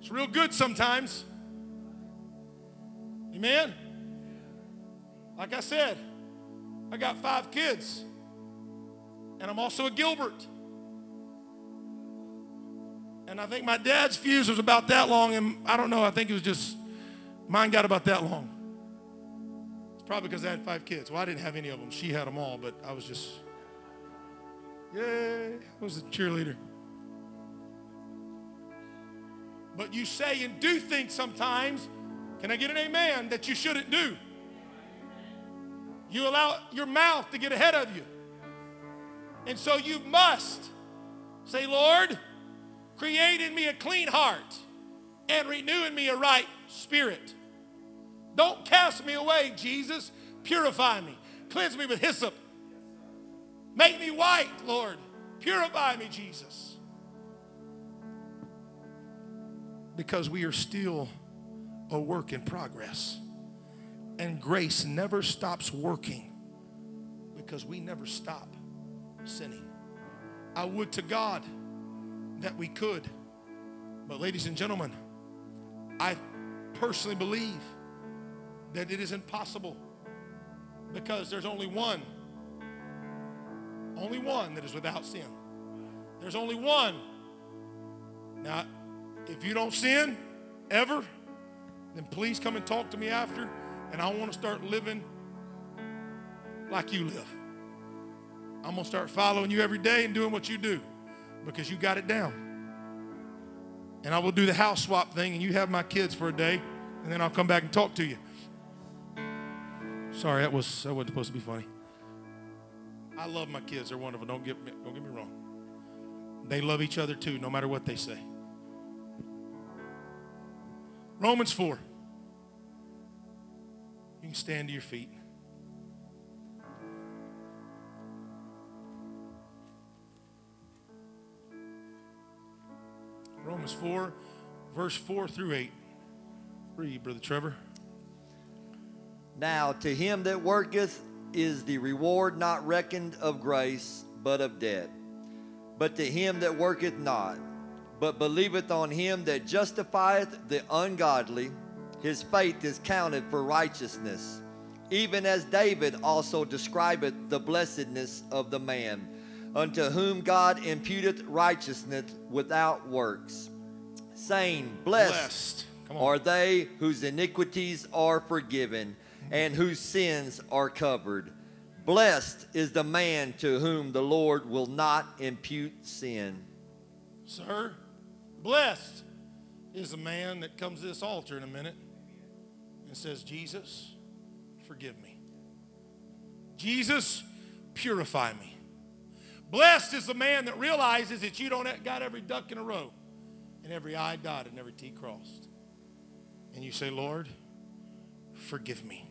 It's 0.00 0.10
real 0.10 0.26
good 0.26 0.54
sometimes. 0.54 1.24
Amen? 3.34 3.74
Like 5.36 5.54
I 5.54 5.60
said, 5.60 5.96
I 6.92 6.96
got 6.96 7.16
five 7.18 7.50
kids, 7.50 8.04
and 9.40 9.50
I'm 9.50 9.58
also 9.58 9.86
a 9.86 9.90
Gilbert. 9.90 10.46
And 13.26 13.40
I 13.40 13.46
think 13.46 13.64
my 13.64 13.76
dad's 13.76 14.16
fuse 14.16 14.48
was 14.48 14.58
about 14.58 14.88
that 14.88 15.08
long, 15.08 15.34
and 15.34 15.56
I 15.66 15.76
don't 15.76 15.90
know, 15.90 16.02
I 16.02 16.10
think 16.10 16.30
it 16.30 16.32
was 16.32 16.42
just, 16.42 16.76
mine 17.48 17.70
got 17.70 17.84
about 17.84 18.04
that 18.04 18.24
long. 18.24 18.48
It's 19.94 20.04
probably 20.04 20.28
because 20.28 20.44
I 20.44 20.50
had 20.50 20.62
five 20.64 20.84
kids. 20.84 21.10
Well, 21.10 21.22
I 21.22 21.24
didn't 21.24 21.40
have 21.40 21.56
any 21.56 21.68
of 21.68 21.78
them. 21.78 21.90
She 21.90 22.12
had 22.12 22.26
them 22.26 22.38
all, 22.38 22.58
but 22.58 22.74
I 22.84 22.92
was 22.92 23.04
just 23.04 23.30
Yay, 24.94 25.54
I 25.54 25.84
was 25.84 25.98
a 25.98 26.02
cheerleader. 26.02 26.56
But 29.76 29.94
you 29.94 30.04
say 30.04 30.42
and 30.42 30.58
do 30.58 30.80
things 30.80 31.12
sometimes, 31.12 31.88
can 32.40 32.50
I 32.50 32.56
get 32.56 32.70
an 32.70 32.76
amen, 32.76 33.28
that 33.28 33.48
you 33.48 33.54
shouldn't 33.54 33.90
do. 33.90 34.16
You 36.10 36.26
allow 36.26 36.58
your 36.72 36.86
mouth 36.86 37.30
to 37.30 37.38
get 37.38 37.52
ahead 37.52 37.76
of 37.76 37.94
you. 37.94 38.02
And 39.46 39.58
so 39.58 39.76
you 39.76 39.98
must 40.00 40.64
say, 41.44 41.66
Lord, 41.66 42.18
create 42.96 43.40
in 43.40 43.54
me 43.54 43.68
a 43.68 43.74
clean 43.74 44.08
heart 44.08 44.58
and 45.28 45.48
renew 45.48 45.84
in 45.84 45.94
me 45.94 46.08
a 46.08 46.16
right 46.16 46.46
spirit. 46.68 47.34
Don't 48.34 48.64
cast 48.64 49.04
me 49.04 49.14
away, 49.14 49.52
Jesus. 49.56 50.12
Purify 50.44 51.00
me. 51.00 51.18
Cleanse 51.48 51.76
me 51.76 51.86
with 51.86 52.00
hyssop 52.00 52.34
Make 53.74 54.00
me 54.00 54.10
white, 54.10 54.50
Lord. 54.66 54.96
Purify 55.40 55.96
me, 55.96 56.08
Jesus. 56.10 56.76
Because 59.96 60.28
we 60.28 60.44
are 60.44 60.52
still 60.52 61.08
a 61.90 61.98
work 61.98 62.32
in 62.32 62.42
progress. 62.42 63.18
And 64.18 64.40
grace 64.40 64.84
never 64.84 65.22
stops 65.22 65.72
working 65.72 66.32
because 67.36 67.64
we 67.64 67.80
never 67.80 68.06
stop 68.06 68.49
sinning. 69.24 69.64
I 70.54 70.64
would 70.64 70.92
to 70.92 71.02
God 71.02 71.44
that 72.40 72.56
we 72.56 72.68
could. 72.68 73.08
But, 74.08 74.20
ladies 74.20 74.46
and 74.46 74.56
gentlemen, 74.56 74.92
I 76.00 76.16
personally 76.74 77.16
believe 77.16 77.60
that 78.72 78.90
it 78.90 79.00
is 79.00 79.12
impossible 79.12 79.76
because 80.92 81.30
there's 81.30 81.44
only 81.44 81.66
one 81.66 82.02
only 84.00 84.18
one 84.18 84.54
that 84.54 84.64
is 84.64 84.74
without 84.74 85.04
sin. 85.04 85.26
There's 86.20 86.34
only 86.34 86.54
one. 86.54 86.96
Now, 88.42 88.64
if 89.26 89.44
you 89.44 89.54
don't 89.54 89.72
sin 89.72 90.16
ever, 90.70 91.04
then 91.94 92.04
please 92.10 92.40
come 92.40 92.56
and 92.56 92.66
talk 92.66 92.90
to 92.90 92.96
me 92.96 93.08
after, 93.08 93.48
and 93.92 94.00
I 94.00 94.12
want 94.12 94.32
to 94.32 94.38
start 94.38 94.64
living 94.64 95.04
like 96.70 96.92
you 96.92 97.04
live. 97.04 97.36
I'm 98.62 98.72
going 98.72 98.84
to 98.84 98.84
start 98.84 99.10
following 99.10 99.50
you 99.50 99.60
every 99.60 99.78
day 99.78 100.04
and 100.04 100.14
doing 100.14 100.30
what 100.30 100.48
you 100.48 100.58
do 100.58 100.80
because 101.46 101.70
you 101.70 101.76
got 101.76 101.98
it 101.98 102.06
down. 102.06 102.32
And 104.04 104.14
I 104.14 104.18
will 104.18 104.32
do 104.32 104.46
the 104.46 104.54
house 104.54 104.84
swap 104.84 105.14
thing, 105.14 105.34
and 105.34 105.42
you 105.42 105.52
have 105.54 105.70
my 105.70 105.82
kids 105.82 106.14
for 106.14 106.28
a 106.28 106.32
day, 106.32 106.60
and 107.02 107.12
then 107.12 107.20
I'll 107.20 107.30
come 107.30 107.46
back 107.46 107.62
and 107.62 107.72
talk 107.72 107.94
to 107.94 108.04
you. 108.04 108.16
Sorry, 110.12 110.42
that 110.42 110.52
was 110.52 110.82
that 110.84 110.94
wasn't 110.94 111.10
supposed 111.10 111.28
to 111.28 111.34
be 111.34 111.40
funny. 111.40 111.66
I 113.18 113.26
love 113.26 113.48
my 113.48 113.60
kids. 113.60 113.90
They're 113.90 113.98
wonderful. 113.98 114.26
Don't 114.26 114.44
get 114.44 114.62
me, 114.64 114.72
don't 114.84 114.94
get 114.94 115.02
me 115.02 115.10
wrong. 115.10 115.30
They 116.48 116.60
love 116.60 116.82
each 116.82 116.98
other 116.98 117.14
too, 117.14 117.38
no 117.38 117.50
matter 117.50 117.68
what 117.68 117.84
they 117.84 117.96
say. 117.96 118.18
Romans 121.18 121.52
4. 121.52 121.78
You 124.22 124.28
can 124.28 124.34
stand 124.34 124.68
to 124.68 124.72
your 124.72 124.82
feet. 124.82 125.10
Romans 133.44 133.72
4, 133.72 134.12
verse 134.76 134.96
4 134.96 135.28
through 135.28 135.54
8. 135.54 135.70
Read, 136.76 137.02
Brother 137.02 137.20
Trevor. 137.20 137.54
Now, 139.38 139.72
to 139.72 139.94
him 139.94 140.24
that 140.24 140.42
worketh 140.42 141.02
is 141.32 141.64
the 141.64 141.78
reward 141.78 142.36
not 142.36 142.66
reckoned 142.66 143.16
of 143.20 143.40
grace, 143.40 144.04
but 144.22 144.40
of 144.40 144.58
debt. 144.58 144.90
But 145.78 145.96
to 145.96 146.04
him 146.04 146.40
that 146.40 146.56
worketh 146.56 146.98
not, 146.98 147.38
but 147.98 148.18
believeth 148.18 148.70
on 148.70 148.90
him 148.90 149.24
that 149.24 149.46
justifieth 149.46 150.48
the 150.48 150.62
ungodly, 150.70 151.50
his 152.02 152.22
faith 152.22 152.64
is 152.64 152.80
counted 152.84 153.24
for 153.30 153.42
righteousness. 153.42 154.42
Even 154.90 155.24
as 155.24 155.44
David 155.44 155.96
also 156.02 156.44
describeth 156.44 157.14
the 157.30 157.38
blessedness 157.38 158.22
of 158.30 158.50
the 158.50 158.58
man, 158.58 159.08
unto 159.54 159.84
whom 159.84 160.20
God 160.20 160.58
imputeth 160.58 161.24
righteousness 161.26 162.04
without 162.28 162.88
works, 162.88 163.50
saying, 164.14 164.78
Blessed, 164.84 165.66
Blessed. 165.88 166.02
are 166.02 166.18
they 166.18 166.68
whose 166.78 167.02
iniquities 167.02 167.86
are 167.92 168.20
forgiven 168.20 168.96
and 169.30 169.54
whose 169.54 169.78
sins 169.78 170.40
are 170.50 170.70
covered. 170.70 171.32
Blessed 171.84 172.46
is 172.54 172.72
the 172.72 172.84
man 172.84 173.34
to 173.38 173.58
whom 173.58 173.92
the 173.92 174.02
Lord 174.02 174.48
will 174.48 174.66
not 174.66 175.06
impute 175.18 175.86
sin. 175.86 176.44
Sir, 177.26 177.72
blessed 178.42 179.04
is 179.72 179.90
the 179.92 179.96
man 179.96 180.40
that 180.40 180.56
comes 180.56 180.80
to 180.80 180.86
this 180.86 181.02
altar 181.02 181.36
in 181.36 181.42
a 181.42 181.48
minute 181.48 181.74
and 182.86 182.96
says, 182.96 183.22
Jesus, 183.22 183.94
forgive 184.66 185.00
me. 185.02 185.16
Jesus, 186.56 187.22
purify 187.74 188.32
me. 188.34 188.49
Blessed 189.50 189.94
is 189.94 190.06
the 190.06 190.14
man 190.14 190.44
that 190.44 190.58
realizes 190.58 191.20
that 191.22 191.40
you 191.40 191.48
don't 191.48 191.68
got 191.84 192.02
every 192.02 192.20
duck 192.20 192.52
in 192.52 192.58
a 192.58 192.62
row 192.62 192.92
and 193.64 193.72
every 193.72 193.96
I 193.96 194.16
dotted 194.16 194.52
and 194.52 194.60
every 194.60 194.72
T 194.72 194.90
crossed. 194.90 195.48
And 196.54 196.64
you 196.64 196.72
say, 196.72 196.90
Lord, 196.90 197.28
forgive 198.34 198.84
me. 198.84 199.08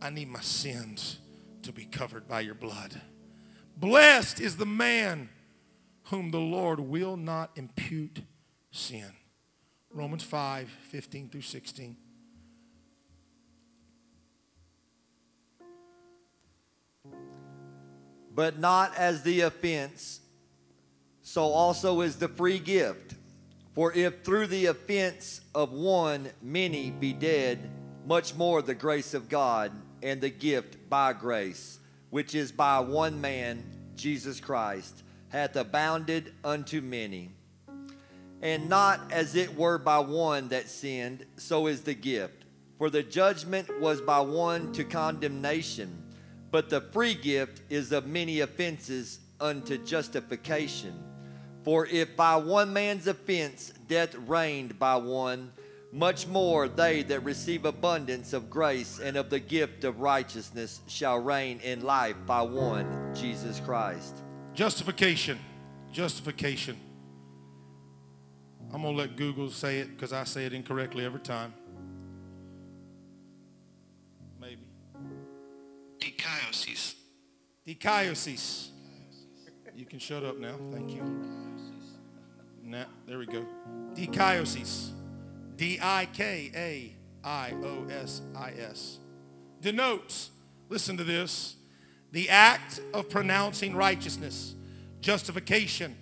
I 0.00 0.10
need 0.10 0.28
my 0.28 0.40
sins 0.40 1.18
to 1.62 1.72
be 1.72 1.84
covered 1.84 2.28
by 2.28 2.40
your 2.40 2.54
blood. 2.54 3.00
Blessed 3.76 4.40
is 4.40 4.56
the 4.56 4.66
man 4.66 5.28
whom 6.04 6.30
the 6.30 6.40
Lord 6.40 6.80
will 6.80 7.16
not 7.16 7.50
impute 7.56 8.20
sin. 8.70 9.12
Romans 9.90 10.22
5 10.22 10.68
15 10.68 11.28
through 11.28 11.40
16. 11.42 11.96
But 18.36 18.58
not 18.58 18.94
as 18.96 19.22
the 19.22 19.40
offense, 19.40 20.20
so 21.22 21.44
also 21.44 22.02
is 22.02 22.16
the 22.16 22.28
free 22.28 22.58
gift. 22.58 23.14
For 23.74 23.94
if 23.94 24.22
through 24.24 24.48
the 24.48 24.66
offense 24.66 25.40
of 25.54 25.72
one 25.72 26.28
many 26.42 26.90
be 26.90 27.14
dead, 27.14 27.70
much 28.06 28.34
more 28.34 28.60
the 28.60 28.74
grace 28.74 29.14
of 29.14 29.30
God 29.30 29.72
and 30.02 30.20
the 30.20 30.28
gift 30.28 30.90
by 30.90 31.14
grace, 31.14 31.78
which 32.10 32.34
is 32.34 32.52
by 32.52 32.80
one 32.80 33.22
man, 33.22 33.64
Jesus 33.96 34.38
Christ, 34.38 35.02
hath 35.30 35.56
abounded 35.56 36.34
unto 36.44 36.82
many. 36.82 37.30
And 38.42 38.68
not 38.68 39.00
as 39.12 39.34
it 39.34 39.56
were 39.56 39.78
by 39.78 39.98
one 40.00 40.48
that 40.48 40.68
sinned, 40.68 41.24
so 41.36 41.68
is 41.68 41.82
the 41.82 41.94
gift. 41.94 42.44
For 42.76 42.90
the 42.90 43.02
judgment 43.02 43.80
was 43.80 44.02
by 44.02 44.20
one 44.20 44.74
to 44.74 44.84
condemnation, 44.84 46.02
but 46.50 46.70
the 46.70 46.80
free 46.80 47.14
gift 47.14 47.62
is 47.70 47.92
of 47.92 48.06
many 48.06 48.40
offenses 48.40 49.20
unto 49.40 49.78
justification. 49.78 50.94
For 51.62 51.86
if 51.86 52.16
by 52.16 52.36
one 52.36 52.72
man's 52.72 53.06
offense 53.06 53.72
death 53.88 54.14
reigned 54.14 54.78
by 54.78 54.96
one, 54.96 55.52
much 55.92 56.26
more 56.26 56.68
they 56.68 57.02
that 57.04 57.20
receive 57.20 57.64
abundance 57.64 58.32
of 58.32 58.50
grace 58.50 59.00
and 59.00 59.16
of 59.16 59.30
the 59.30 59.40
gift 59.40 59.84
of 59.84 60.00
righteousness 60.00 60.80
shall 60.86 61.18
reign 61.18 61.58
in 61.60 61.82
life 61.82 62.16
by 62.26 62.42
one, 62.42 63.12
Jesus 63.14 63.60
Christ. 63.60 64.22
Justification. 64.54 65.38
Justification. 65.92 66.76
I'm 68.72 68.82
going 68.82 68.94
to 68.94 69.00
let 69.00 69.16
Google 69.16 69.50
say 69.50 69.78
it 69.78 69.96
because 69.96 70.12
I 70.12 70.24
say 70.24 70.44
it 70.44 70.52
incorrectly 70.52 71.04
every 71.04 71.20
time. 71.20 71.54
Dikaiosis. 76.26 76.94
Dikaiosis. 77.66 78.68
You 79.74 79.84
can 79.84 79.98
shut 79.98 80.24
up 80.24 80.38
now. 80.38 80.56
Thank 80.72 80.94
you. 80.94 81.02
Now, 82.62 82.86
there 83.06 83.18
we 83.18 83.26
go. 83.26 83.44
Dikaiosis. 83.94 84.90
D 85.56 85.78
I 85.80 86.08
K 86.12 86.50
A 86.54 87.26
I 87.26 87.52
O 87.62 87.86
S 87.90 88.22
I 88.34 88.52
S. 88.52 88.98
Denotes, 89.60 90.30
listen 90.68 90.96
to 90.96 91.04
this, 91.04 91.56
the 92.12 92.28
act 92.28 92.80
of 92.92 93.08
pronouncing 93.08 93.74
righteousness, 93.74 94.54
justification, 95.00 95.96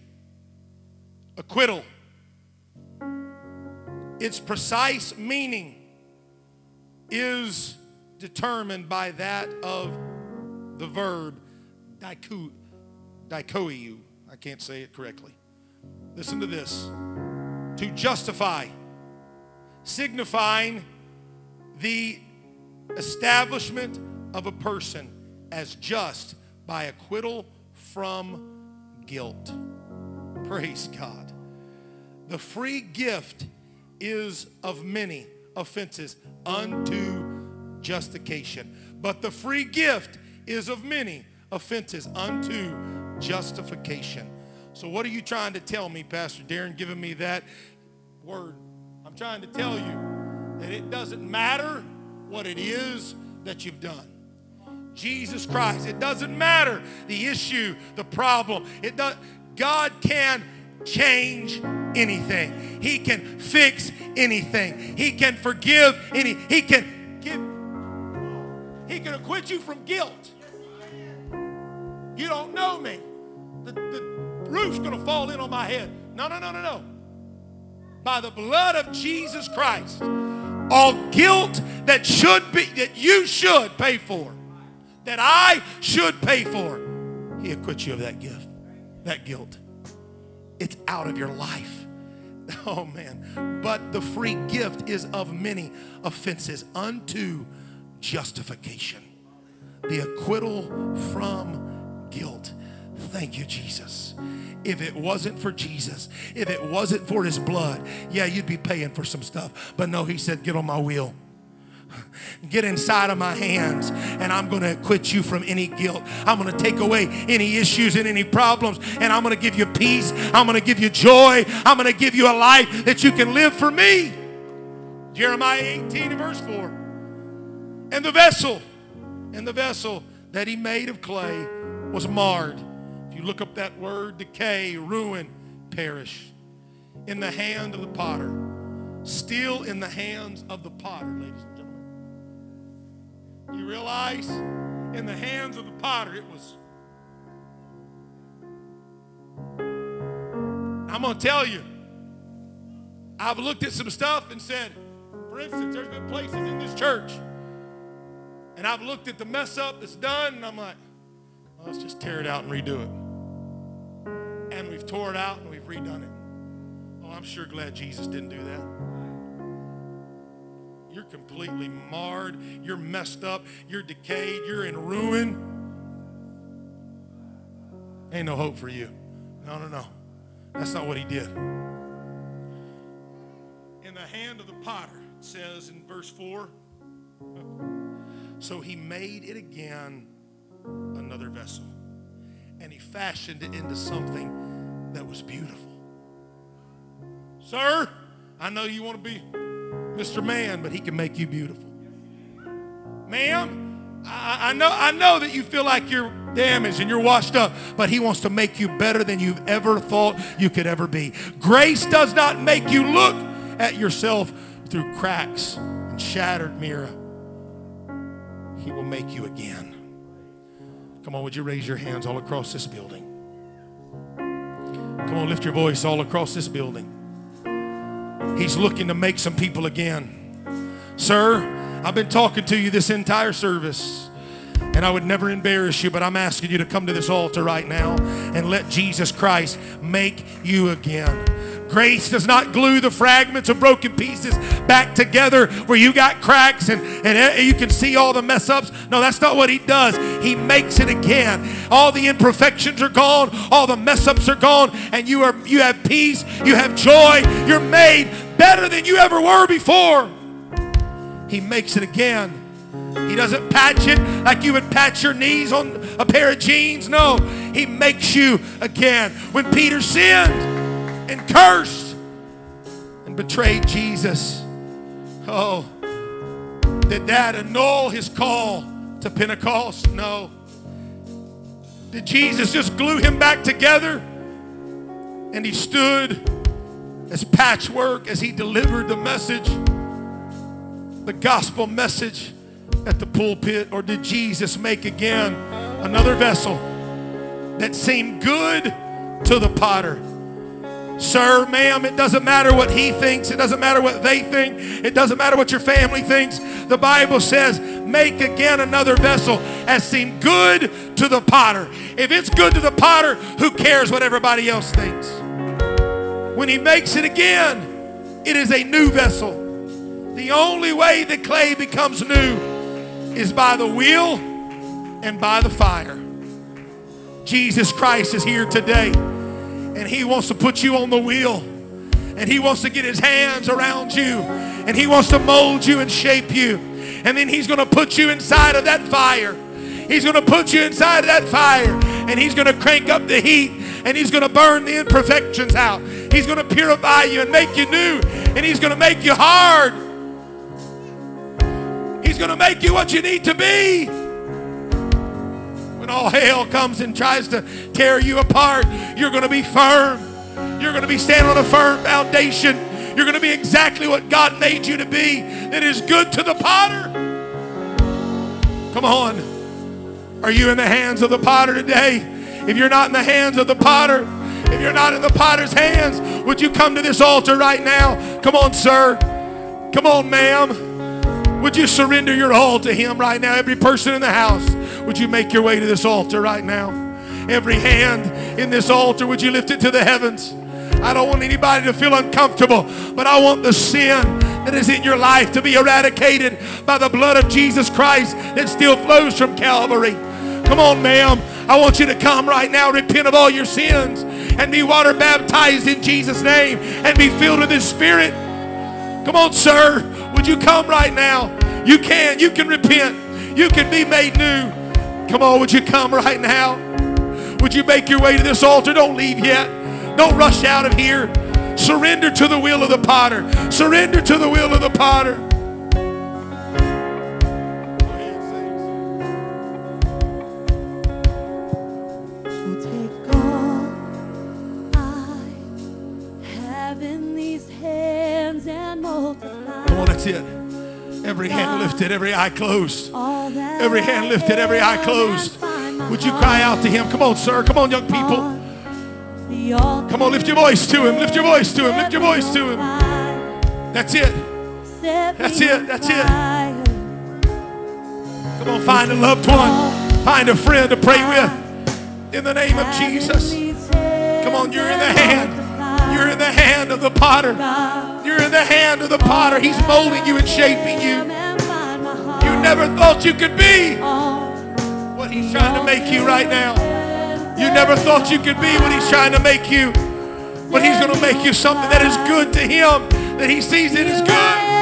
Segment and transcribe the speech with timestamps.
[1.36, 1.84] acquittal.
[4.20, 5.76] Its precise meaning
[7.10, 7.76] is
[8.18, 9.96] determined by that of
[10.78, 11.40] the verb
[11.98, 13.98] dikoiu.
[14.30, 15.32] I can't say it correctly.
[16.16, 16.90] Listen to this.
[17.76, 18.66] To justify,
[19.82, 20.84] signifying
[21.80, 22.18] the
[22.96, 23.98] establishment
[24.34, 25.10] of a person
[25.52, 29.52] as just by acquittal from guilt.
[30.44, 31.32] Praise God.
[32.28, 33.46] The free gift
[34.00, 36.16] is of many offenses
[36.46, 38.96] unto justification.
[39.00, 42.74] But the free gift is of many offenses unto
[43.20, 44.30] justification.
[44.72, 47.44] So, what are you trying to tell me, Pastor Darren, giving me that
[48.24, 48.54] word?
[49.06, 51.84] I'm trying to tell you that it doesn't matter
[52.28, 53.14] what it is
[53.44, 54.10] that you've done.
[54.94, 55.86] Jesus Christ.
[55.86, 58.66] It doesn't matter the issue, the problem.
[58.82, 59.16] It does
[59.56, 60.42] God can
[60.84, 61.60] change
[61.94, 62.80] anything.
[62.80, 64.96] He can fix anything.
[64.96, 66.34] He can forgive any.
[66.48, 67.40] He can give.
[68.88, 70.30] He can acquit you from guilt.
[72.16, 73.00] You don't know me.
[73.64, 74.02] The, the
[74.48, 75.90] roof's going to fall in on my head.
[76.14, 76.84] No, no, no, no, no.
[78.02, 80.02] By the blood of Jesus Christ,
[80.70, 84.32] all guilt that should be, that you should pay for,
[85.04, 86.80] that I should pay for,
[87.42, 88.48] He acquits you of that gift,
[89.04, 89.58] that guilt.
[90.60, 91.80] It's out of your life.
[92.66, 93.60] Oh man.
[93.62, 97.46] But the free gift is of many offenses unto
[98.00, 99.02] justification,
[99.88, 100.62] the acquittal
[101.12, 101.73] from
[102.14, 102.52] guilt.
[102.96, 104.14] Thank you, Jesus.
[104.64, 108.90] If it wasn't for Jesus, if it wasn't for his blood, yeah, you'd be paying
[108.90, 109.74] for some stuff.
[109.76, 111.14] But no, he said, get on my wheel.
[112.50, 116.02] Get inside of my hands, and I'm going to acquit you from any guilt.
[116.26, 119.56] I'm going to take away any issues and any problems, and I'm going to give
[119.56, 120.12] you peace.
[120.32, 121.44] I'm going to give you joy.
[121.64, 124.12] I'm going to give you a life that you can live for me.
[125.12, 126.48] Jeremiah 18 and verse 4.
[127.92, 128.60] And the vessel,
[129.32, 130.02] and the vessel
[130.32, 131.46] that he made of clay
[131.94, 132.60] was marred.
[133.08, 135.30] If you look up that word, decay, ruin,
[135.70, 136.32] perish.
[137.06, 138.36] In the hand of the potter.
[139.04, 143.60] Still in the hands of the potter, ladies and gentlemen.
[143.60, 146.56] You realize in the hands of the potter it was.
[150.92, 151.62] I'm going to tell you,
[153.20, 154.72] I've looked at some stuff and said,
[155.30, 157.12] for instance, there's been places in this church,
[158.56, 160.74] and I've looked at the mess up that's done, and I'm like,
[161.64, 164.56] let's just tear it out and redo it.
[164.56, 166.08] And we've tore it out and we've redone it.
[167.04, 168.60] Oh, I'm sure glad Jesus didn't do that.
[170.94, 172.38] You're completely marred.
[172.62, 173.44] You're messed up.
[173.68, 174.42] You're decayed.
[174.46, 175.50] You're in ruin.
[178.12, 178.90] Ain't no hope for you.
[179.44, 179.84] No, no, no.
[180.52, 181.28] That's not what he did.
[183.82, 186.48] in the hand of the potter, it says in verse 4.
[188.40, 190.08] So he made it again
[191.14, 191.64] another vessel,
[192.60, 195.70] and he fashioned it into something that was beautiful.
[197.38, 197.88] Sir,
[198.40, 199.22] I know you want to be
[199.96, 200.24] Mr.
[200.24, 201.70] Man, but he can make you beautiful.
[203.06, 207.36] Ma'am, I, I know, I know that you feel like you're damaged and you're washed
[207.36, 210.88] up, but he wants to make you better than you've ever thought you could ever
[210.88, 211.12] be.
[211.38, 213.14] Grace does not make you look
[213.60, 214.32] at yourself
[214.68, 216.90] through cracks and shattered mirror.
[218.64, 219.73] He will make you again.
[221.04, 223.04] Come on, would you raise your hands all across this building?
[224.16, 226.90] Come on, lift your voice all across this building.
[228.38, 230.78] He's looking to make some people again.
[230.96, 234.08] Sir, I've been talking to you this entire service.
[234.60, 237.44] And I would never embarrass you, but I'm asking you to come to this altar
[237.44, 237.96] right now
[238.34, 241.33] and let Jesus Christ make you again.
[241.68, 244.36] Grace does not glue the fragments of broken pieces
[244.66, 248.48] back together where you got cracks and, and eh, you can see all the mess
[248.48, 248.70] ups.
[248.90, 249.96] No, that's not what He does.
[250.22, 251.48] He makes it again.
[251.70, 255.60] All the imperfections are gone, all the mess ups are gone, and you are you
[255.60, 260.10] have peace, you have joy, you're made better than you ever were before.
[261.28, 262.40] He makes it again.
[263.08, 266.88] He doesn't patch it like you would patch your knees on a pair of jeans.
[266.88, 267.16] No,
[267.52, 269.12] He makes you again.
[269.32, 270.63] When Peter sinned
[271.08, 271.96] and cursed
[273.06, 274.42] and betrayed Jesus,
[275.26, 275.64] oh,
[276.88, 278.64] did that annul His call
[279.00, 279.90] to Pentecost?
[279.90, 280.30] No.
[281.90, 283.98] Did Jesus just glue him back together?
[285.32, 286.28] And he stood
[287.10, 289.46] as patchwork as he delivered the message,
[291.04, 292.32] the gospel message
[292.86, 293.68] at the pulpit?
[293.70, 295.34] Or did Jesus make again
[295.84, 296.56] another vessel
[297.58, 300.02] that seemed good to the potter?
[300.98, 303.30] Sir, ma'am, it doesn't matter what he thinks.
[303.30, 304.58] It doesn't matter what they think.
[304.84, 306.38] It doesn't matter what your family thinks.
[306.66, 309.38] The Bible says, make again another vessel
[309.68, 311.68] as seemed good to the potter.
[311.98, 315.10] If it's good to the potter, who cares what everybody else thinks?
[316.36, 319.32] When he makes it again, it is a new vessel.
[320.14, 322.36] The only way the clay becomes new
[323.14, 324.16] is by the wheel
[325.02, 325.98] and by the fire.
[327.24, 328.92] Jesus Christ is here today,
[329.76, 331.42] and He wants to put you on the wheel,
[332.16, 335.80] and He wants to get His hands around you, and He wants to mold you
[335.80, 336.58] and shape you,
[337.04, 339.34] and then He's going to put you inside of that fire.
[339.88, 343.06] He's going to put you inside of that fire, and He's going to crank up
[343.06, 343.50] the heat,
[343.84, 345.80] and He's going to burn the imperfections out.
[346.12, 348.00] He's going to purify you and make you new,
[348.34, 349.74] and He's going to make you hard.
[352.04, 354.03] He's going to make you what you need to be.
[355.84, 357.42] When all hell comes and tries to
[357.74, 358.64] tear you apart,
[358.96, 360.00] you're going to be firm.
[360.58, 362.56] You're going to be standing on a firm foundation.
[362.96, 365.20] You're going to be exactly what God made you to be.
[365.20, 366.84] That is good to the potter.
[368.72, 370.22] Come on.
[370.24, 371.98] Are you in the hands of the potter today?
[372.48, 374.08] If you're not in the hands of the potter,
[374.46, 378.22] if you're not in the potter's hands, would you come to this altar right now?
[378.22, 378.96] Come on, sir.
[379.74, 381.42] Come on, ma'am.
[381.42, 383.34] Would you surrender your all to Him right now?
[383.34, 384.48] Every person in the house,
[384.86, 386.70] would you make your way to this altar right now?
[387.28, 390.34] Every hand in this altar, would you lift it to the heavens?
[390.82, 392.62] I don't want anybody to feel uncomfortable,
[392.94, 394.02] but I want the sin
[394.44, 398.48] that is in your life to be eradicated by the blood of Jesus Christ that
[398.48, 399.92] still flows from Calvary.
[400.46, 401.18] Come on, ma'am.
[401.48, 404.92] I want you to come right now, repent of all your sins, and be water
[404.92, 408.12] baptized in Jesus' name and be filled with His Spirit.
[409.06, 410.12] Come on, sir.
[410.14, 411.34] Would you come right now?
[411.64, 412.18] You can.
[412.18, 413.38] You can repent.
[413.38, 414.63] You can be made new.
[415.08, 416.56] Come on, would you come right now?
[417.40, 418.72] Would you make your way to this altar?
[418.72, 419.46] Don't leave yet.
[419.96, 421.12] Don't rush out of here.
[421.56, 423.22] Surrender to the will of the potter.
[423.50, 425.14] Surrender to the will of the potter.
[439.66, 440.43] Come on, that's it.
[441.04, 442.92] Every hand lifted, every eye closed.
[442.94, 445.38] Every hand lifted, every eye closed.
[445.90, 446.88] Would you cry out to him?
[446.88, 447.44] Come on, sir.
[447.44, 448.40] Come on, young people.
[449.90, 450.96] Come on, lift your voice to him.
[450.96, 451.76] Lift your voice to him.
[451.76, 452.58] Lift your voice to him.
[453.74, 454.14] That's it.
[454.82, 455.66] That's it.
[455.66, 456.06] That's it.
[458.38, 460.04] Come on, find a loved one.
[460.04, 461.30] Find a friend to pray with.
[462.14, 463.32] In the name of Jesus.
[464.24, 465.43] Come on, you're in the hand.
[465.94, 467.32] You're in the hand of the potter.
[468.04, 469.38] You're in the hand of the potter.
[469.38, 471.04] He's molding you and shaping you.
[472.24, 473.76] You never thought you could be
[474.96, 476.52] what he's trying to make you right now.
[477.38, 479.72] You never thought you could be what he's trying to make you.
[480.50, 482.88] but He's going to make you something that is good to Him,
[483.18, 484.53] that He sees it as good.